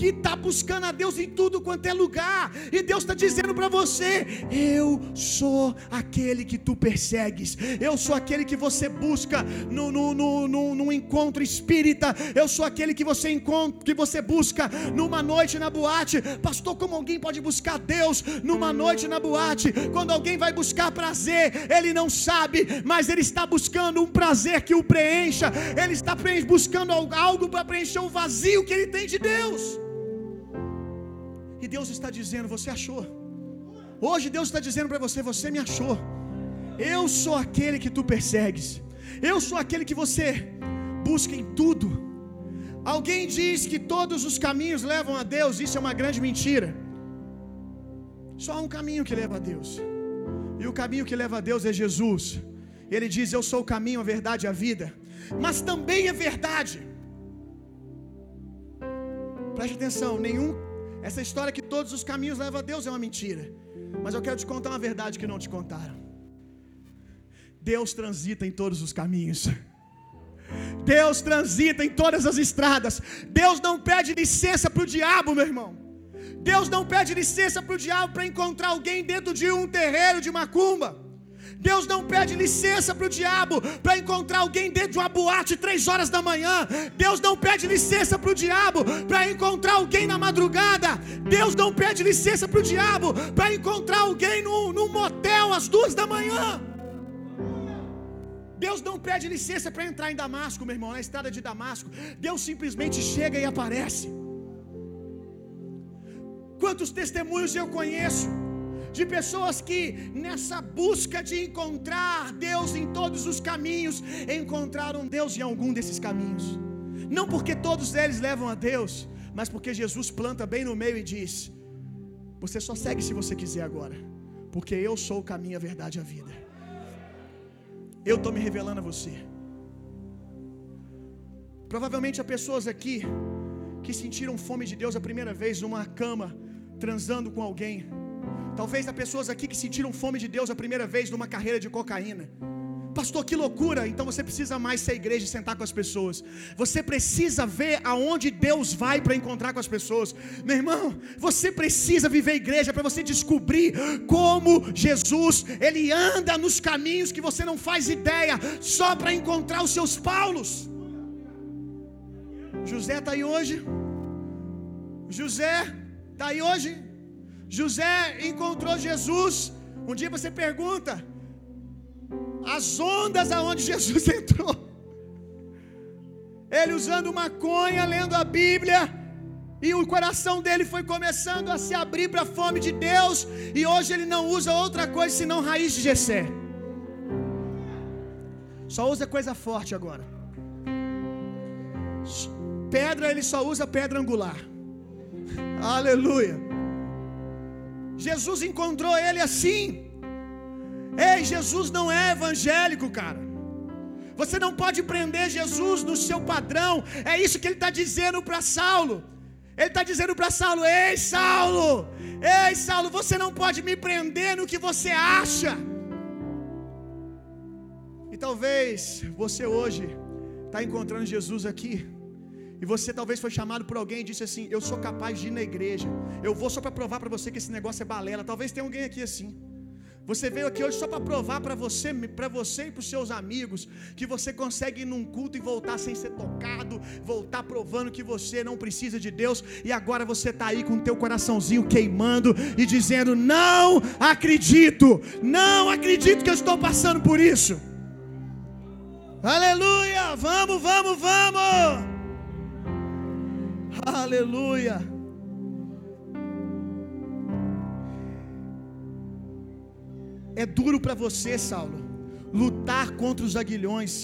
que 0.00 0.06
está 0.06 0.34
buscando 0.34 0.86
a 0.86 0.92
Deus 0.92 1.18
em 1.18 1.28
tudo 1.28 1.60
quanto 1.60 1.84
é 1.84 1.92
lugar, 1.92 2.50
e 2.72 2.82
Deus 2.82 3.02
está 3.02 3.12
dizendo 3.12 3.54
para 3.54 3.68
você: 3.68 4.26
Eu 4.50 4.98
sou 5.14 5.76
aquele 5.90 6.42
que 6.42 6.56
tu 6.56 6.74
persegues, 6.74 7.50
eu 7.78 7.98
sou 7.98 8.14
aquele 8.14 8.46
que 8.46 8.56
você 8.56 8.88
busca 8.88 9.42
no, 9.70 9.92
no, 9.92 10.14
no, 10.14 10.48
no, 10.48 10.74
no 10.74 10.90
encontro 10.90 11.42
espírita, 11.42 12.16
eu 12.34 12.48
sou 12.48 12.64
aquele 12.64 12.94
que 12.94 13.04
você 13.04 13.28
encontra, 13.30 13.84
que 13.84 13.92
você 13.92 14.22
busca 14.22 14.70
numa 14.94 15.22
noite 15.22 15.58
na 15.58 15.68
boate. 15.68 16.22
Pastor, 16.40 16.74
como 16.76 16.94
alguém 16.94 17.20
pode 17.20 17.38
buscar 17.38 17.78
Deus 17.78 18.24
numa 18.42 18.72
noite 18.72 19.06
na 19.06 19.20
boate? 19.20 19.70
Quando 19.92 20.12
alguém 20.12 20.38
vai 20.38 20.50
buscar 20.50 20.90
prazer, 20.90 21.70
ele 21.70 21.92
não 21.92 22.08
sabe, 22.08 22.66
mas 22.86 23.10
ele 23.10 23.20
está 23.20 23.44
buscando 23.44 24.00
um 24.00 24.06
prazer 24.06 24.62
que 24.62 24.74
o 24.74 24.82
preencha, 24.82 25.52
ele 25.76 25.92
está 25.92 26.16
buscando 26.46 26.90
algo 27.12 27.50
para 27.50 27.66
preencher 27.66 27.98
o 27.98 28.08
vazio 28.08 28.64
que 28.64 28.72
ele 28.72 28.86
tem 28.86 29.06
de 29.06 29.18
Deus. 29.18 29.78
E 31.64 31.68
Deus 31.74 31.88
está 31.96 32.10
dizendo: 32.18 32.48
Você 32.54 32.68
achou. 32.76 33.02
Hoje 34.08 34.26
Deus 34.36 34.48
está 34.50 34.60
dizendo 34.68 34.90
para 34.92 35.02
você: 35.06 35.18
Você 35.30 35.46
me 35.54 35.60
achou. 35.66 35.94
Eu 36.92 37.02
sou 37.22 37.36
aquele 37.44 37.78
que 37.84 37.90
tu 37.96 38.02
persegues. 38.12 38.68
Eu 39.30 39.38
sou 39.48 39.58
aquele 39.62 39.84
que 39.90 39.98
você 40.02 40.26
busca 41.08 41.34
em 41.40 41.46
tudo. 41.60 41.88
Alguém 42.92 43.22
diz 43.38 43.66
que 43.70 43.78
todos 43.94 44.20
os 44.28 44.36
caminhos 44.46 44.82
levam 44.94 45.14
a 45.22 45.24
Deus, 45.36 45.60
isso 45.64 45.76
é 45.78 45.80
uma 45.86 45.94
grande 46.00 46.20
mentira. 46.26 46.68
Só 48.44 48.52
há 48.54 48.60
um 48.66 48.70
caminho 48.76 49.04
que 49.08 49.14
leva 49.22 49.36
a 49.40 49.42
Deus. 49.52 49.70
E 50.62 50.66
o 50.70 50.72
caminho 50.80 51.08
que 51.10 51.16
leva 51.22 51.36
a 51.38 51.42
Deus 51.50 51.64
é 51.70 51.72
Jesus. 51.82 52.22
Ele 52.94 53.08
diz: 53.16 53.32
Eu 53.32 53.42
sou 53.50 53.60
o 53.64 53.68
caminho, 53.74 54.00
a 54.00 54.08
verdade 54.14 54.44
e 54.46 54.48
a 54.52 54.56
vida. 54.64 54.86
Mas 55.44 55.60
também 55.70 56.02
é 56.12 56.14
verdade. 56.26 56.78
Preste 59.56 59.74
atenção, 59.80 60.12
nenhum 60.26 60.48
Essa 61.02 61.22
história 61.22 61.52
que 61.52 61.62
todos 61.62 61.92
os 61.92 62.04
caminhos 62.04 62.38
levam 62.38 62.60
a 62.60 62.62
Deus 62.62 62.86
é 62.86 62.90
uma 62.90 62.98
mentira. 62.98 63.44
Mas 64.02 64.14
eu 64.14 64.22
quero 64.22 64.36
te 64.36 64.46
contar 64.46 64.70
uma 64.70 64.78
verdade 64.78 65.18
que 65.18 65.26
não 65.26 65.38
te 65.38 65.48
contaram. 65.48 65.96
Deus 67.60 67.92
transita 67.92 68.46
em 68.46 68.52
todos 68.62 68.80
os 68.82 68.92
caminhos. 68.92 69.48
Deus 70.84 71.20
transita 71.20 71.84
em 71.84 71.90
todas 71.90 72.26
as 72.26 72.36
estradas. 72.36 73.00
Deus 73.28 73.60
não 73.60 73.78
pede 73.78 74.14
licença 74.14 74.68
para 74.68 74.82
o 74.82 74.86
diabo, 74.86 75.34
meu 75.34 75.46
irmão. 75.46 75.70
Deus 76.50 76.68
não 76.68 76.86
pede 76.86 77.12
licença 77.14 77.60
para 77.62 77.74
o 77.74 77.78
diabo 77.78 78.12
para 78.14 78.26
encontrar 78.26 78.68
alguém 78.68 79.04
dentro 79.04 79.32
de 79.34 79.50
um 79.50 79.66
terreiro 79.66 80.20
de 80.20 80.30
macumba. 80.30 80.90
Deus 81.58 81.86
não 81.86 82.06
pede 82.06 82.34
licença 82.34 82.94
para 82.94 83.06
o 83.06 83.08
diabo 83.08 83.60
para 83.82 83.98
encontrar 83.98 84.38
alguém 84.38 84.70
dentro 84.70 84.92
de 84.92 84.98
uma 84.98 85.08
boate 85.08 85.56
três 85.56 85.86
horas 85.88 86.08
da 86.08 86.22
manhã. 86.22 86.66
Deus 86.96 87.20
não 87.20 87.36
pede 87.36 87.66
licença 87.66 88.18
para 88.18 88.30
o 88.30 88.34
diabo 88.34 88.82
para 89.06 89.30
encontrar 89.30 89.74
alguém 89.74 89.99
madrugada. 90.30 90.90
Deus 91.36 91.54
não 91.62 91.70
pede 91.82 92.00
licença 92.10 92.46
para 92.50 92.60
o 92.62 92.68
diabo 92.72 93.08
para 93.38 93.54
encontrar 93.58 94.02
alguém 94.08 94.38
num, 94.48 94.66
num 94.78 94.90
motel 95.00 95.46
às 95.58 95.66
duas 95.74 95.94
da 96.00 96.06
manhã. 96.16 96.48
Deus 98.64 98.80
não 98.88 98.96
pede 99.08 99.26
licença 99.36 99.68
para 99.74 99.84
entrar 99.90 100.08
em 100.12 100.18
Damasco, 100.24 100.64
meu 100.66 100.74
irmão, 100.78 100.92
na 100.96 101.02
estrada 101.06 101.30
de 101.36 101.40
Damasco. 101.50 101.88
Deus 102.26 102.40
simplesmente 102.50 102.98
chega 103.14 103.38
e 103.42 103.46
aparece. 103.52 104.06
Quantos 106.62 106.90
testemunhos 107.00 107.54
eu 107.60 107.66
conheço 107.78 108.28
de 108.96 109.04
pessoas 109.14 109.56
que, 109.68 109.80
nessa 110.24 110.58
busca 110.80 111.18
de 111.28 111.36
encontrar 111.46 112.32
Deus 112.48 112.70
em 112.80 112.86
todos 112.98 113.22
os 113.30 113.38
caminhos, 113.48 113.98
encontraram 114.40 115.02
Deus 115.16 115.38
em 115.38 115.44
algum 115.50 115.72
desses 115.78 115.98
caminhos. 116.06 116.46
Não 117.18 117.26
porque 117.34 117.54
todos 117.68 117.88
eles 118.02 118.20
levam 118.28 118.48
a 118.54 118.56
Deus, 118.70 118.92
mas 119.38 119.48
porque 119.48 119.72
Jesus 119.80 120.10
planta 120.20 120.44
bem 120.54 120.64
no 120.68 120.74
meio 120.82 120.96
e 120.98 121.04
diz: 121.14 121.32
Você 122.44 122.60
só 122.68 122.74
segue 122.84 123.02
se 123.08 123.14
você 123.20 123.34
quiser 123.42 123.64
agora, 123.70 123.96
porque 124.54 124.74
eu 124.74 124.96
sou 124.96 125.18
o 125.20 125.28
caminho, 125.32 125.56
a 125.56 125.64
verdade 125.68 125.98
e 125.98 126.00
a 126.00 126.04
vida. 126.14 126.32
Eu 128.10 128.16
estou 128.16 128.32
me 128.36 128.40
revelando 128.48 128.80
a 128.82 128.86
você. 128.90 129.14
Provavelmente 131.72 132.20
há 132.20 132.24
pessoas 132.34 132.66
aqui 132.72 132.96
que 133.84 133.92
sentiram 134.02 134.36
fome 134.48 134.64
de 134.70 134.76
Deus 134.82 134.94
a 134.96 135.02
primeira 135.08 135.32
vez 135.42 135.60
numa 135.64 135.84
cama, 136.00 136.28
transando 136.84 137.30
com 137.34 137.42
alguém. 137.48 137.76
Talvez 138.60 138.88
há 138.88 138.92
pessoas 139.02 139.28
aqui 139.32 139.46
que 139.50 139.58
sentiram 139.64 139.92
fome 140.02 140.18
de 140.24 140.28
Deus 140.36 140.50
a 140.50 140.56
primeira 140.62 140.86
vez 140.94 141.10
numa 141.14 141.28
carreira 141.34 141.60
de 141.64 141.70
cocaína. 141.76 142.26
Pastor, 142.98 143.24
que 143.24 143.36
loucura! 143.36 143.86
Então 143.90 144.04
você 144.10 144.22
precisa 144.28 144.58
mais 144.58 144.80
ser 144.80 144.94
igreja 144.94 145.24
e 145.24 145.28
sentar 145.28 145.54
com 145.56 145.64
as 145.68 145.72
pessoas. 145.80 146.24
Você 146.62 146.82
precisa 146.82 147.46
ver 147.46 147.80
aonde 147.84 148.30
Deus 148.30 148.72
vai 148.72 149.00
para 149.00 149.14
encontrar 149.20 149.52
com 149.52 149.60
as 149.64 149.68
pessoas. 149.76 150.14
Meu 150.44 150.56
irmão, 150.56 150.82
você 151.26 151.50
precisa 151.60 152.08
viver 152.08 152.34
igreja 152.34 152.72
para 152.72 152.86
você 152.88 153.02
descobrir 153.12 153.68
como 154.14 154.52
Jesus, 154.74 155.44
ele 155.68 155.84
anda 155.92 156.36
nos 156.44 156.58
caminhos 156.68 157.12
que 157.12 157.26
você 157.28 157.44
não 157.50 157.56
faz 157.68 157.88
ideia, 157.98 158.36
só 158.60 158.90
para 158.96 159.14
encontrar 159.20 159.62
os 159.62 159.72
seus 159.78 159.96
Paulos. 160.10 160.50
José 162.72 162.98
está 162.98 163.12
aí 163.12 163.24
hoje. 163.24 163.56
José 165.18 165.54
está 166.12 166.26
aí 166.32 166.42
hoje. 166.50 166.70
José 167.58 167.94
encontrou 168.30 168.76
Jesus. 168.88 169.36
Um 169.88 169.94
dia 170.00 170.10
você 170.16 170.30
pergunta: 170.44 170.92
as 172.44 172.80
ondas 172.80 173.30
aonde 173.32 173.62
Jesus 173.62 174.08
entrou? 174.18 174.54
Ele 176.50 176.72
usando 176.72 177.12
maconha, 177.12 177.84
lendo 177.84 178.14
a 178.14 178.24
Bíblia, 178.24 179.00
e 179.62 179.72
o 179.74 179.86
coração 179.86 180.42
dele 180.42 180.64
foi 180.64 180.82
começando 180.82 181.50
a 181.50 181.58
se 181.58 181.74
abrir 181.74 182.08
para 182.08 182.22
a 182.22 182.26
fome 182.26 182.58
de 182.60 182.72
Deus, 182.72 183.26
e 183.54 183.64
hoje 183.64 183.92
ele 183.92 184.06
não 184.06 184.28
usa 184.28 184.52
outra 184.52 184.86
coisa 184.86 185.14
senão 185.14 185.42
raiz 185.42 185.72
de 185.74 185.82
Jessé. 185.82 186.26
Só 188.68 188.90
usa 188.90 189.06
coisa 189.06 189.34
forte 189.34 189.74
agora. 189.74 190.04
Pedra 192.70 193.10
ele 193.10 193.22
só 193.22 193.46
usa 193.46 193.66
pedra 193.66 194.00
angular. 194.00 194.38
Aleluia. 195.62 196.38
Jesus 197.96 198.42
encontrou 198.42 198.96
ele 198.96 199.20
assim. 199.20 199.89
Ei, 200.96 201.24
Jesus 201.24 201.70
não 201.70 201.90
é 201.90 202.12
evangélico, 202.12 202.88
cara. 202.90 203.20
Você 204.20 204.38
não 204.44 204.52
pode 204.62 204.80
prender 204.82 205.26
Jesus 205.38 205.82
no 205.82 205.96
seu 205.96 206.20
padrão. 206.32 206.84
É 207.12 207.14
isso 207.24 207.38
que 207.40 207.48
ele 207.48 207.54
está 207.60 207.70
dizendo 207.70 208.20
para 208.22 208.40
Saulo. 208.56 208.96
Ele 209.56 209.70
está 209.72 209.82
dizendo 209.90 210.14
para 210.18 210.30
Saulo: 210.30 210.62
Ei, 210.64 210.96
Saulo, 210.96 211.88
ei, 212.34 212.54
Saulo, 212.54 212.90
você 212.98 213.16
não 213.24 213.30
pode 213.42 213.62
me 213.68 213.76
prender 213.86 214.36
no 214.36 214.46
que 214.50 214.58
você 214.58 214.90
acha. 214.90 215.52
E 218.12 218.16
talvez 218.26 219.02
você 219.22 219.44
hoje 219.46 219.84
está 220.46 220.62
encontrando 220.62 221.06
Jesus 221.06 221.44
aqui. 221.52 221.74
E 222.62 222.66
você 222.72 222.92
talvez 222.92 223.18
foi 223.24 223.30
chamado 223.30 223.64
por 223.68 223.76
alguém 223.82 224.00
e 224.00 224.08
disse 224.10 224.24
assim: 224.28 224.48
Eu 224.50 224.60
sou 224.60 224.78
capaz 224.88 225.18
de 225.20 225.28
ir 225.28 225.34
na 225.38 225.42
igreja. 225.50 225.88
Eu 226.22 226.34
vou 226.34 226.50
só 226.50 226.60
para 226.60 226.70
provar 226.80 226.98
para 227.00 227.12
você 227.16 227.30
que 227.30 227.38
esse 227.38 227.52
negócio 227.58 227.82
é 227.82 227.86
balela. 227.94 228.22
Talvez 228.32 228.52
tenha 228.52 228.64
alguém 228.64 228.84
aqui 228.84 229.02
assim. 229.02 229.28
Você 230.10 230.28
veio 230.28 230.48
aqui 230.48 230.62
hoje 230.64 230.76
só 230.76 230.88
para 230.88 230.98
provar 230.98 231.40
para 231.40 231.54
você, 231.54 231.94
para 231.94 232.26
você 232.26 232.62
e 232.64 232.70
para 232.72 232.80
os 232.80 232.90
seus 232.90 233.12
amigos 233.12 233.68
que 233.94 234.04
você 234.12 234.32
consegue 234.32 234.82
ir 234.82 234.84
num 234.84 235.04
culto 235.04 235.38
e 235.38 235.40
voltar 235.40 235.78
sem 235.78 235.94
ser 235.94 236.10
tocado, 236.10 236.80
voltar 237.04 237.44
provando 237.44 237.92
que 237.92 238.02
você 238.02 238.42
não 238.42 238.56
precisa 238.56 238.98
de 238.98 239.08
Deus 239.08 239.44
e 239.64 239.70
agora 239.70 240.04
você 240.04 240.30
está 240.30 240.46
aí 240.48 240.64
com 240.64 240.74
o 240.78 240.80
teu 240.80 240.96
coraçãozinho 240.96 241.68
queimando 241.68 242.34
e 242.58 242.66
dizendo: 242.66 243.14
"Não 243.14 243.80
acredito, 244.00 245.00
não 245.22 245.70
acredito 245.70 246.24
que 246.24 246.30
eu 246.30 246.34
estou 246.34 246.58
passando 246.58 247.00
por 247.00 247.20
isso". 247.20 247.60
Aleluia! 249.22 250.16
Vamos, 250.16 250.60
vamos, 250.60 250.98
vamos! 250.98 251.84
Aleluia! 253.86 254.89
É 260.42 260.46
duro 260.60 260.78
para 260.84 260.94
você, 261.04 261.32
Saulo, 261.50 261.78
lutar 262.42 262.86
contra 263.02 263.24
os 263.28 263.34
aguilhões. 263.42 263.94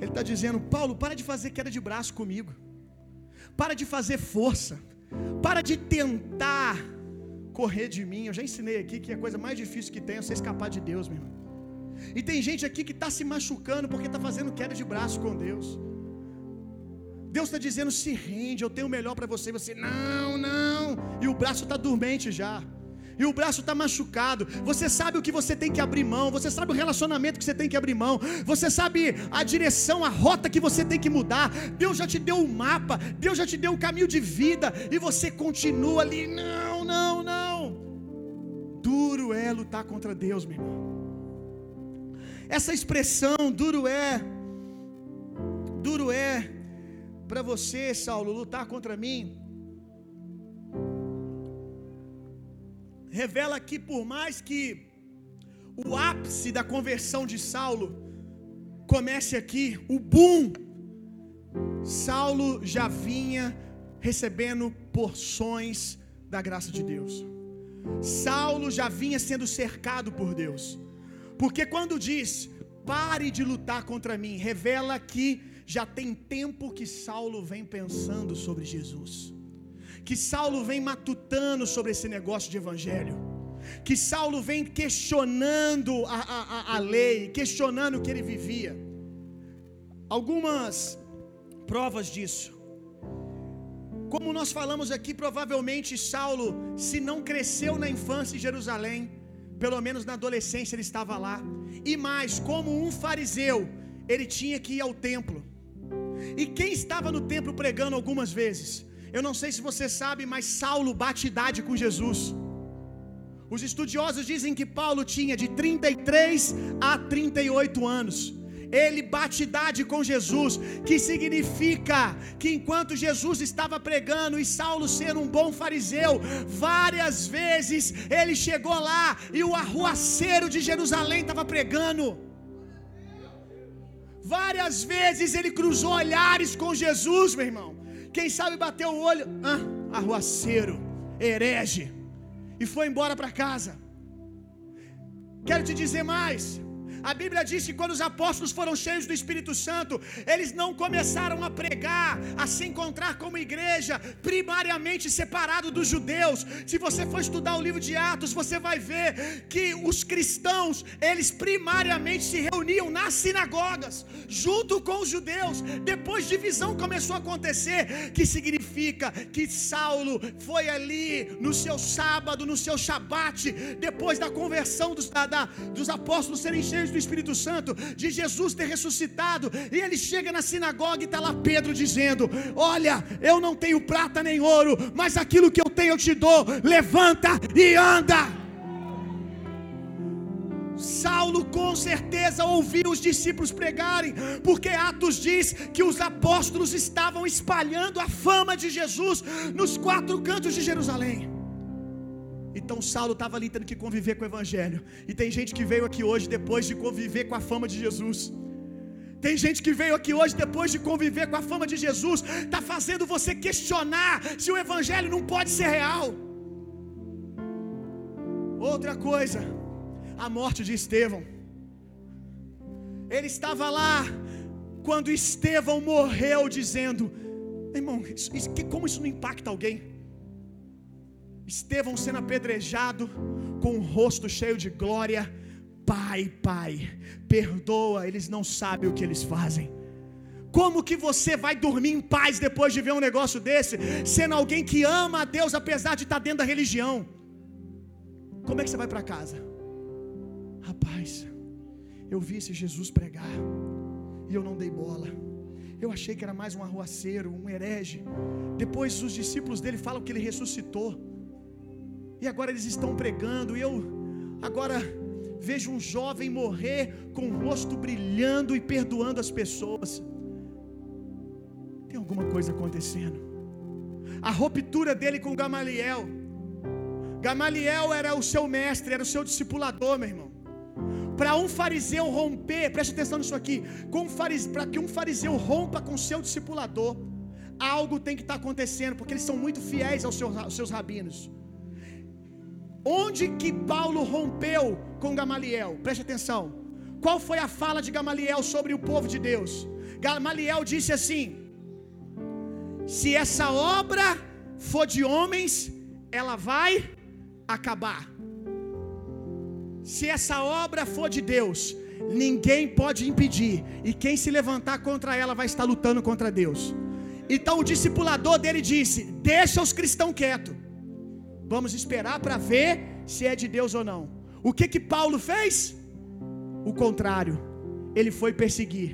Ele 0.00 0.10
está 0.12 0.22
dizendo: 0.32 0.58
Paulo, 0.74 0.94
para 1.02 1.14
de 1.20 1.24
fazer 1.30 1.50
queda 1.56 1.70
de 1.76 1.80
braço 1.88 2.12
comigo, 2.20 2.52
para 3.60 3.74
de 3.80 3.86
fazer 3.94 4.18
força, 4.34 4.76
para 5.46 5.62
de 5.70 5.76
tentar 5.96 6.76
correr 7.58 7.88
de 7.96 8.04
mim. 8.12 8.22
Eu 8.26 8.36
já 8.38 8.44
ensinei 8.48 8.78
aqui 8.84 8.98
que 9.04 9.12
a 9.16 9.20
coisa 9.24 9.40
mais 9.46 9.56
difícil 9.64 9.92
que 9.96 10.04
tem 10.08 10.16
é 10.18 10.22
você 10.22 10.34
escapar 10.40 10.70
de 10.76 10.80
Deus, 10.92 11.08
meu 11.12 11.18
irmão. 11.20 11.34
E 12.18 12.22
tem 12.28 12.40
gente 12.48 12.64
aqui 12.70 12.82
que 12.88 12.96
está 12.98 13.10
se 13.18 13.24
machucando 13.34 13.88
porque 13.92 14.08
está 14.12 14.20
fazendo 14.28 14.56
queda 14.62 14.74
de 14.80 14.86
braço 14.94 15.18
com 15.24 15.34
Deus. 15.46 15.66
Deus 17.36 17.46
está 17.48 17.60
dizendo: 17.68 17.90
se 18.02 18.12
rende, 18.28 18.62
eu 18.66 18.72
tenho 18.78 18.88
o 18.90 18.94
melhor 18.98 19.16
para 19.20 19.30
você. 19.36 19.50
Você, 19.60 19.74
não, 19.74 20.28
não. 20.48 20.84
E 21.24 21.28
o 21.32 21.38
braço 21.42 21.64
está 21.66 21.78
dormente 21.88 22.28
já 22.42 22.54
e 23.18 23.24
o 23.26 23.32
braço 23.32 23.60
está 23.60 23.74
machucado. 23.74 24.46
Você 24.64 24.88
sabe 24.88 25.18
o 25.18 25.22
que 25.22 25.32
você 25.32 25.56
tem 25.56 25.72
que 25.72 25.80
abrir 25.80 26.04
mão, 26.04 26.30
você 26.30 26.50
sabe 26.50 26.72
o 26.72 26.74
relacionamento 26.74 27.38
que 27.38 27.44
você 27.44 27.54
tem 27.54 27.68
que 27.68 27.76
abrir 27.76 27.94
mão, 27.94 28.20
você 28.44 28.70
sabe 28.70 29.14
a 29.30 29.42
direção, 29.42 30.04
a 30.04 30.08
rota 30.08 30.48
que 30.48 30.60
você 30.60 30.84
tem 30.84 30.98
que 30.98 31.10
mudar. 31.10 31.50
Deus 31.76 31.96
já 31.96 32.06
te 32.06 32.18
deu 32.18 32.36
o 32.36 32.44
um 32.44 32.52
mapa, 32.52 32.98
Deus 33.18 33.36
já 33.38 33.46
te 33.46 33.56
deu 33.56 33.72
o 33.72 33.74
um 33.74 33.78
caminho 33.78 34.08
de 34.08 34.20
vida 34.20 34.72
e 34.90 34.98
você 34.98 35.30
continua 35.30 36.02
ali. 36.02 36.26
Não, 36.26 36.84
não, 36.84 37.22
não. 37.22 37.58
Duro 38.82 39.32
é 39.32 39.52
lutar 39.52 39.84
contra 39.84 40.14
Deus, 40.14 40.44
meu 40.46 40.56
irmão. 40.56 40.88
Essa 42.48 42.72
expressão, 42.72 43.52
duro 43.52 43.86
é, 43.86 44.22
duro 45.82 46.10
é, 46.10 46.50
para 47.26 47.42
você, 47.42 47.92
Saulo, 47.94 48.32
lutar 48.32 48.64
contra 48.66 48.96
mim. 48.96 49.36
Revela 53.10 53.58
que 53.60 53.78
por 53.78 54.04
mais 54.04 54.40
que 54.40 54.86
o 55.76 55.96
ápice 55.96 56.50
da 56.50 56.64
conversão 56.64 57.26
de 57.26 57.38
Saulo 57.38 57.86
comece 58.86 59.36
aqui, 59.36 59.78
o 59.88 59.98
boom, 59.98 60.52
Saulo 61.84 62.64
já 62.64 62.88
vinha 62.88 63.56
recebendo 64.00 64.70
porções 64.92 65.98
da 66.28 66.42
graça 66.42 66.70
de 66.70 66.82
Deus. 66.82 67.24
Saulo 68.02 68.70
já 68.70 68.88
vinha 68.88 69.18
sendo 69.18 69.46
cercado 69.46 70.10
por 70.12 70.34
Deus. 70.34 70.78
Porque 71.38 71.64
quando 71.64 71.98
diz, 71.98 72.50
pare 72.84 73.30
de 73.30 73.44
lutar 73.44 73.84
contra 73.84 74.18
mim, 74.18 74.36
revela 74.36 74.98
que 74.98 75.40
já 75.64 75.86
tem 75.86 76.14
tempo 76.14 76.72
que 76.72 76.86
Saulo 76.86 77.44
vem 77.44 77.64
pensando 77.64 78.34
sobre 78.34 78.64
Jesus 78.64 79.37
que 80.08 80.16
Saulo 80.16 80.60
vem 80.68 80.80
matutando 80.90 81.64
sobre 81.72 81.90
esse 81.94 82.08
negócio 82.14 82.50
de 82.52 82.58
evangelho, 82.62 83.14
que 83.86 83.94
Saulo 84.10 84.38
vem 84.50 84.62
questionando 84.78 85.94
a, 86.16 86.20
a, 86.36 86.76
a 86.76 86.78
lei, 86.94 87.16
questionando 87.38 87.96
o 87.96 88.02
que 88.04 88.10
ele 88.12 88.22
vivia. 88.30 88.72
Algumas 90.16 90.74
provas 91.72 92.06
disso. 92.16 92.50
Como 94.14 94.32
nós 94.38 94.50
falamos 94.60 94.88
aqui, 94.96 95.12
provavelmente 95.22 95.98
Saulo, 96.12 96.48
se 96.86 96.98
não 97.10 97.18
cresceu 97.30 97.76
na 97.82 97.90
infância 97.96 98.36
em 98.36 98.44
Jerusalém, 98.48 99.00
pelo 99.64 99.78
menos 99.88 100.06
na 100.08 100.14
adolescência 100.14 100.74
ele 100.74 100.88
estava 100.90 101.18
lá. 101.28 101.38
E 101.84 101.94
mais, 102.08 102.40
como 102.50 102.70
um 102.82 102.90
fariseu, 103.04 103.58
ele 104.08 104.24
tinha 104.40 104.58
que 104.58 104.74
ir 104.78 104.82
ao 104.88 104.94
templo. 105.10 105.40
E 106.34 106.46
quem 106.46 106.72
estava 106.72 107.10
no 107.12 107.24
templo 107.36 107.52
pregando 107.62 107.94
algumas 107.94 108.32
vezes? 108.42 108.87
Eu 109.16 109.22
não 109.26 109.34
sei 109.40 109.50
se 109.56 109.62
você 109.68 109.86
sabe, 110.00 110.24
mas 110.32 110.44
Saulo 110.60 110.92
bate 111.04 111.22
idade 111.32 111.60
com 111.68 111.80
Jesus. 111.84 112.20
Os 113.54 113.62
estudiosos 113.68 114.24
dizem 114.32 114.54
que 114.58 114.66
Paulo 114.80 115.02
tinha 115.16 115.36
de 115.42 115.48
33 115.60 116.54
a 116.90 116.92
38 117.12 117.86
anos. 118.00 118.18
Ele 118.80 119.02
bate 119.14 119.38
idade 119.46 119.80
com 119.90 120.00
Jesus, 120.10 120.54
que 120.88 120.96
significa 121.08 122.00
que 122.40 122.50
enquanto 122.56 123.00
Jesus 123.04 123.40
estava 123.48 123.76
pregando 123.88 124.38
e 124.42 124.44
Saulo 124.58 124.86
sendo 124.98 125.20
um 125.24 125.30
bom 125.36 125.48
fariseu, 125.60 126.12
várias 126.66 127.26
vezes 127.38 127.84
ele 128.20 128.34
chegou 128.46 128.78
lá 128.90 129.16
e 129.38 129.42
o 129.42 129.54
arruaceiro 129.62 130.48
de 130.54 130.60
Jerusalém 130.70 131.22
estava 131.22 131.46
pregando. 131.54 132.06
Várias 134.36 134.78
vezes 134.94 135.34
ele 135.38 135.50
cruzou 135.58 135.92
olhares 136.02 136.54
com 136.62 136.78
Jesus, 136.84 137.34
meu 137.38 137.46
irmão. 137.50 137.70
Quem 138.12 138.28
sabe 138.28 138.56
bateu 138.56 138.90
o 138.90 139.00
olho, 139.00 139.26
ah, 139.42 139.96
arruaceiro, 139.98 140.78
herege, 141.20 141.92
e 142.60 142.66
foi 142.66 142.86
embora 142.88 143.14
para 143.14 143.30
casa. 143.30 143.78
Quero 145.44 145.64
te 145.64 145.74
dizer 145.74 146.02
mais. 146.02 146.60
A 147.02 147.14
Bíblia 147.14 147.44
diz 147.44 147.66
que 147.66 147.72
quando 147.72 147.92
os 147.92 148.00
apóstolos 148.00 148.52
foram 148.52 148.74
cheios 148.76 149.06
do 149.06 149.12
Espírito 149.12 149.54
Santo, 149.54 150.00
eles 150.26 150.52
não 150.52 150.74
começaram 150.74 151.42
a 151.44 151.50
pregar, 151.50 152.18
a 152.36 152.46
se 152.46 152.64
encontrar 152.66 153.18
como 153.18 153.38
igreja, 153.38 153.98
primariamente 154.22 155.10
separado 155.10 155.70
dos 155.70 155.88
judeus. 155.88 156.46
Se 156.66 156.78
você 156.78 157.06
for 157.06 157.20
estudar 157.20 157.56
o 157.56 157.62
livro 157.62 157.80
de 157.80 157.96
Atos, 157.96 158.32
você 158.32 158.58
vai 158.58 158.78
ver 158.78 159.46
que 159.48 159.74
os 159.74 160.04
cristãos, 160.04 160.84
eles 161.00 161.30
primariamente 161.30 162.24
se 162.24 162.40
reuniam 162.40 162.90
nas 162.90 163.14
sinagogas, 163.14 164.04
junto 164.28 164.80
com 164.80 165.00
os 165.02 165.08
judeus. 165.08 165.60
Depois 165.84 166.28
divisão 166.28 166.76
começou 166.76 167.14
a 167.14 167.18
acontecer, 167.18 168.10
que 168.12 168.26
significa 168.26 169.10
que 169.10 169.46
Saulo 169.48 170.20
foi 170.38 170.68
ali 170.68 171.36
no 171.40 171.52
seu 171.54 171.78
sábado, 171.78 172.46
no 172.46 172.56
seu 172.56 172.76
shabat, 172.76 173.50
depois 173.78 174.18
da 174.18 174.30
conversão 174.30 174.94
dos, 174.94 175.08
da, 175.08 175.26
da, 175.26 175.44
dos 175.74 175.88
apóstolos 175.88 176.40
serem 176.40 176.62
cheios 176.62 176.87
do 176.92 176.98
Espírito 176.98 177.34
Santo, 177.34 177.74
de 177.74 178.10
Jesus 178.10 178.54
ter 178.54 178.66
ressuscitado, 178.66 179.50
e 179.72 179.78
ele 179.78 179.96
chega 179.96 180.30
na 180.32 180.42
sinagoga 180.42 181.02
e 181.02 181.04
está 181.04 181.20
lá 181.20 181.34
Pedro 181.34 181.74
dizendo: 181.74 182.30
Olha, 182.54 183.04
eu 183.20 183.40
não 183.40 183.54
tenho 183.54 183.80
prata 183.80 184.22
nem 184.22 184.40
ouro, 184.40 184.76
mas 184.94 185.16
aquilo 185.16 185.50
que 185.50 185.60
eu 185.60 185.70
tenho 185.70 185.88
eu 185.88 185.98
te 185.98 186.14
dou, 186.14 186.46
levanta 186.62 187.30
e 187.54 187.74
anda. 187.74 188.28
Saulo 190.76 191.44
com 191.46 191.74
certeza 191.74 192.44
ouviu 192.44 192.90
os 192.90 193.00
discípulos 193.00 193.50
pregarem, 193.50 194.14
porque 194.44 194.68
Atos 194.68 195.16
diz 195.16 195.52
que 195.72 195.82
os 195.82 196.00
apóstolos 196.00 196.72
estavam 196.72 197.26
espalhando 197.26 197.98
a 197.98 198.08
fama 198.08 198.56
de 198.56 198.70
Jesus 198.70 199.24
nos 199.54 199.76
quatro 199.76 200.20
cantos 200.20 200.54
de 200.54 200.60
Jerusalém. 200.60 201.37
Então 202.60 202.78
Saulo 202.92 203.14
estava 203.16 203.36
ali 203.38 203.48
tendo 203.54 203.66
que 203.70 203.76
conviver 203.84 204.14
com 204.16 204.24
o 204.24 204.30
Evangelho. 204.32 204.80
E 205.10 205.14
tem 205.20 205.30
gente 205.36 205.50
que 205.58 205.64
veio 205.72 205.84
aqui 205.88 206.02
hoje 206.10 206.26
depois 206.36 206.64
de 206.70 206.74
conviver 206.84 207.24
com 207.28 207.36
a 207.40 207.42
fama 207.50 207.66
de 207.72 207.78
Jesus. 207.84 208.20
Tem 209.24 209.36
gente 209.44 209.60
que 209.66 209.72
veio 209.80 209.94
aqui 209.98 210.12
hoje 210.20 210.34
depois 210.44 210.68
de 210.74 210.78
conviver 210.88 211.26
com 211.30 211.36
a 211.40 211.44
fama 211.50 211.66
de 211.72 211.76
Jesus, 211.84 212.18
está 212.46 212.60
fazendo 212.72 213.04
você 213.14 213.32
questionar 213.46 214.14
se 214.42 214.50
o 214.52 214.58
Evangelho 214.64 215.08
não 215.14 215.22
pode 215.34 215.50
ser 215.58 215.68
real. 215.78 216.06
Outra 218.72 218.94
coisa, 219.08 219.40
a 220.24 220.28
morte 220.38 220.62
de 220.68 220.72
Estevão. 220.80 221.22
Ele 223.16 223.28
estava 223.34 223.66
lá 223.80 223.96
quando 224.88 225.16
Estevão 225.20 225.78
morreu, 225.92 226.40
dizendo: 226.58 227.04
Irmão, 227.80 227.98
isso, 228.16 228.30
isso, 228.38 228.50
como 228.72 228.86
isso 228.88 229.00
não 229.02 229.10
impacta 229.14 229.48
alguém? 229.54 229.76
Estevão 231.54 231.96
sendo 232.04 232.18
apedrejado, 232.22 233.04
com 233.62 233.72
o 233.78 233.84
rosto 233.96 234.28
cheio 234.38 234.56
de 234.64 234.70
glória. 234.82 235.22
Pai, 235.92 236.22
Pai, 236.48 236.72
perdoa, 237.34 238.06
eles 238.08 238.28
não 238.34 238.42
sabem 238.60 238.88
o 238.88 238.94
que 238.96 239.04
eles 239.06 239.22
fazem. 239.34 239.66
Como 240.58 240.82
que 240.88 240.96
você 240.96 241.32
vai 241.44 241.54
dormir 241.66 241.92
em 241.98 242.02
paz 242.16 242.38
depois 242.46 242.72
de 242.74 242.80
ver 242.86 242.92
um 242.98 243.04
negócio 243.08 243.40
desse, 243.48 243.76
sendo 244.16 244.34
alguém 244.34 244.62
que 244.70 244.82
ama 244.82 245.22
a 245.22 245.24
Deus 245.24 245.54
apesar 245.54 245.94
de 245.94 246.04
estar 246.04 246.18
dentro 246.18 246.40
da 246.42 246.44
religião? 246.52 246.94
Como 248.46 248.60
é 248.60 248.64
que 248.64 248.70
você 248.70 248.80
vai 248.84 248.88
para 248.94 249.02
casa? 249.14 249.36
Rapaz, 250.68 251.26
eu 252.10 252.20
vi 252.20 252.36
esse 252.40 252.52
Jesus 252.52 252.90
pregar 252.90 253.36
e 254.28 254.34
eu 254.34 254.42
não 254.42 254.56
dei 254.62 254.70
bola. 254.70 255.10
Eu 255.80 255.90
achei 255.96 256.14
que 256.16 256.24
era 256.24 256.34
mais 256.34 256.54
um 256.54 256.62
arruaceiro, 256.62 257.30
um 257.40 257.48
herege. 257.48 258.02
Depois 258.62 259.02
os 259.02 259.12
discípulos 259.12 259.60
dele 259.60 259.78
falam 259.78 260.02
que 260.02 260.12
ele 260.12 260.24
ressuscitou. 260.30 261.07
E 262.20 262.26
agora 262.26 262.50
eles 262.50 262.64
estão 262.64 262.94
pregando. 262.96 263.56
E 263.56 263.60
eu 263.60 263.72
agora 264.42 264.76
vejo 265.40 265.70
um 265.70 265.80
jovem 265.80 266.28
morrer 266.28 267.10
com 267.14 267.28
o 267.28 267.38
rosto 267.44 267.76
brilhando 267.76 268.54
e 268.56 268.60
perdoando 268.60 269.20
as 269.20 269.30
pessoas. 269.30 270.02
Tem 271.88 271.96
alguma 271.96 272.26
coisa 272.26 272.52
acontecendo. 272.52 273.18
A 274.20 274.30
ruptura 274.30 274.94
dele 274.94 275.18
com 275.20 275.34
Gamaliel. 275.34 276.02
Gamaliel 277.20 277.92
era 277.92 278.14
o 278.14 278.22
seu 278.22 278.46
mestre, 278.46 278.94
era 278.94 279.02
o 279.02 279.06
seu 279.14 279.22
discipulador, 279.24 279.98
meu 279.98 280.08
irmão. 280.08 280.28
Para 281.16 281.34
um 281.36 281.48
fariseu 281.48 282.04
romper, 282.18 282.70
preste 282.70 282.92
atenção 282.92 283.18
nisso 283.18 283.34
aqui, 283.34 283.56
para 284.52 284.66
que 284.66 284.78
um 284.78 284.86
fariseu 284.86 285.36
rompa 285.36 285.80
com 285.80 285.96
seu 285.96 286.20
discipulador, 286.22 286.96
algo 287.58 287.98
tem 287.98 288.14
que 288.14 288.22
estar 288.22 288.34
tá 288.34 288.40
acontecendo, 288.40 288.94
porque 288.94 289.14
eles 289.14 289.24
são 289.24 289.36
muito 289.36 289.60
fiéis 289.60 290.04
aos 290.04 290.14
seus, 290.14 290.36
aos 290.36 290.54
seus 290.54 290.70
rabinos. 290.70 291.28
Onde 292.96 293.24
que 293.40 293.50
Paulo 293.72 294.02
rompeu 294.14 294.64
com 295.02 295.16
Gamaliel? 295.20 295.70
Preste 295.86 296.02
atenção. 296.06 296.42
Qual 297.04 297.18
foi 297.28 297.38
a 297.46 297.48
fala 297.60 297.80
de 297.86 297.90
Gamaliel 297.96 298.42
sobre 298.52 298.72
o 298.76 298.82
povo 298.90 299.06
de 299.12 299.18
Deus? 299.30 299.50
Gamaliel 300.06 300.62
disse 300.72 300.90
assim: 300.98 301.24
Se 302.96 303.10
essa 303.24 303.46
obra 303.80 304.06
for 304.70 304.84
de 304.94 305.02
homens, 305.14 305.52
ela 306.20 306.36
vai 306.50 306.72
acabar. 307.56 308.02
Se 309.94 310.06
essa 310.16 310.38
obra 310.64 310.84
for 310.94 311.08
de 311.16 311.22
Deus, 311.34 311.60
ninguém 312.22 312.62
pode 312.80 313.02
impedir, 313.10 313.54
e 313.88 313.92
quem 314.04 314.16
se 314.22 314.30
levantar 314.38 314.78
contra 314.88 315.14
ela 315.22 315.34
vai 315.40 315.46
estar 315.52 315.66
lutando 315.72 316.02
contra 316.08 316.30
Deus. 316.42 316.62
Então 317.36 317.56
o 317.58 317.68
discipulador 317.72 318.38
dele 318.44 318.62
disse: 318.72 319.02
Deixa 319.32 319.60
os 319.66 319.74
cristãos 319.80 320.16
quietos. 320.22 320.56
Vamos 321.54 321.72
esperar 321.80 322.16
para 322.24 322.36
ver 322.52 322.70
se 323.14 323.22
é 323.32 323.34
de 323.42 323.48
Deus 323.56 323.74
ou 323.80 323.84
não. 323.90 324.00
O 324.48 324.52
que 324.58 324.66
que 324.72 324.80
Paulo 324.94 325.18
fez? 325.30 325.54
O 326.70 326.72
contrário. 326.82 327.36
Ele 327.98 328.12
foi 328.20 328.32
perseguir. 328.42 328.90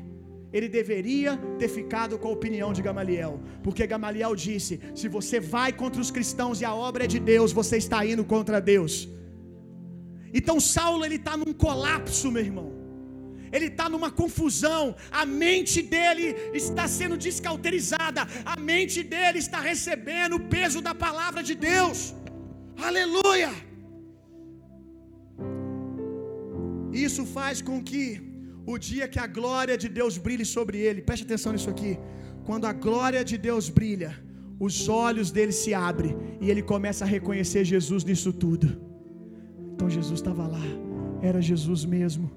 Ele 0.56 0.68
deveria 0.80 1.32
ter 1.60 1.68
ficado 1.78 2.16
com 2.20 2.28
a 2.28 2.36
opinião 2.38 2.68
de 2.76 2.82
Gamaliel, 2.88 3.32
porque 3.64 3.90
Gamaliel 3.92 4.34
disse: 4.46 4.74
se 5.00 5.08
você 5.16 5.38
vai 5.54 5.70
contra 5.80 6.00
os 6.04 6.12
cristãos 6.16 6.60
e 6.60 6.64
a 6.70 6.74
obra 6.88 7.02
é 7.06 7.12
de 7.14 7.20
Deus, 7.32 7.50
você 7.60 7.76
está 7.84 8.00
indo 8.12 8.24
contra 8.34 8.60
Deus. 8.72 8.94
Então 10.38 10.56
Saulo 10.74 11.04
ele 11.06 11.18
está 11.22 11.34
num 11.42 11.52
colapso, 11.66 12.30
meu 12.36 12.44
irmão. 12.50 12.68
Ele 13.56 13.66
está 13.72 13.86
numa 13.94 14.10
confusão, 14.22 14.82
a 15.20 15.24
mente 15.44 15.78
dele 15.94 16.26
está 16.62 16.84
sendo 16.98 17.16
descauterizada, 17.26 18.22
a 18.52 18.56
mente 18.70 19.00
dele 19.12 19.38
está 19.46 19.60
recebendo 19.70 20.36
o 20.36 20.44
peso 20.56 20.80
da 20.88 20.94
palavra 21.06 21.42
de 21.48 21.56
Deus. 21.72 21.98
Aleluia! 22.76 23.50
Isso 26.92 27.24
faz 27.26 27.60
com 27.60 27.82
que 27.82 28.20
o 28.66 28.78
dia 28.78 29.06
que 29.08 29.18
a 29.18 29.26
glória 29.26 29.76
de 29.76 29.88
Deus 29.88 30.16
brilhe 30.16 30.44
sobre 30.44 30.78
ele, 30.78 31.02
preste 31.02 31.24
atenção 31.24 31.52
nisso 31.52 31.70
aqui. 31.70 31.98
Quando 32.46 32.66
a 32.66 32.72
glória 32.72 33.24
de 33.24 33.36
Deus 33.36 33.68
brilha, 33.68 34.12
os 34.58 34.88
olhos 34.88 35.30
dele 35.30 35.52
se 35.52 35.74
abrem 35.74 36.16
e 36.40 36.50
ele 36.50 36.62
começa 36.62 37.04
a 37.04 37.08
reconhecer 37.08 37.64
Jesus 37.64 38.04
nisso 38.04 38.32
tudo. 38.32 38.68
Então 39.72 39.90
Jesus 39.90 40.20
estava 40.20 40.46
lá, 40.46 40.64
era 41.20 41.40
Jesus 41.42 41.84
mesmo, 41.84 42.30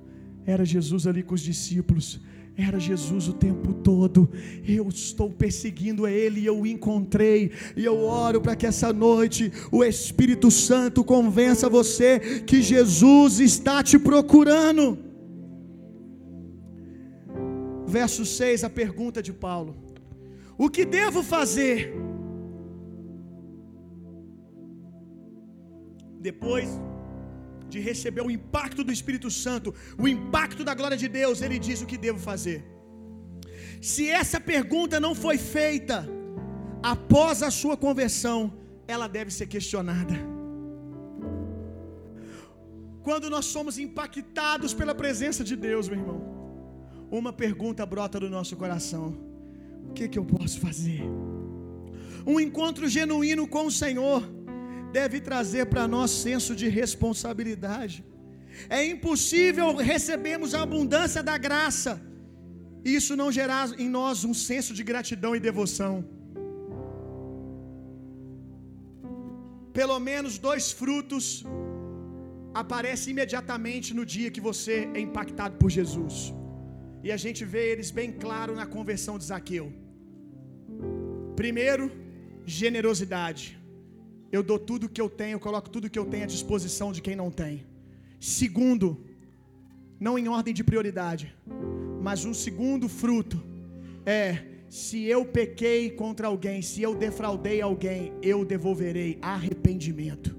era 0.46 0.66
Jesus 0.66 1.06
ali 1.06 1.22
com 1.24 1.36
os 1.36 1.42
discípulos, 1.42 2.20
era 2.58 2.80
Jesus 2.80 3.28
o 3.28 3.34
tempo 3.34 3.72
todo. 3.72 4.28
Eu 4.68 4.89
estou 4.89 5.30
perseguindo 5.30 6.08
Ele 6.08 6.39
e 6.39 6.45
eu 6.47 6.62
o 6.62 6.66
encontrei. 6.66 7.51
E 7.76 7.86
eu 7.86 7.99
oro 8.03 8.41
para 8.41 8.55
que 8.55 8.66
essa 8.66 8.91
noite 8.91 9.51
o 9.72 9.84
Espírito 9.84 10.49
Santo 10.49 11.03
convença 11.03 11.70
você 11.70 12.41
que 12.47 12.64
Jesus 12.64 13.39
está 13.39 13.84
te 13.84 13.99
procurando. 13.99 14.97
Verso 17.86 18.26
6, 18.26 18.64
a 18.64 18.70
pergunta 18.70 19.22
de 19.22 19.32
Paulo: 19.32 19.76
O 20.58 20.68
que 20.68 20.84
devo 20.84 21.22
fazer? 21.22 21.93
Depois 26.20 26.68
de 27.70 27.80
receber 27.80 28.22
o 28.22 28.32
impacto 28.32 28.84
do 28.84 28.91
Espírito 28.91 29.30
Santo, 29.30 29.74
o 29.97 30.07
impacto 30.07 30.63
da 30.63 30.74
glória 30.74 30.97
de 30.97 31.07
Deus, 31.07 31.41
ele 31.41 31.59
diz 31.59 31.82
o 31.82 31.86
que 31.86 31.97
devo 31.97 32.20
fazer. 32.20 32.63
Se 33.82 34.09
essa 34.09 34.39
pergunta 34.39 34.99
não 34.99 35.13
foi 35.13 35.38
feita 35.38 36.07
após 36.82 37.43
a 37.43 37.51
sua 37.51 37.76
conversão, 37.76 38.53
ela 38.88 39.07
deve 39.07 39.32
ser 39.32 39.47
questionada. 39.47 40.15
Quando 43.03 43.30
nós 43.30 43.45
somos 43.45 43.78
impactados 43.78 44.74
pela 44.74 44.93
presença 44.93 45.43
de 45.43 45.55
Deus, 45.55 45.88
meu 45.88 45.99
irmão, 45.99 46.20
uma 47.09 47.32
pergunta 47.32 47.86
brota 47.86 48.20
do 48.20 48.30
nosso 48.30 48.55
coração: 48.55 49.18
O 49.89 49.93
que, 49.93 50.07
que 50.07 50.20
eu 50.20 50.26
posso 50.26 50.59
fazer? 50.59 51.01
Um 52.26 52.39
encontro 52.39 52.88
genuíno 52.89 53.47
com 53.47 53.65
o 53.65 53.72
Senhor 53.72 54.37
deve 54.92 55.20
trazer 55.20 55.66
para 55.68 55.88
nós 55.88 56.12
senso 56.12 56.56
de 56.56 56.68
responsabilidade. 56.68 58.06
É 58.70 58.84
impossível 58.86 59.76
recebermos 59.76 60.54
a 60.54 60.62
abundância 60.64 61.22
da 61.22 61.38
graça 61.38 62.02
e 62.88 62.96
isso 63.00 63.16
não 63.22 63.30
gerar 63.38 63.66
em 63.84 63.90
nós 63.98 64.24
um 64.30 64.34
senso 64.34 64.74
de 64.78 64.84
gratidão 64.90 65.36
e 65.36 65.40
devoção. 65.40 65.94
Pelo 69.74 70.00
menos 70.00 70.38
dois 70.38 70.72
frutos 70.72 71.44
aparecem 72.62 73.12
imediatamente 73.12 73.94
no 73.98 74.06
dia 74.06 74.32
que 74.36 74.46
você 74.50 74.90
é 74.98 75.00
impactado 75.00 75.58
por 75.58 75.70
Jesus. 75.70 76.34
E 77.04 77.12
a 77.12 77.18
gente 77.24 77.44
vê 77.46 77.72
eles 77.72 77.92
bem 77.92 78.12
claro 78.12 78.56
na 78.56 78.66
conversão 78.66 79.18
de 79.20 79.26
Zaqueu. 79.26 79.68
Primeiro, 81.36 81.92
generosidade. 82.46 83.57
Eu 84.32 84.43
dou 84.43 84.59
tudo 84.59 84.89
que 84.89 85.01
eu 85.01 85.09
tenho, 85.09 85.36
eu 85.36 85.39
coloco 85.39 85.69
tudo 85.69 85.89
que 85.89 85.99
eu 85.99 86.05
tenho 86.05 86.23
à 86.23 86.28
disposição 86.28 86.91
de 86.91 87.01
quem 87.01 87.15
não 87.15 87.32
tem. 87.32 87.65
Segundo, 88.19 89.05
não 89.99 90.17
em 90.17 90.28
ordem 90.28 90.53
de 90.53 90.63
prioridade, 90.63 91.34
mas 92.01 92.25
um 92.25 92.34
segundo 92.34 92.89
fruto 92.89 93.41
é: 94.05 94.43
se 94.69 95.03
eu 95.05 95.25
pequei 95.25 95.89
contra 95.91 96.28
alguém, 96.28 96.61
se 96.61 96.82
eu 96.82 96.93
defraudei 96.93 97.61
alguém, 97.61 98.13
eu 98.21 98.43
devolverei 98.43 99.17
arrependimento. 99.21 100.36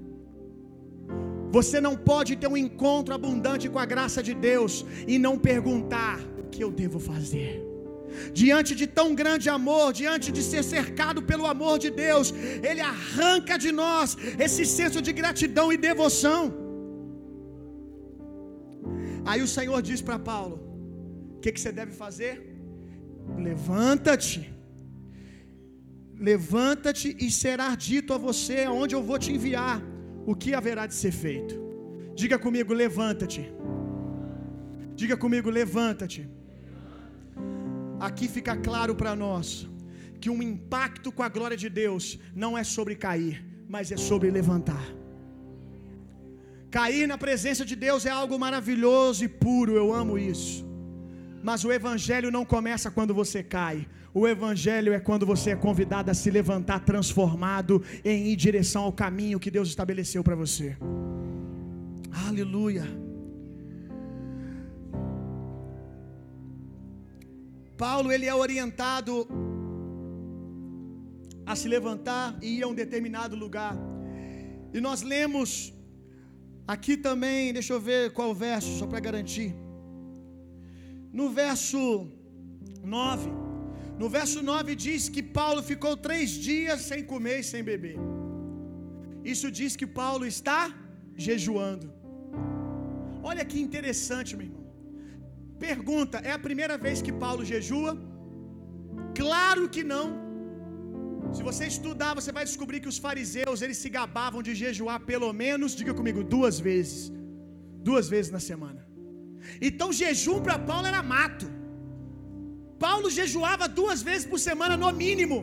Você 1.51 1.81
não 1.81 1.97
pode 1.97 2.35
ter 2.35 2.47
um 2.47 2.55
encontro 2.55 3.13
abundante 3.13 3.67
com 3.67 3.79
a 3.79 3.85
graça 3.85 4.21
de 4.21 4.35
Deus 4.35 4.85
e 5.07 5.17
não 5.17 5.37
perguntar 5.37 6.19
o 6.37 6.43
que 6.43 6.63
eu 6.63 6.71
devo 6.71 6.99
fazer. 6.99 7.68
Diante 8.41 8.73
de 8.79 8.85
tão 8.99 9.07
grande 9.21 9.47
amor, 9.57 9.87
diante 10.01 10.31
de 10.37 10.43
ser 10.51 10.63
cercado 10.63 11.21
pelo 11.31 11.45
amor 11.53 11.75
de 11.83 11.89
Deus, 11.89 12.27
Ele 12.69 12.81
arranca 12.93 13.57
de 13.65 13.71
nós 13.71 14.17
esse 14.45 14.65
senso 14.77 15.01
de 15.07 15.13
gratidão 15.21 15.67
e 15.73 15.77
devoção. 15.89 16.41
Aí 19.29 19.41
o 19.47 19.51
Senhor 19.55 19.79
diz 19.89 20.01
para 20.01 20.19
Paulo: 20.31 20.55
O 21.35 21.39
que, 21.41 21.51
que 21.51 21.61
você 21.61 21.71
deve 21.71 21.93
fazer? 22.03 22.33
Levanta-te, 23.47 24.41
levanta-te 26.29 27.15
e 27.25 27.29
será 27.43 27.69
dito 27.75 28.13
a 28.13 28.17
você 28.17 28.63
aonde 28.63 28.95
eu 28.95 29.03
vou 29.09 29.19
te 29.23 29.31
enviar, 29.31 29.77
o 30.25 30.35
que 30.35 30.53
haverá 30.53 30.85
de 30.87 30.95
ser 31.03 31.11
feito. 31.11 31.55
Diga 32.15 32.37
comigo: 32.45 32.73
levanta-te. 32.73 33.43
Diga 34.95 35.15
comigo: 35.15 35.49
levanta-te. 35.49 36.21
Aqui 37.99 38.27
fica 38.27 38.55
claro 38.55 38.95
para 38.95 39.15
nós 39.15 39.67
que 40.21 40.29
um 40.29 40.41
impacto 40.41 41.11
com 41.11 41.23
a 41.23 41.29
glória 41.29 41.57
de 41.57 41.69
Deus 41.69 42.19
não 42.35 42.57
é 42.57 42.63
sobre 42.63 42.95
cair, 42.95 43.45
mas 43.67 43.91
é 43.91 43.97
sobre 43.97 44.29
levantar. 44.29 44.85
Cair 46.71 47.07
na 47.07 47.17
presença 47.17 47.65
de 47.65 47.75
Deus 47.75 48.05
é 48.05 48.11
algo 48.11 48.37
maravilhoso 48.37 49.23
e 49.23 49.27
puro, 49.27 49.75
eu 49.75 49.93
amo 49.93 50.17
isso. 50.17 50.65
Mas 51.41 51.63
o 51.63 51.71
evangelho 51.71 52.29
não 52.29 52.45
começa 52.45 52.91
quando 52.91 53.13
você 53.13 53.41
cai. 53.41 53.87
O 54.13 54.27
evangelho 54.27 54.93
é 54.93 54.99
quando 54.99 55.25
você 55.25 55.51
é 55.51 55.55
convidado 55.55 56.11
a 56.11 56.13
se 56.13 56.29
levantar 56.29 56.79
transformado 56.81 57.83
em 58.03 58.27
ir 58.27 58.33
em 58.33 58.35
direção 58.35 58.83
ao 58.83 58.93
caminho 58.93 59.39
que 59.39 59.51
Deus 59.51 59.69
estabeleceu 59.69 60.23
para 60.23 60.35
você. 60.35 60.77
Aleluia. 62.27 63.08
Paulo 67.83 68.11
ele 68.15 68.27
é 68.31 68.35
orientado 68.45 69.13
a 71.51 71.53
se 71.59 71.67
levantar 71.75 72.25
e 72.43 72.47
ir 72.57 72.63
a 72.63 72.67
um 72.71 72.77
determinado 72.83 73.35
lugar. 73.43 73.75
E 74.73 74.79
nós 74.87 75.01
lemos 75.13 75.49
aqui 76.73 76.95
também, 77.07 77.53
deixa 77.57 77.71
eu 77.75 77.81
ver 77.89 78.01
qual 78.17 78.31
verso, 78.45 78.71
só 78.79 78.85
para 78.91 79.01
garantir. 79.07 79.51
No 81.19 81.27
verso 81.41 81.81
9, 82.83 83.29
no 84.01 84.09
verso 84.17 84.39
9 84.51 84.75
diz 84.87 85.07
que 85.15 85.23
Paulo 85.39 85.63
ficou 85.71 85.95
três 86.07 86.29
dias 86.49 86.81
sem 86.89 87.01
comer 87.13 87.39
e 87.39 87.49
sem 87.53 87.63
beber. 87.71 87.97
Isso 89.33 89.49
diz 89.59 89.73
que 89.81 89.89
Paulo 90.01 90.25
está 90.35 90.61
jejuando. 91.27 91.87
Olha 93.31 93.45
que 93.49 93.59
interessante, 93.67 94.35
meu 94.37 94.47
irmão. 94.47 94.58
Pergunta: 95.67 96.17
é 96.29 96.31
a 96.37 96.41
primeira 96.47 96.77
vez 96.85 96.97
que 97.05 97.13
Paulo 97.25 97.43
jejua? 97.53 97.91
Claro 99.21 99.63
que 99.75 99.83
não. 99.93 100.07
Se 101.35 101.41
você 101.47 101.63
estudar, 101.73 102.11
você 102.19 102.31
vai 102.37 102.43
descobrir 102.49 102.79
que 102.83 102.91
os 102.93 102.99
fariseus 103.05 103.61
eles 103.65 103.79
se 103.83 103.89
gabavam 103.97 104.41
de 104.47 104.53
jejuar 104.63 104.99
pelo 105.11 105.31
menos, 105.43 105.75
diga 105.81 105.93
comigo, 105.99 106.23
duas 106.35 106.57
vezes. 106.67 106.97
Duas 107.89 108.07
vezes 108.13 108.31
na 108.37 108.41
semana. 108.49 108.81
Então, 109.67 109.97
jejum 110.01 110.39
para 110.45 110.57
Paulo 110.69 110.87
era 110.91 111.01
mato. 111.15 111.47
Paulo 112.85 113.07
jejuava 113.19 113.67
duas 113.79 114.01
vezes 114.09 114.25
por 114.31 114.39
semana, 114.49 114.75
no 114.83 114.91
mínimo. 115.03 115.39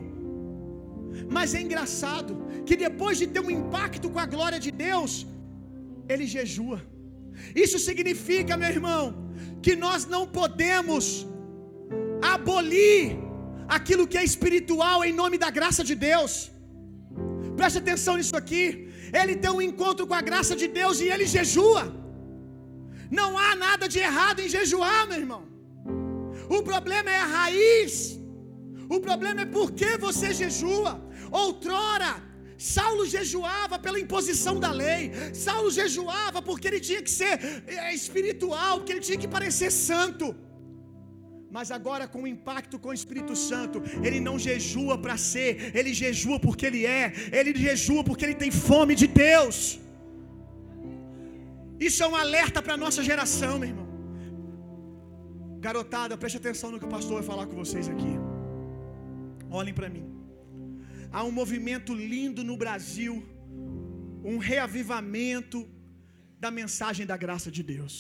Mas 1.37 1.55
é 1.59 1.61
engraçado 1.67 2.33
que 2.67 2.77
depois 2.87 3.17
de 3.21 3.27
ter 3.35 3.43
um 3.47 3.53
impacto 3.61 4.07
com 4.15 4.21
a 4.25 4.29
glória 4.35 4.61
de 4.67 4.71
Deus, 4.87 5.13
ele 6.13 6.27
jejua. 6.37 6.79
Isso 7.65 7.79
significa, 7.87 8.57
meu 8.63 8.71
irmão, 8.77 9.03
que 9.65 9.75
nós 9.85 10.01
não 10.15 10.23
podemos 10.39 11.05
abolir 12.35 13.01
aquilo 13.77 14.09
que 14.11 14.19
é 14.23 14.25
espiritual 14.33 14.99
em 15.05 15.15
nome 15.23 15.37
da 15.45 15.51
graça 15.59 15.83
de 15.91 15.95
Deus. 16.09 16.33
Preste 17.59 17.79
atenção 17.83 18.17
nisso 18.19 18.37
aqui. 18.43 18.65
Ele 19.21 19.35
tem 19.43 19.51
um 19.59 19.63
encontro 19.71 20.07
com 20.07 20.17
a 20.21 20.27
graça 20.31 20.55
de 20.63 20.69
Deus 20.81 21.01
e 21.01 21.09
ele 21.15 21.27
jejua. 21.37 21.85
Não 23.19 23.31
há 23.43 23.51
nada 23.67 23.87
de 23.95 23.99
errado 24.09 24.41
em 24.45 24.49
jejuar, 24.57 25.01
meu 25.09 25.19
irmão. 25.25 25.43
O 26.57 26.63
problema 26.71 27.11
é 27.17 27.21
a 27.27 27.33
raiz. 27.39 27.95
O 28.97 28.99
problema 29.07 29.41
é 29.43 29.53
por 29.57 29.69
que 29.81 29.91
você 30.07 30.29
jejua. 30.43 30.93
Outrora, 31.43 32.13
Saulo 32.59 33.05
jejuava 33.07 33.79
pela 33.79 34.01
imposição 34.01 34.59
da 34.59 34.71
lei. 34.71 35.13
Saulo 35.35 35.71
jejuava 35.71 36.41
porque 36.41 36.69
ele 36.69 36.81
tinha 36.81 37.03
que 37.03 37.11
ser 37.11 37.63
é, 37.67 37.95
espiritual, 37.95 38.79
porque 38.79 38.93
ele 38.93 39.01
tinha 39.01 39.19
que 39.19 39.29
parecer 39.29 39.71
santo. 39.71 40.35
Mas 41.51 41.71
agora, 41.71 42.07
com 42.09 42.23
o 42.23 42.27
impacto 42.27 42.79
com 42.79 42.89
o 42.91 42.93
Espírito 42.93 43.35
Santo, 43.37 43.83
ele 44.03 44.21
não 44.21 44.39
jejua 44.39 44.99
para 44.99 45.17
ser, 45.17 45.75
ele 45.75 45.93
jejua 45.95 46.39
porque 46.41 46.67
ele 46.67 46.85
é, 46.85 47.13
ele 47.33 47.55
jejua 47.55 48.03
porque 48.03 48.25
ele 48.25 48.35
tem 48.35 48.51
fome 48.51 48.95
de 48.95 49.07
Deus. 49.07 49.79
Isso 51.79 52.03
é 52.03 52.09
um 52.09 52.17
alerta 52.17 52.63
para 52.63 52.75
a 52.75 52.77
nossa 52.77 53.03
geração, 53.03 53.59
meu 53.59 53.69
irmão. 53.69 53.87
Garotada, 55.61 56.17
preste 56.17 56.39
atenção 56.39 56.71
no 56.71 56.79
que 56.79 56.85
o 56.85 56.89
pastor 56.89 57.15
vai 57.21 57.23
falar 57.23 57.47
com 57.47 57.57
vocês 57.57 57.89
aqui. 57.89 58.15
Olhem 59.51 59.75
para 59.75 59.89
mim. 59.89 60.16
Há 61.17 61.23
um 61.25 61.35
movimento 61.41 61.93
lindo 61.95 62.41
no 62.49 62.57
Brasil, 62.63 63.15
um 64.33 64.37
reavivamento 64.37 65.59
da 66.39 66.51
mensagem 66.51 67.05
da 67.11 67.17
graça 67.23 67.51
de 67.57 67.63
Deus. 67.63 67.95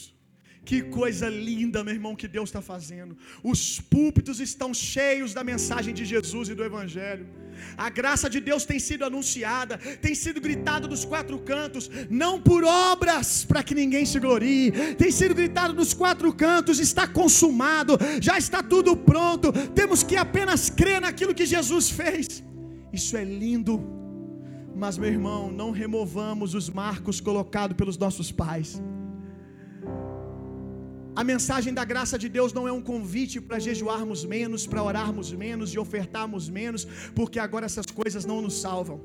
Que 0.68 0.78
coisa 0.98 1.26
linda, 1.30 1.82
meu 1.86 1.94
irmão, 1.98 2.14
que 2.14 2.28
Deus 2.28 2.48
está 2.50 2.60
fazendo. 2.60 3.16
Os 3.42 3.60
púlpitos 3.80 4.38
estão 4.38 4.68
cheios 4.74 5.32
da 5.32 5.42
mensagem 5.42 5.94
de 5.98 6.04
Jesus 6.04 6.50
e 6.50 6.54
do 6.58 6.62
Evangelho. 6.70 7.26
A 7.86 7.88
graça 7.88 8.28
de 8.28 8.38
Deus 8.48 8.66
tem 8.70 8.78
sido 8.88 9.06
anunciada, 9.06 9.78
tem 10.06 10.14
sido 10.14 10.38
gritado 10.38 10.86
dos 10.86 11.04
quatro 11.12 11.38
cantos, 11.38 11.88
não 12.10 12.34
por 12.48 12.64
obras 12.64 13.46
para 13.46 13.62
que 13.62 13.74
ninguém 13.82 14.04
se 14.04 14.20
glorie, 14.20 14.72
tem 14.98 15.10
sido 15.10 15.34
gritado 15.34 15.72
dos 15.72 15.94
quatro 15.94 16.30
cantos, 16.34 16.80
está 16.80 17.08
consumado, 17.08 17.96
já 18.20 18.36
está 18.36 18.62
tudo 18.62 18.94
pronto, 18.94 19.50
temos 19.80 20.02
que 20.02 20.16
apenas 20.16 20.68
crer 20.68 21.00
naquilo 21.00 21.34
que 21.34 21.46
Jesus 21.46 21.88
fez. 21.88 22.44
Isso 22.96 23.14
é 23.22 23.24
lindo, 23.44 23.74
mas 24.82 24.96
meu 25.00 25.10
irmão, 25.16 25.40
não 25.60 25.70
removamos 25.82 26.54
os 26.60 26.68
marcos 26.82 27.16
colocados 27.20 27.76
pelos 27.80 27.98
nossos 28.04 28.28
pais. 28.42 28.68
A 31.20 31.22
mensagem 31.32 31.72
da 31.78 31.84
graça 31.92 32.16
de 32.22 32.28
Deus 32.36 32.52
não 32.56 32.64
é 32.70 32.72
um 32.78 32.82
convite 32.92 33.36
para 33.40 33.58
jejuarmos 33.58 34.22
menos, 34.24 34.66
para 34.66 34.82
orarmos 34.82 35.28
menos 35.44 35.74
e 35.74 35.78
ofertarmos 35.78 36.48
menos, 36.48 36.86
porque 37.18 37.38
agora 37.38 37.66
essas 37.70 37.86
coisas 38.00 38.24
não 38.30 38.40
nos 38.46 38.56
salvam. 38.64 38.98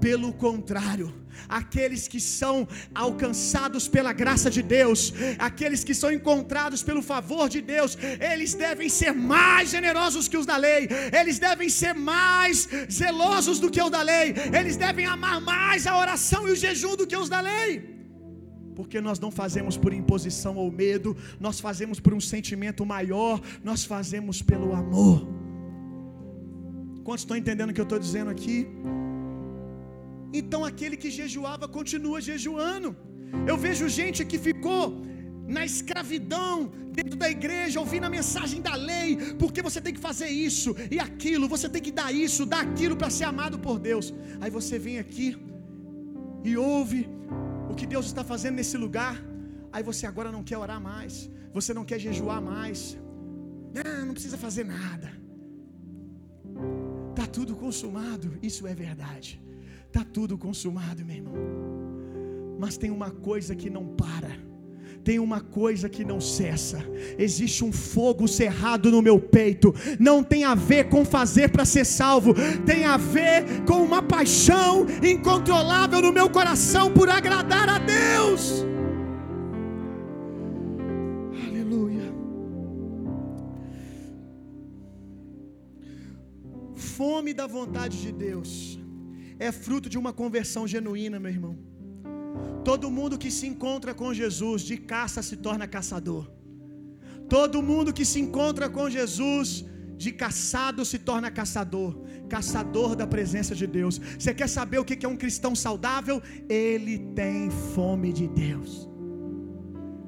Pelo 0.00 0.32
contrário, 0.32 1.12
aqueles 1.48 2.06
que 2.06 2.20
são 2.20 2.68
alcançados 2.94 3.88
pela 3.88 4.12
graça 4.12 4.48
de 4.48 4.62
Deus, 4.62 5.12
aqueles 5.38 5.82
que 5.82 5.94
são 5.94 6.12
encontrados 6.12 6.82
pelo 6.82 7.02
favor 7.02 7.48
de 7.48 7.60
Deus, 7.60 7.98
eles 8.20 8.54
devem 8.54 8.88
ser 8.88 9.12
mais 9.12 9.70
generosos 9.70 10.28
que 10.28 10.36
os 10.36 10.46
da 10.46 10.56
lei, 10.56 10.88
eles 11.18 11.38
devem 11.38 11.68
ser 11.68 11.94
mais 11.94 12.68
zelosos 12.90 13.58
do 13.58 13.70
que 13.70 13.82
os 13.82 13.90
da 13.90 14.02
lei, 14.02 14.34
eles 14.58 14.76
devem 14.76 15.04
amar 15.04 15.40
mais 15.40 15.86
a 15.86 15.98
oração 15.98 16.46
e 16.48 16.52
o 16.52 16.56
jejum 16.56 16.96
do 16.96 17.06
que 17.06 17.16
os 17.16 17.28
da 17.28 17.40
lei. 17.40 17.98
Porque 18.76 19.00
nós 19.00 19.18
não 19.18 19.32
fazemos 19.32 19.76
por 19.76 19.92
imposição 19.92 20.54
ou 20.54 20.70
medo, 20.70 21.16
nós 21.40 21.58
fazemos 21.58 21.98
por 21.98 22.14
um 22.14 22.20
sentimento 22.20 22.86
maior, 22.86 23.40
nós 23.64 23.84
fazemos 23.84 24.40
pelo 24.40 24.72
amor. 24.72 25.26
Quantos 27.02 27.22
estão 27.22 27.36
entendendo 27.36 27.70
o 27.70 27.74
que 27.74 27.80
eu 27.80 27.84
estou 27.84 27.98
dizendo 27.98 28.30
aqui? 28.30 28.68
Então 30.32 30.64
aquele 30.64 30.96
que 30.96 31.10
jejuava 31.10 31.66
continua 31.66 32.20
jejuando. 32.20 32.96
Eu 33.46 33.56
vejo 33.56 33.88
gente 33.88 34.24
que 34.24 34.38
ficou 34.38 34.84
na 35.56 35.64
escravidão 35.64 36.70
dentro 36.98 37.16
da 37.22 37.28
igreja, 37.36 37.80
ouvindo 37.80 38.04
a 38.04 38.10
mensagem 38.10 38.60
da 38.60 38.74
lei, 38.74 39.16
porque 39.42 39.62
você 39.62 39.80
tem 39.80 39.94
que 39.94 40.00
fazer 40.08 40.28
isso 40.28 40.70
e 40.90 40.98
aquilo, 40.98 41.48
você 41.48 41.68
tem 41.74 41.82
que 41.86 41.92
dar 42.00 42.10
isso, 42.12 42.46
dar 42.54 42.62
aquilo 42.68 42.96
para 43.00 43.10
ser 43.18 43.24
amado 43.32 43.58
por 43.66 43.78
Deus. 43.78 44.06
Aí 44.40 44.50
você 44.58 44.78
vem 44.86 44.98
aqui 45.04 45.28
e 46.44 46.56
ouve 46.56 47.00
o 47.70 47.74
que 47.74 47.86
Deus 47.86 48.06
está 48.06 48.22
fazendo 48.32 48.56
nesse 48.56 48.76
lugar, 48.76 49.16
aí 49.72 49.82
você 49.82 50.06
agora 50.06 50.30
não 50.36 50.42
quer 50.42 50.58
orar 50.58 50.80
mais, 50.80 51.30
você 51.58 51.72
não 51.78 51.84
quer 51.84 51.98
jejuar 51.98 52.40
mais, 52.42 52.98
não, 53.76 54.06
não 54.06 54.14
precisa 54.14 54.38
fazer 54.46 54.64
nada, 54.64 55.10
está 57.10 57.26
tudo 57.26 57.54
consumado, 57.56 58.38
isso 58.42 58.66
é 58.66 58.74
verdade, 58.74 59.30
está 59.98 60.04
tudo 60.12 60.38
consumado, 60.38 61.04
meu 61.04 61.16
irmão, 61.16 61.34
mas 62.56 62.76
tem 62.76 62.88
uma 62.88 63.10
coisa 63.10 63.52
que 63.56 63.68
não 63.68 63.84
para, 63.84 64.30
tem 65.02 65.18
uma 65.18 65.40
coisa 65.40 65.88
que 65.88 66.04
não 66.04 66.20
cessa. 66.20 66.78
Existe 67.18 67.64
um 67.64 67.72
fogo 67.72 68.28
cerrado 68.28 68.90
no 68.90 69.00
meu 69.00 69.18
peito. 69.18 69.74
Não 69.98 70.22
tem 70.22 70.44
a 70.44 70.54
ver 70.54 70.88
com 70.88 71.04
fazer 71.04 71.50
para 71.50 71.64
ser 71.64 71.84
salvo, 71.84 72.34
tem 72.66 72.84
a 72.84 72.96
ver 72.96 73.64
com 73.64 73.82
uma 73.82 74.02
paixão 74.02 74.86
incontrolável 75.02 76.00
no 76.02 76.12
meu 76.12 76.30
coração 76.30 76.92
por 76.92 77.08
agradar 77.08 77.68
a 77.68 77.78
Deus. 77.78 78.64
Aleluia. 81.46 82.12
Fome 86.74 87.32
da 87.32 87.46
vontade 87.46 88.00
de 88.00 88.12
Deus 88.12 88.77
é 89.38 89.50
fruto 89.52 89.88
de 89.88 89.98
uma 89.98 90.12
conversão 90.12 90.66
genuína, 90.66 91.18
meu 91.20 91.30
irmão. 91.30 91.56
Todo 92.64 92.90
mundo 92.90 93.18
que 93.22 93.30
se 93.30 93.46
encontra 93.46 93.94
com 93.94 94.12
Jesus 94.12 94.62
de 94.62 94.76
caça 94.76 95.22
se 95.22 95.36
torna 95.36 95.66
caçador. 95.66 96.30
Todo 97.28 97.62
mundo 97.62 97.92
que 97.92 98.04
se 98.04 98.20
encontra 98.20 98.68
com 98.68 98.88
Jesus 98.90 99.64
de 99.96 100.12
caçado 100.12 100.84
se 100.84 100.98
torna 100.98 101.30
caçador, 101.30 101.92
caçador 102.28 102.94
da 102.94 103.06
presença 103.06 103.54
de 103.54 103.66
Deus. 103.66 103.98
Você 104.18 104.32
quer 104.32 104.48
saber 104.48 104.78
o 104.78 104.84
que 104.84 105.04
é 105.04 105.08
um 105.08 105.16
cristão 105.16 105.54
saudável? 105.54 106.22
Ele 106.48 106.98
tem 107.14 107.50
fome 107.50 108.12
de 108.12 108.28
Deus. 108.28 108.88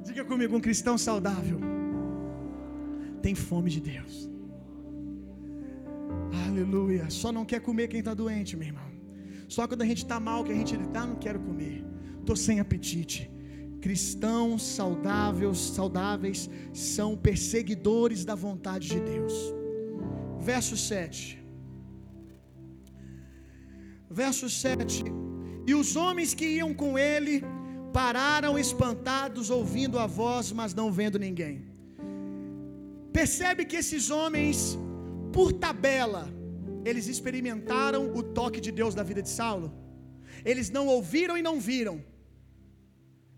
Diga 0.05 0.25
comigo, 0.25 0.57
um 0.57 0.61
cristão 0.61 0.97
saudável 0.97 1.59
tem 3.21 3.35
fome 3.35 3.71
de 3.71 3.81
Deus. 3.81 4.29
Aleluia. 6.47 7.09
Só 7.11 7.31
não 7.31 7.45
quer 7.45 7.61
comer 7.61 7.89
quem 7.89 8.01
está 8.01 8.15
doente, 8.15 8.57
meu 8.57 8.69
irmão. 8.69 8.90
Só 9.55 9.63
quando 9.69 9.83
a 9.83 9.89
gente 9.91 10.03
está 10.07 10.19
mal 10.29 10.43
que 10.45 10.53
a 10.53 10.59
gente 10.61 10.75
ah, 11.01 11.07
não 11.07 11.17
quero 11.27 11.41
comer 11.49 11.91
estou 12.31 12.37
sem 12.37 12.61
apetite. 12.61 13.31
Cristãos 13.81 14.63
saudáveis, 14.63 15.59
saudáveis 15.59 16.49
são 16.73 17.17
perseguidores 17.17 18.25
da 18.25 18.35
vontade 18.35 18.89
de 18.89 19.01
Deus. 19.01 19.35
Verso 20.39 20.77
7. 20.77 21.43
Verso 24.23 24.49
7. 24.51 25.05
E 25.67 25.75
os 25.75 25.97
homens 25.97 26.35
que 26.35 26.47
iam 26.59 26.73
com 26.75 26.99
ele 26.99 27.43
pararam 27.93 28.59
espantados, 28.59 29.51
ouvindo 29.51 29.99
a 29.99 30.07
voz, 30.07 30.53
mas 30.53 30.75
não 30.75 30.93
vendo 30.93 31.19
ninguém. 31.19 31.55
Percebe 33.13 33.65
que 33.65 33.77
esses 33.77 34.11
homens, 34.11 34.79
por 35.33 35.53
tabela, 35.53 36.29
eles 36.85 37.07
experimentaram 37.15 38.03
o 38.19 38.23
toque 38.23 38.61
de 38.61 38.73
Deus 38.81 38.95
da 38.95 39.03
vida 39.03 39.23
de 39.23 39.29
Saulo. 39.29 39.69
Eles 40.45 40.71
não 40.71 40.87
ouviram 40.87 41.37
e 41.39 41.43
não 41.43 41.57
viram. 41.61 41.97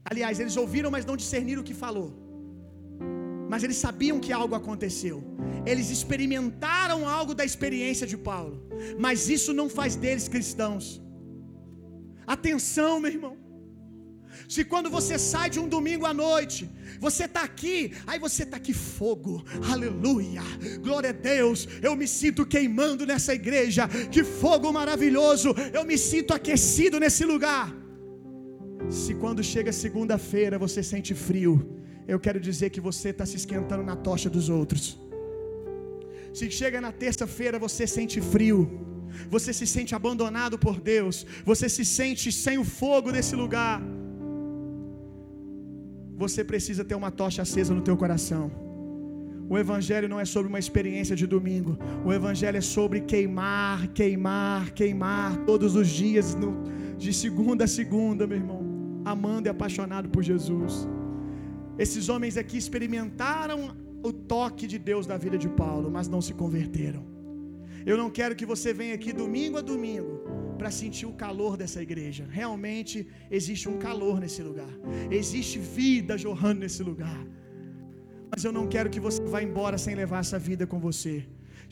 Aliás, 0.05 0.41
eles 0.41 0.57
ouviram, 0.57 0.91
mas 0.91 1.05
não 1.05 1.17
discerniram 1.17 1.63
o 1.63 1.65
que 1.65 1.75
falou. 1.75 2.09
Mas 3.53 3.63
eles 3.63 3.77
sabiam 3.77 4.19
que 4.25 4.33
algo 4.33 4.55
aconteceu. 4.55 5.23
Eles 5.71 5.91
experimentaram 5.91 7.09
algo 7.09 7.35
da 7.35 7.45
experiência 7.45 8.07
de 8.07 8.17
Paulo. 8.17 8.57
Mas 8.99 9.29
isso 9.29 9.53
não 9.53 9.69
faz 9.69 9.95
deles 9.95 10.27
cristãos. 10.29 11.01
Atenção, 12.27 13.01
meu 13.01 13.13
irmão. 13.13 13.37
Se 14.49 14.65
quando 14.65 14.91
você 14.91 15.19
sai 15.19 15.49
de 15.51 15.59
um 15.61 15.69
domingo 15.69 16.07
à 16.07 16.15
noite, 16.15 16.69
você 17.01 17.25
está 17.25 17.43
aqui, 17.43 17.93
aí 18.07 18.19
você 18.19 18.43
está 18.43 18.57
aqui 18.57 18.73
fogo, 18.73 19.45
aleluia, 19.71 20.43
glória 20.81 21.11
a 21.11 21.13
Deus, 21.13 21.69
eu 21.83 21.95
me 21.97 22.07
sinto 22.07 22.47
queimando 22.47 23.07
nessa 23.07 23.35
igreja, 23.35 23.89
que 24.11 24.23
fogo 24.23 24.73
maravilhoso, 24.73 25.55
eu 25.73 25.85
me 25.85 25.97
sinto 25.97 26.35
aquecido 26.35 27.01
nesse 27.01 27.25
lugar. 27.25 27.73
Se 28.91 29.15
quando 29.15 29.43
chega 29.43 29.73
segunda-feira 29.73 30.59
você 30.59 30.83
sente 30.83 31.15
frio, 31.15 31.55
eu 32.07 32.19
quero 32.19 32.41
dizer 32.41 32.71
que 32.71 32.81
você 32.81 33.09
está 33.11 33.25
se 33.25 33.37
esquentando 33.37 33.83
na 33.83 33.97
tocha 33.97 34.29
dos 34.29 34.49
outros. 34.49 34.99
Se 36.35 36.51
chega 36.51 36.81
na 36.81 36.93
terça-feira 36.93 37.59
você 37.59 37.87
sente 37.87 38.21
frio, 38.21 38.61
você 39.31 39.53
se 39.53 39.67
sente 39.67 39.95
abandonado 39.95 40.59
por 40.59 40.81
Deus, 40.81 41.27
você 41.45 41.69
se 41.69 41.85
sente 41.85 42.33
sem 42.33 42.59
o 42.59 42.65
fogo 42.65 43.13
desse 43.13 43.35
lugar. 43.37 43.81
Você 46.23 46.43
precisa 46.51 46.83
ter 46.89 46.97
uma 47.03 47.11
tocha 47.21 47.41
acesa 47.43 47.75
no 47.77 47.83
teu 47.87 47.97
coração. 48.03 48.45
O 49.53 49.59
evangelho 49.63 50.09
não 50.13 50.21
é 50.25 50.27
sobre 50.33 50.49
uma 50.53 50.61
experiência 50.65 51.17
de 51.21 51.27
domingo. 51.27 51.73
O 52.07 52.13
evangelho 52.19 52.59
é 52.59 52.65
sobre 52.77 52.99
queimar, 53.13 53.89
queimar, 53.89 54.71
queimar 54.81 55.31
todos 55.51 55.75
os 55.81 55.89
dias, 55.89 56.27
no, 56.43 56.51
de 56.97 57.13
segunda 57.13 57.65
a 57.65 57.73
segunda, 57.79 58.25
meu 58.25 58.39
irmão, 58.43 58.61
amando 59.05 59.49
e 59.49 59.51
apaixonado 59.51 60.09
por 60.15 60.23
Jesus. 60.23 60.75
Esses 61.77 62.09
homens 62.09 62.37
aqui 62.43 62.57
experimentaram 62.57 63.59
o 64.09 64.13
toque 64.13 64.69
de 64.73 64.79
Deus 64.91 65.09
da 65.13 65.17
vida 65.25 65.37
de 65.37 65.49
Paulo, 65.49 65.91
mas 65.91 66.07
não 66.15 66.23
se 66.29 66.35
converteram. 66.43 67.05
Eu 67.85 67.97
não 68.03 68.09
quero 68.19 68.37
que 68.37 68.47
você 68.47 68.73
venha 68.73 68.95
aqui 68.95 69.13
domingo 69.13 69.59
a 69.59 69.61
domingo 69.73 70.15
para 70.59 70.71
sentir 70.71 71.07
o 71.07 71.15
calor 71.25 71.57
dessa 71.61 71.81
igreja. 71.87 72.25
Realmente 72.41 73.07
existe 73.31 73.69
um 73.73 73.79
calor 73.87 74.17
nesse 74.25 74.43
lugar. 74.49 74.73
Existe 75.11 75.59
vida 75.59 76.17
jorrando 76.27 76.61
nesse 76.61 76.83
lugar. 76.91 77.21
Mas 78.31 78.45
eu 78.45 78.53
não 78.59 78.67
quero 78.75 78.91
que 78.95 79.01
você 79.07 79.23
vá 79.35 79.43
embora 79.43 79.77
sem 79.85 79.95
levar 80.03 80.21
essa 80.21 80.39
vida 80.39 80.67
com 80.67 80.79
você. 80.89 81.15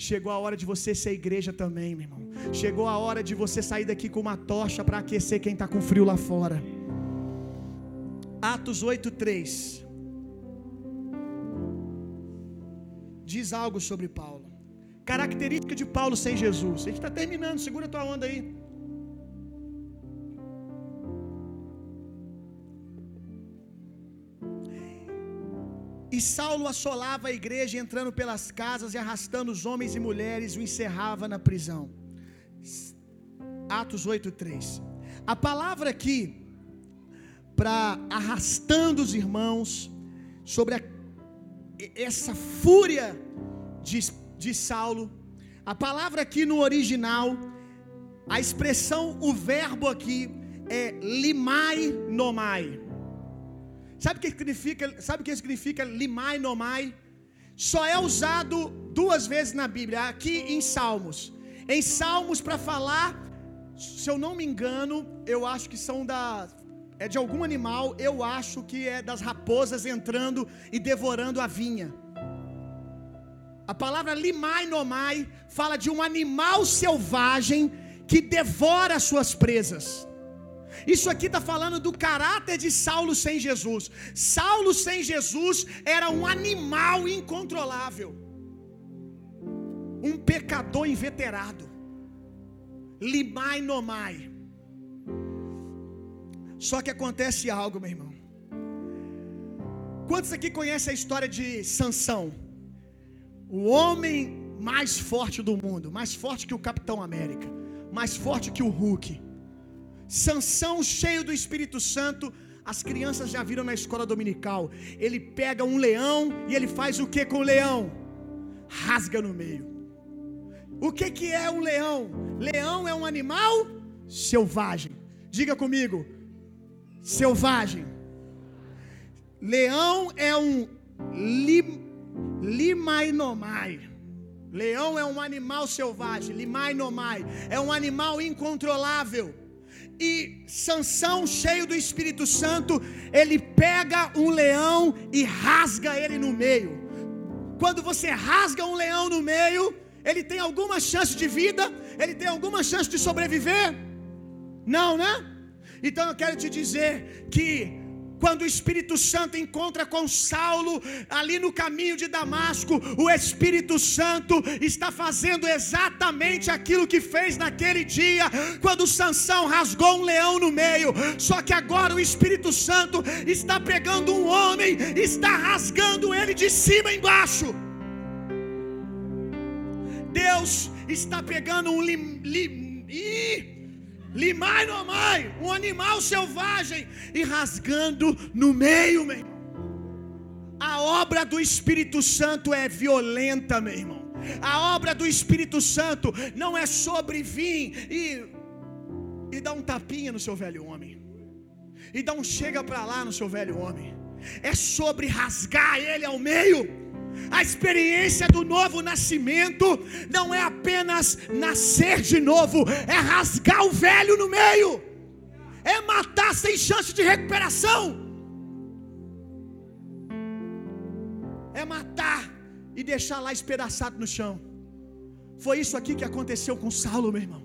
Chegou 0.09 0.33
a 0.33 0.39
hora 0.43 0.57
de 0.61 0.67
você 0.73 0.91
ser 1.03 1.13
igreja 1.13 1.53
também, 1.63 1.95
meu 1.95 2.05
irmão. 2.07 2.23
Chegou 2.61 2.87
a 2.95 2.97
hora 3.05 3.23
de 3.29 3.35
você 3.43 3.61
sair 3.71 3.87
daqui 3.91 4.09
com 4.09 4.21
uma 4.27 4.37
tocha 4.53 4.83
para 4.89 4.99
aquecer 4.99 5.41
quem 5.41 5.55
está 5.55 5.67
com 5.73 5.81
frio 5.91 6.05
lá 6.11 6.17
fora. 6.17 6.59
Atos 8.55 8.83
8:3 8.83 9.85
diz 13.33 13.53
algo 13.53 13.81
sobre 13.89 14.09
Paulo. 14.09 14.47
Característica 15.13 15.75
de 15.81 15.85
Paulo 15.99 16.17
sem 16.25 16.35
Jesus. 16.45 16.79
A 16.83 16.87
gente 16.89 17.01
está 17.03 17.11
terminando, 17.21 17.59
segura 17.67 17.89
tua 17.95 18.05
onda 18.13 18.27
aí. 18.27 18.39
E 26.13 26.21
Saulo 26.21 26.67
assolava 26.67 27.29
a 27.29 27.33
igreja, 27.33 27.79
entrando 27.79 28.13
pelas 28.13 28.51
casas 28.51 28.95
e 28.95 28.99
arrastando 28.99 29.53
os 29.53 29.65
homens 29.65 29.95
e 29.95 30.01
mulheres, 30.01 30.57
o 30.57 30.61
encerrava 30.61 31.29
na 31.29 31.39
prisão. 31.39 31.83
Atos 33.69 34.07
8:3. 34.07 34.83
A 35.27 35.37
palavra 35.37 35.91
aqui 35.91 36.19
para 37.55 37.99
arrastando 38.11 39.03
os 39.03 39.15
irmãos 39.15 39.91
sobre 40.45 40.75
a, 40.75 40.83
essa 41.95 42.35
fúria 42.35 43.09
de, 43.83 44.01
de 44.39 44.53
Saulo. 44.55 45.11
A 45.65 45.75
palavra 45.75 46.23
aqui 46.23 46.45
no 46.45 46.59
original, 46.59 47.37
a 48.29 48.41
expressão, 48.41 49.19
o 49.21 49.33
verbo 49.33 49.87
aqui 49.87 50.29
é 50.69 50.91
limai 51.23 51.93
nomai. 52.09 52.90
Sabe 54.05 54.19
o 54.19 54.23
que 54.23 54.31
significa? 54.31 54.85
Sabe 55.09 55.21
o 55.23 55.25
que 55.27 55.35
significa 55.41 55.85
limai 55.85 56.37
nomai? 56.39 56.95
Só 57.71 57.83
é 57.95 57.99
usado 57.99 58.57
duas 59.01 59.27
vezes 59.27 59.53
na 59.61 59.69
Bíblia, 59.69 60.09
aqui 60.13 60.37
em 60.55 60.61
Salmos. 60.75 61.19
Em 61.69 61.83
Salmos 61.83 62.41
para 62.41 62.59
falar 62.71 63.09
Se 63.77 64.09
eu 64.13 64.17
não 64.23 64.33
me 64.39 64.45
engano, 64.51 64.97
eu 65.35 65.41
acho 65.53 65.67
que 65.73 65.79
são 65.89 65.99
da 66.11 66.49
é 67.05 67.07
de 67.13 67.17
algum 67.17 67.43
animal, 67.43 67.85
eu 68.07 68.23
acho 68.23 68.63
que 68.71 68.81
é 68.87 69.01
das 69.01 69.23
raposas 69.29 69.87
entrando 69.87 70.47
e 70.71 70.79
devorando 70.79 71.41
a 71.41 71.47
vinha. 71.47 71.89
A 73.67 73.75
palavra 73.85 74.13
limai 74.27 74.67
nomai 74.67 75.17
fala 75.49 75.77
de 75.85 75.89
um 75.95 76.03
animal 76.03 76.67
selvagem 76.67 77.73
que 78.07 78.21
devora 78.21 78.97
as 78.97 79.05
suas 79.11 79.35
presas. 79.35 79.87
Isso 80.87 81.09
aqui 81.11 81.27
está 81.27 81.41
falando 81.41 81.79
do 81.81 81.93
caráter 82.07 82.57
de 82.59 82.71
Saulo 82.71 83.15
sem 83.15 83.39
Jesus. 83.39 83.91
Saulo 84.15 84.73
sem 84.73 85.03
Jesus 85.03 85.67
era 85.85 86.11
um 86.11 86.27
animal 86.27 87.09
incontrolável, 87.09 88.11
um 90.03 90.17
pecador 90.17 90.87
inveterado. 90.87 91.69
Limai 93.01 93.61
nomai. 93.61 94.31
Só 96.59 96.83
que 96.83 96.91
acontece 96.91 97.49
algo, 97.49 97.81
meu 97.81 97.91
irmão. 97.91 98.13
Quantos 100.11 100.33
aqui 100.37 100.51
conhecem 100.51 100.91
a 100.91 100.99
história 101.01 101.29
de 101.29 101.65
Sansão? 101.65 102.25
O 103.49 103.61
homem 103.77 104.19
mais 104.61 104.99
forte 104.99 105.41
do 105.49 105.57
mundo, 105.57 105.91
mais 105.91 106.15
forte 106.15 106.47
que 106.47 106.55
o 106.59 106.59
Capitão 106.59 107.03
América, 107.03 107.49
mais 107.99 108.15
forte 108.17 108.51
que 108.51 108.63
o 108.63 108.69
Hulk. 108.69 109.07
Sansão 110.11 110.83
cheio 110.83 111.23
do 111.23 111.33
Espírito 111.33 111.79
Santo, 111.79 112.33
as 112.65 112.83
crianças 112.83 113.31
já 113.31 113.43
viram 113.45 113.63
na 113.63 113.73
escola 113.73 114.05
dominical. 114.05 114.69
Ele 114.99 115.21
pega 115.21 115.63
um 115.65 115.77
leão 115.77 116.33
e 116.49 116.55
ele 116.57 116.67
faz 116.67 116.99
o 116.99 117.07
que 117.07 117.25
com 117.25 117.39
o 117.39 117.43
leão? 117.43 117.93
Rasga 118.69 119.23
no 119.23 119.33
meio. 119.33 119.65
O 120.81 120.91
que 120.91 121.09
que 121.13 121.31
é 121.31 121.49
um 121.49 121.61
leão? 121.61 122.11
Leão 122.41 122.89
é 122.89 122.95
um 122.95 123.07
animal 123.07 123.69
selvagem. 124.09 124.93
Diga 125.31 125.55
comigo, 125.55 126.05
selvagem. 127.03 127.87
Leão 129.41 130.11
é 130.17 130.37
um 130.37 130.69
lim, 131.13 131.87
limainomai. 132.43 133.89
Leão 134.53 134.99
é 134.99 135.05
um 135.05 135.21
animal 135.21 135.69
selvagem, 135.69 136.35
limainomai. 136.35 137.25
É 137.49 137.61
um 137.61 137.71
animal 137.71 138.21
incontrolável. 138.21 139.40
E 140.01 140.43
Sansão, 140.47 141.27
cheio 141.27 141.67
do 141.67 141.75
Espírito 141.75 142.27
Santo, 142.27 142.81
ele 143.13 143.39
pega 143.39 144.11
um 144.17 144.31
leão 144.31 144.95
e 145.13 145.23
rasga 145.25 145.99
ele 146.03 146.19
no 146.19 146.33
meio. 146.33 146.73
Quando 147.59 147.83
você 147.83 148.09
rasga 148.09 148.65
um 148.65 148.75
leão 148.75 149.11
no 149.11 149.21
meio, 149.21 149.75
ele 150.03 150.25
tem 150.25 150.39
alguma 150.39 150.81
chance 150.81 151.15
de 151.15 151.29
vida? 151.29 151.71
Ele 151.99 152.15
tem 152.15 152.29
alguma 152.29 152.63
chance 152.63 152.89
de 152.89 152.99
sobreviver? 152.99 153.75
Não, 154.67 154.97
né? 154.97 155.13
Então 155.83 156.09
eu 156.09 156.15
quero 156.15 156.37
te 156.37 156.49
dizer 156.49 157.27
que 157.31 157.80
quando 158.21 158.43
o 158.43 158.47
Espírito 158.47 158.97
Santo 158.97 159.37
encontra 159.37 159.85
com 159.87 160.07
Saulo 160.07 160.83
ali 161.09 161.39
no 161.39 161.53
caminho 161.53 161.97
de 161.97 162.07
Damasco, 162.07 162.81
o 162.97 163.09
Espírito 163.11 163.79
Santo 163.79 164.43
está 164.61 164.91
fazendo 164.93 165.49
exatamente 165.49 166.51
aquilo 166.51 166.87
que 166.87 167.01
fez 167.01 167.37
naquele 167.37 167.85
dia, 167.85 168.27
quando 168.61 168.87
Sansão 168.87 169.47
rasgou 169.47 170.01
um 170.01 170.03
leão 170.03 170.39
no 170.39 170.53
meio. 170.53 170.93
Só 171.19 171.41
que 171.43 171.53
agora 171.53 171.95
o 171.95 172.01
Espírito 172.01 172.53
Santo 172.53 173.03
está 173.27 173.59
pegando 173.59 174.15
um 174.15 174.27
homem, 174.27 174.77
está 174.97 175.37
rasgando 175.37 176.15
ele 176.15 176.35
de 176.35 176.51
cima 176.51 176.93
embaixo. 176.93 177.55
Deus 180.13 180.71
está 180.89 181.23
pegando 181.23 181.71
um 181.71 181.81
lim, 181.81 182.21
lim, 182.23 182.85
ih, 182.89 183.60
limai 184.15 184.67
no 184.67 184.75
amai, 184.75 185.35
um 185.41 185.53
animal 185.53 186.01
selvagem, 186.01 186.87
e 187.15 187.23
rasgando 187.23 188.17
no 188.35 188.53
meio, 188.53 189.05
meu 189.05 189.17
irmão. 189.17 189.41
A 190.59 190.81
obra 190.81 191.25
do 191.25 191.41
Espírito 191.41 192.03
Santo 192.03 192.53
é 192.53 192.69
violenta, 192.69 193.61
meu 193.61 193.73
irmão. 193.73 194.13
A 194.43 194.75
obra 194.75 194.95
do 194.95 195.07
Espírito 195.07 195.61
Santo 195.61 196.13
não 196.35 196.57
é 196.57 196.67
sobre 196.67 197.23
vir 197.23 197.91
e, 197.91 198.27
e 199.33 199.41
dar 199.41 199.53
um 199.53 199.63
tapinha 199.63 200.13
no 200.13 200.19
seu 200.19 200.37
velho 200.37 200.67
homem, 200.67 201.03
e 201.95 202.03
dar 202.03 202.13
um 202.15 202.23
chega 202.23 202.63
para 202.63 202.85
lá 202.85 203.05
no 203.05 203.13
seu 203.13 203.29
velho 203.29 203.59
homem. 203.59 203.95
É 204.43 204.55
sobre 204.55 205.07
rasgar 205.07 205.79
ele 205.79 206.05
ao 206.05 206.19
meio. 206.19 206.80
A 207.31 207.41
experiência 207.47 208.27
do 208.37 208.43
novo 208.45 208.79
nascimento 208.91 209.67
não 210.17 210.27
é 210.35 210.43
apenas 210.53 211.07
nascer 211.47 212.01
de 212.11 212.21
novo, 212.21 212.59
é 212.97 212.99
rasgar 213.13 213.63
o 213.67 213.73
velho 213.87 214.17
no 214.23 214.29
meio, 214.39 214.71
é 215.75 215.81
matar 215.93 216.33
sem 216.35 216.57
chance 216.69 216.93
de 216.99 217.03
recuperação, 217.03 217.83
é 221.61 221.65
matar 221.65 222.23
e 222.79 222.83
deixar 222.93 223.21
lá 223.27 223.33
espedaçado 223.39 223.99
no 224.03 224.09
chão. 224.17 224.33
Foi 225.45 225.57
isso 225.65 225.77
aqui 225.81 225.95
que 226.01 226.09
aconteceu 226.11 226.57
com 226.63 226.71
Saulo, 226.85 227.11
meu 227.15 227.23
irmão. 227.27 227.43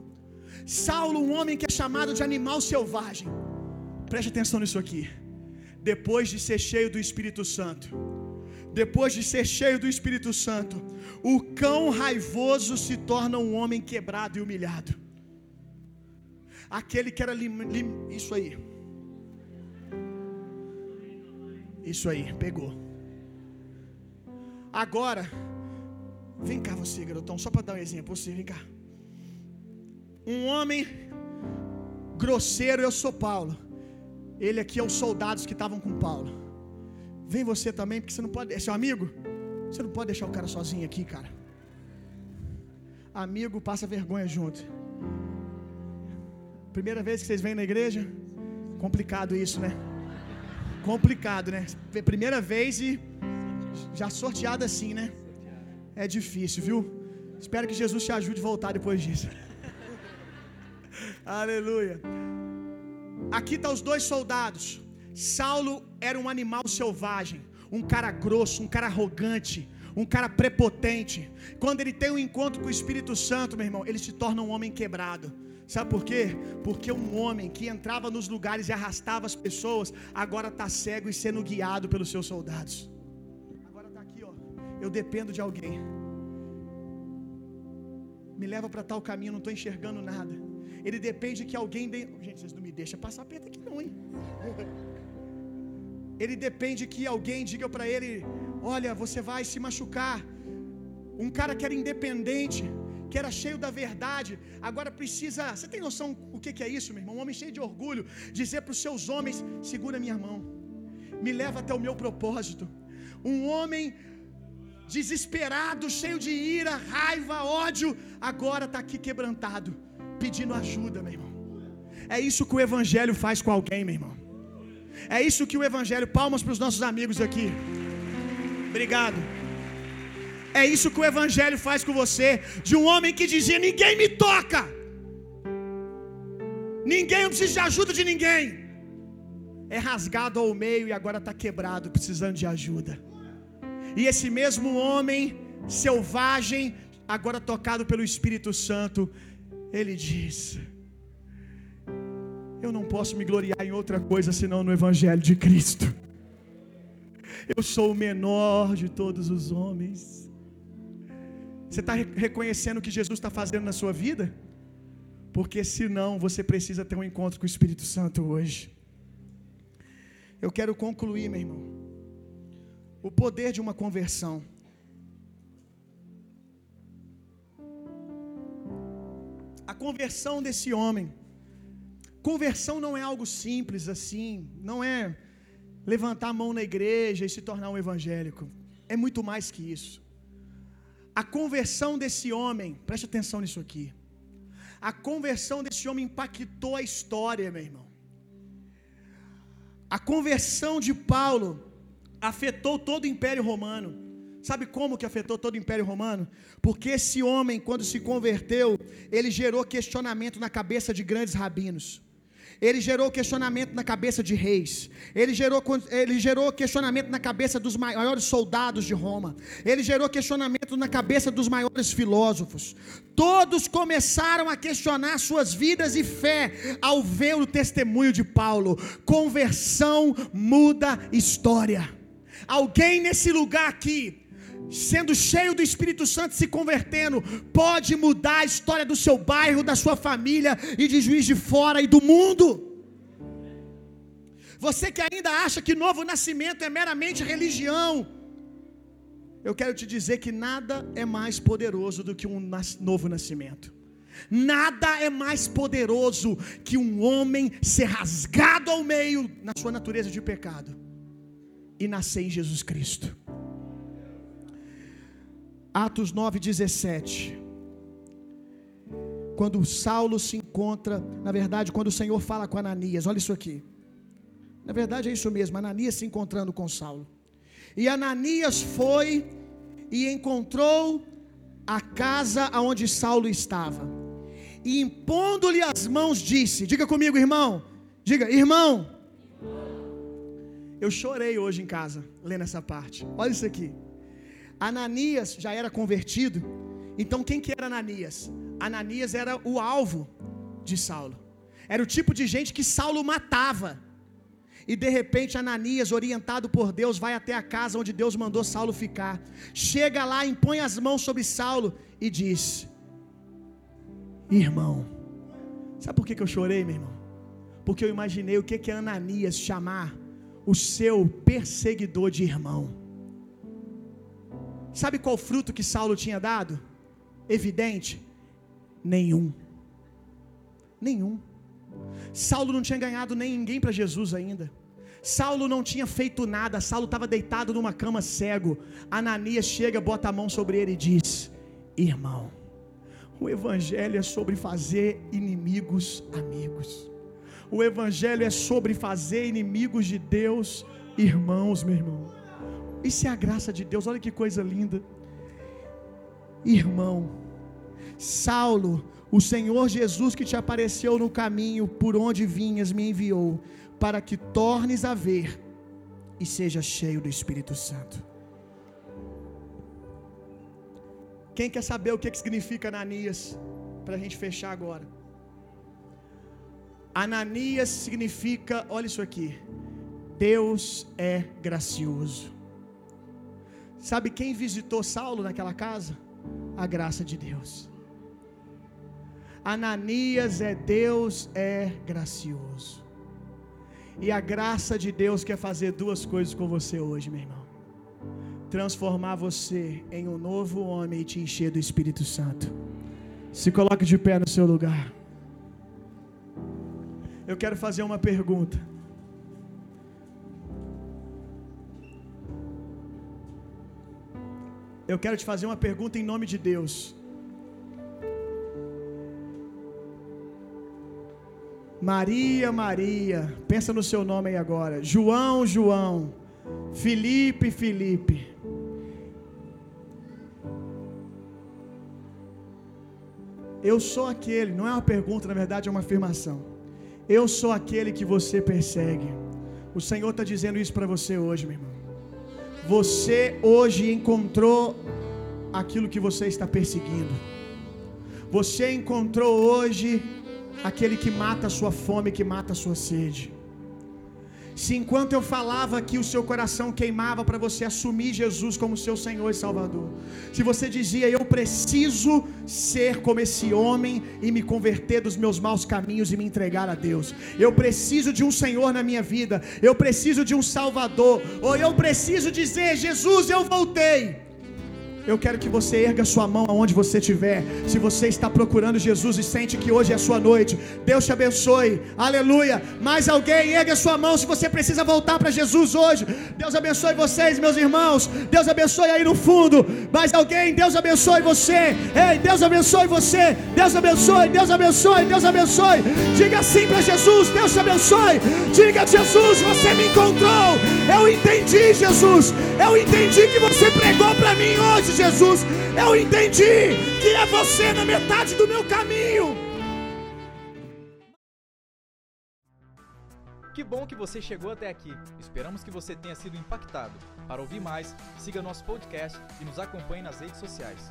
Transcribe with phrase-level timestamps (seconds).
[0.66, 3.28] Saulo, um homem que é chamado de animal selvagem.
[4.10, 5.02] Preste atenção nisso aqui.
[5.92, 7.88] Depois de ser cheio do Espírito Santo,
[8.82, 10.76] depois de ser cheio do Espírito Santo,
[11.34, 14.94] o cão raivoso se torna um homem quebrado e humilhado.
[16.80, 17.88] Aquele que era lim, lim,
[18.20, 18.50] isso aí.
[21.94, 22.72] Isso aí, pegou.
[24.84, 25.24] Agora,
[26.50, 28.62] vem cá você, garotão, só para dar um exemplo, você, vem cá.
[30.28, 30.86] Um homem
[32.18, 33.56] grosseiro, eu sou Paulo.
[34.48, 36.45] Ele aqui é os soldados que estavam com Paulo.
[37.36, 38.50] Vem você também, porque você não pode.
[38.58, 39.06] É seu amigo?
[39.70, 41.30] Você não pode deixar o cara sozinho aqui, cara.
[43.24, 44.60] Amigo passa vergonha junto.
[46.78, 48.02] Primeira vez que vocês vêm na igreja?
[48.84, 49.72] Complicado isso, né?
[50.90, 51.62] Complicado, né?
[52.12, 52.92] Primeira vez e
[54.02, 55.06] já sorteado assim, né?
[56.04, 56.80] É difícil, viu?
[57.46, 59.30] Espero que Jesus te ajude a voltar depois disso.
[61.42, 61.96] Aleluia.
[63.40, 64.66] Aqui tá os dois soldados.
[65.40, 65.76] Saulo
[66.06, 67.42] era um animal selvagem,
[67.72, 69.60] um cara grosso, um cara arrogante,
[70.02, 71.20] um cara prepotente.
[71.64, 74.52] Quando ele tem um encontro com o Espírito Santo, meu irmão, ele se torna um
[74.56, 75.28] homem quebrado.
[75.74, 76.24] Sabe por quê?
[76.64, 81.14] Porque um homem que entrava nos lugares e arrastava as pessoas, agora está cego e
[81.14, 82.76] sendo guiado pelos seus soldados.
[83.70, 84.34] Agora está aqui, ó.
[84.80, 85.80] Eu dependo de alguém.
[88.38, 90.36] Me leva para tal caminho, não estou enxergando nada.
[90.84, 91.90] Ele depende que alguém.
[91.90, 92.00] De...
[92.26, 93.92] Gente, vocês não me deixam passar perto aqui, não, hein?
[96.24, 98.12] Ele depende que alguém diga para ele:
[98.74, 100.18] Olha, você vai se machucar.
[101.26, 102.64] Um cara que era independente,
[103.10, 104.32] que era cheio da verdade,
[104.70, 105.44] agora precisa.
[105.56, 107.16] Você tem noção o que, é isso, meu irmão?
[107.18, 108.06] Um homem cheio de orgulho,
[108.40, 109.38] dizer para os seus homens:
[109.74, 110.38] Segura minha mão,
[111.26, 112.66] me leva até o meu propósito.
[113.34, 113.86] Um homem
[114.96, 117.38] desesperado, cheio de ira, raiva,
[117.68, 117.90] ódio,
[118.32, 119.72] agora está aqui quebrantado,
[120.24, 121.32] pedindo ajuda, meu irmão.
[122.16, 124.25] É isso que o Evangelho faz com alguém, meu irmão.
[125.18, 127.48] É isso que o Evangelho, palmas para os nossos amigos aqui.
[128.70, 129.20] Obrigado.
[130.62, 132.30] É isso que o Evangelho faz com você.
[132.68, 134.62] De um homem que dizia: Ninguém me toca.
[136.94, 138.44] Ninguém não precisa de ajuda de ninguém.
[139.78, 142.94] É rasgado ao meio e agora está quebrado, precisando de ajuda.
[144.00, 145.22] E esse mesmo homem
[145.68, 146.64] selvagem,
[147.16, 149.02] agora tocado pelo Espírito Santo,
[149.78, 150.38] ele diz:
[152.66, 155.86] Eu não posso me gloriar em outra coisa senão no Evangelho de Cristo.
[157.56, 160.00] Eu sou o menor de todos os homens.
[161.70, 161.94] Você está
[162.26, 164.26] reconhecendo o que Jesus está fazendo na sua vida?
[165.36, 168.60] Porque senão você precisa ter um encontro com o Espírito Santo hoje.
[170.46, 171.62] Eu quero concluir, meu irmão.
[173.10, 174.36] O poder de uma conversão.
[179.68, 181.08] A conversão desse homem.
[182.28, 184.30] Conversão não é algo simples assim,
[184.70, 185.00] não é
[185.94, 188.44] levantar a mão na igreja e se tornar um evangélico.
[188.94, 189.96] É muito mais que isso.
[191.22, 193.86] A conversão desse homem, preste atenção nisso aqui.
[194.90, 197.86] A conversão desse homem impactou a história, meu irmão.
[199.98, 201.50] A conversão de Paulo
[202.20, 203.92] afetou todo o Império Romano.
[204.42, 206.28] Sabe como que afetou todo o Império Romano?
[206.60, 208.80] Porque esse homem, quando se converteu,
[209.12, 211.88] ele gerou questionamento na cabeça de grandes rabinos.
[212.62, 214.90] Ele gerou questionamento na cabeça de reis.
[215.14, 219.36] Ele gerou, ele gerou questionamento na cabeça dos maiores soldados de Roma.
[219.66, 222.76] Ele gerou questionamento na cabeça dos maiores filósofos.
[223.16, 228.78] Todos começaram a questionar suas vidas e fé ao ver o testemunho de Paulo.
[229.06, 231.90] Conversão muda história.
[232.48, 234.25] Alguém nesse lugar aqui
[234.70, 237.22] sendo cheio do Espírito Santo, se convertendo,
[237.54, 241.82] pode mudar a história do seu bairro, da sua família e de juiz de fora
[241.82, 242.48] e do mundo.
[244.60, 248.08] Você que ainda acha que novo nascimento é meramente religião,
[249.44, 252.40] eu quero te dizer que nada é mais poderoso do que um
[252.80, 253.74] novo nascimento.
[254.30, 260.22] Nada é mais poderoso que um homem ser rasgado ao meio na sua natureza de
[260.22, 260.76] pecado
[261.80, 263.16] e nascer em Jesus Cristo.
[265.84, 267.38] Atos 9:17.
[269.36, 273.62] Quando Saulo se encontra, na verdade, quando o Senhor fala com Ananias, olha isso aqui.
[274.64, 277.06] Na verdade é isso mesmo, Ananias se encontrando com Saulo.
[277.76, 279.10] E Ananias foi
[279.92, 281.06] e encontrou
[281.68, 283.84] a casa aonde Saulo estava.
[284.64, 287.50] E impondo-lhe as mãos, disse: Diga comigo, irmão.
[288.02, 288.72] Diga, irmão.
[290.80, 293.06] Eu chorei hoje em casa, lendo essa parte.
[293.18, 293.70] Olha isso aqui.
[294.60, 296.42] Ananias já era convertido.
[296.98, 298.32] Então quem que era Ananias?
[298.60, 300.10] Ananias era o alvo
[300.64, 301.18] de Saulo.
[301.68, 303.80] Era o tipo de gente que Saulo matava.
[304.68, 308.74] E de repente Ananias, orientado por Deus, vai até a casa onde Deus mandou Saulo
[308.74, 309.22] ficar.
[309.54, 312.68] Chega lá, impõe as mãos sobre Saulo e diz:
[314.30, 314.86] Irmão,
[315.80, 316.96] sabe por que, eu chorei, meu irmão?
[317.64, 319.96] Porque eu imaginei o que, que é Ananias chamar
[320.46, 322.85] o seu perseguidor de irmão.
[324.82, 326.60] Sabe qual fruto que Saulo tinha dado?
[327.38, 327.94] Evidente?
[328.84, 329.26] Nenhum.
[330.88, 331.18] Nenhum.
[332.14, 334.52] Saulo não tinha ganhado nem ninguém para Jesus ainda.
[335.02, 338.58] Saulo não tinha feito nada, Saulo estava deitado numa cama cego.
[338.92, 341.32] Ananias chega, bota a mão sobre ele e diz:
[341.78, 342.30] Irmão,
[343.20, 346.70] o Evangelho é sobre fazer inimigos amigos.
[347.50, 350.66] O Evangelho é sobre fazer inimigos de Deus
[350.98, 352.15] irmãos, meu irmão.
[352.90, 354.80] Isso é a graça de Deus, olha que coisa linda.
[356.60, 356.98] Irmão,
[357.98, 358.74] Saulo,
[359.12, 363.40] o Senhor Jesus que te apareceu no caminho por onde vinhas me enviou,
[363.80, 365.40] para que tornes a ver
[366.20, 367.98] e seja cheio do Espírito Santo.
[371.34, 373.38] Quem quer saber o que, que significa Ananias?
[373.84, 374.88] Para a gente fechar agora.
[376.94, 379.28] Ananias significa, olha isso aqui.
[380.18, 382.35] Deus é gracioso.
[383.80, 385.98] Sabe quem visitou Saulo naquela casa?
[386.58, 387.70] A graça de Deus.
[389.44, 392.84] Ananias é Deus é gracioso.
[394.00, 397.46] E a graça de Deus quer fazer duas coisas com você hoje, meu irmão.
[398.50, 402.52] Transformar você em um novo homem e te encher do Espírito Santo.
[403.32, 404.92] Se coloque de pé no seu lugar.
[407.28, 408.60] Eu quero fazer uma pergunta.
[414.88, 416.96] Eu quero te fazer uma pergunta em nome de Deus.
[421.82, 424.84] Maria, Maria, pensa no seu nome aí agora.
[424.84, 426.14] João, João.
[426.74, 428.18] Felipe, Felipe.
[433.64, 436.38] Eu sou aquele, não é uma pergunta, na verdade é uma afirmação.
[437.10, 439.10] Eu sou aquele que você persegue.
[439.74, 441.75] O Senhor está dizendo isso para você hoje, meu irmão.
[442.68, 444.76] Você hoje encontrou
[445.54, 447.14] aquilo que você está perseguindo.
[448.32, 450.02] Você encontrou hoje
[450.64, 453.35] aquele que mata a sua fome, que mata a sua sede.
[454.56, 458.96] Se enquanto eu falava aqui o seu coração queimava para você assumir Jesus como seu
[458.96, 459.90] Senhor e Salvador.
[460.32, 465.66] Se você dizia, eu preciso ser como esse homem e me converter dos meus maus
[465.66, 467.14] caminhos e me entregar a Deus.
[467.38, 469.42] Eu preciso de um Senhor na minha vida.
[469.62, 471.22] Eu preciso de um Salvador.
[471.42, 474.25] Ou eu preciso dizer, Jesus, eu voltei.
[475.08, 477.44] Eu quero que você erga sua mão aonde você estiver.
[477.68, 481.12] Se você está procurando Jesus e sente que hoje é a sua noite, Deus te
[481.12, 481.82] abençoe.
[481.96, 482.62] Aleluia.
[482.82, 486.06] Mais alguém, erga sua mão se você precisa voltar para Jesus hoje.
[486.36, 488.08] Deus abençoe vocês, meus irmãos.
[488.32, 489.64] Deus abençoe aí no fundo.
[489.92, 491.76] Mais alguém, Deus abençoe você.
[492.08, 493.38] Ei, Deus abençoe você.
[493.56, 495.84] Deus abençoe, Deus abençoe, Deus abençoe.
[496.18, 498.20] Diga assim para Jesus: Deus te abençoe.
[498.54, 500.50] Diga, Jesus, você me encontrou.
[500.96, 502.34] Eu entendi, Jesus.
[502.60, 504.95] Eu entendi que você pregou para mim hoje.
[504.96, 505.42] Jesus,
[505.78, 509.36] eu entendi que é você na metade do meu caminho.
[513.54, 514.94] Que bom que você chegou até aqui.
[515.20, 516.94] Esperamos que você tenha sido impactado.
[517.28, 520.90] Para ouvir mais, siga nosso podcast e nos acompanhe nas redes sociais.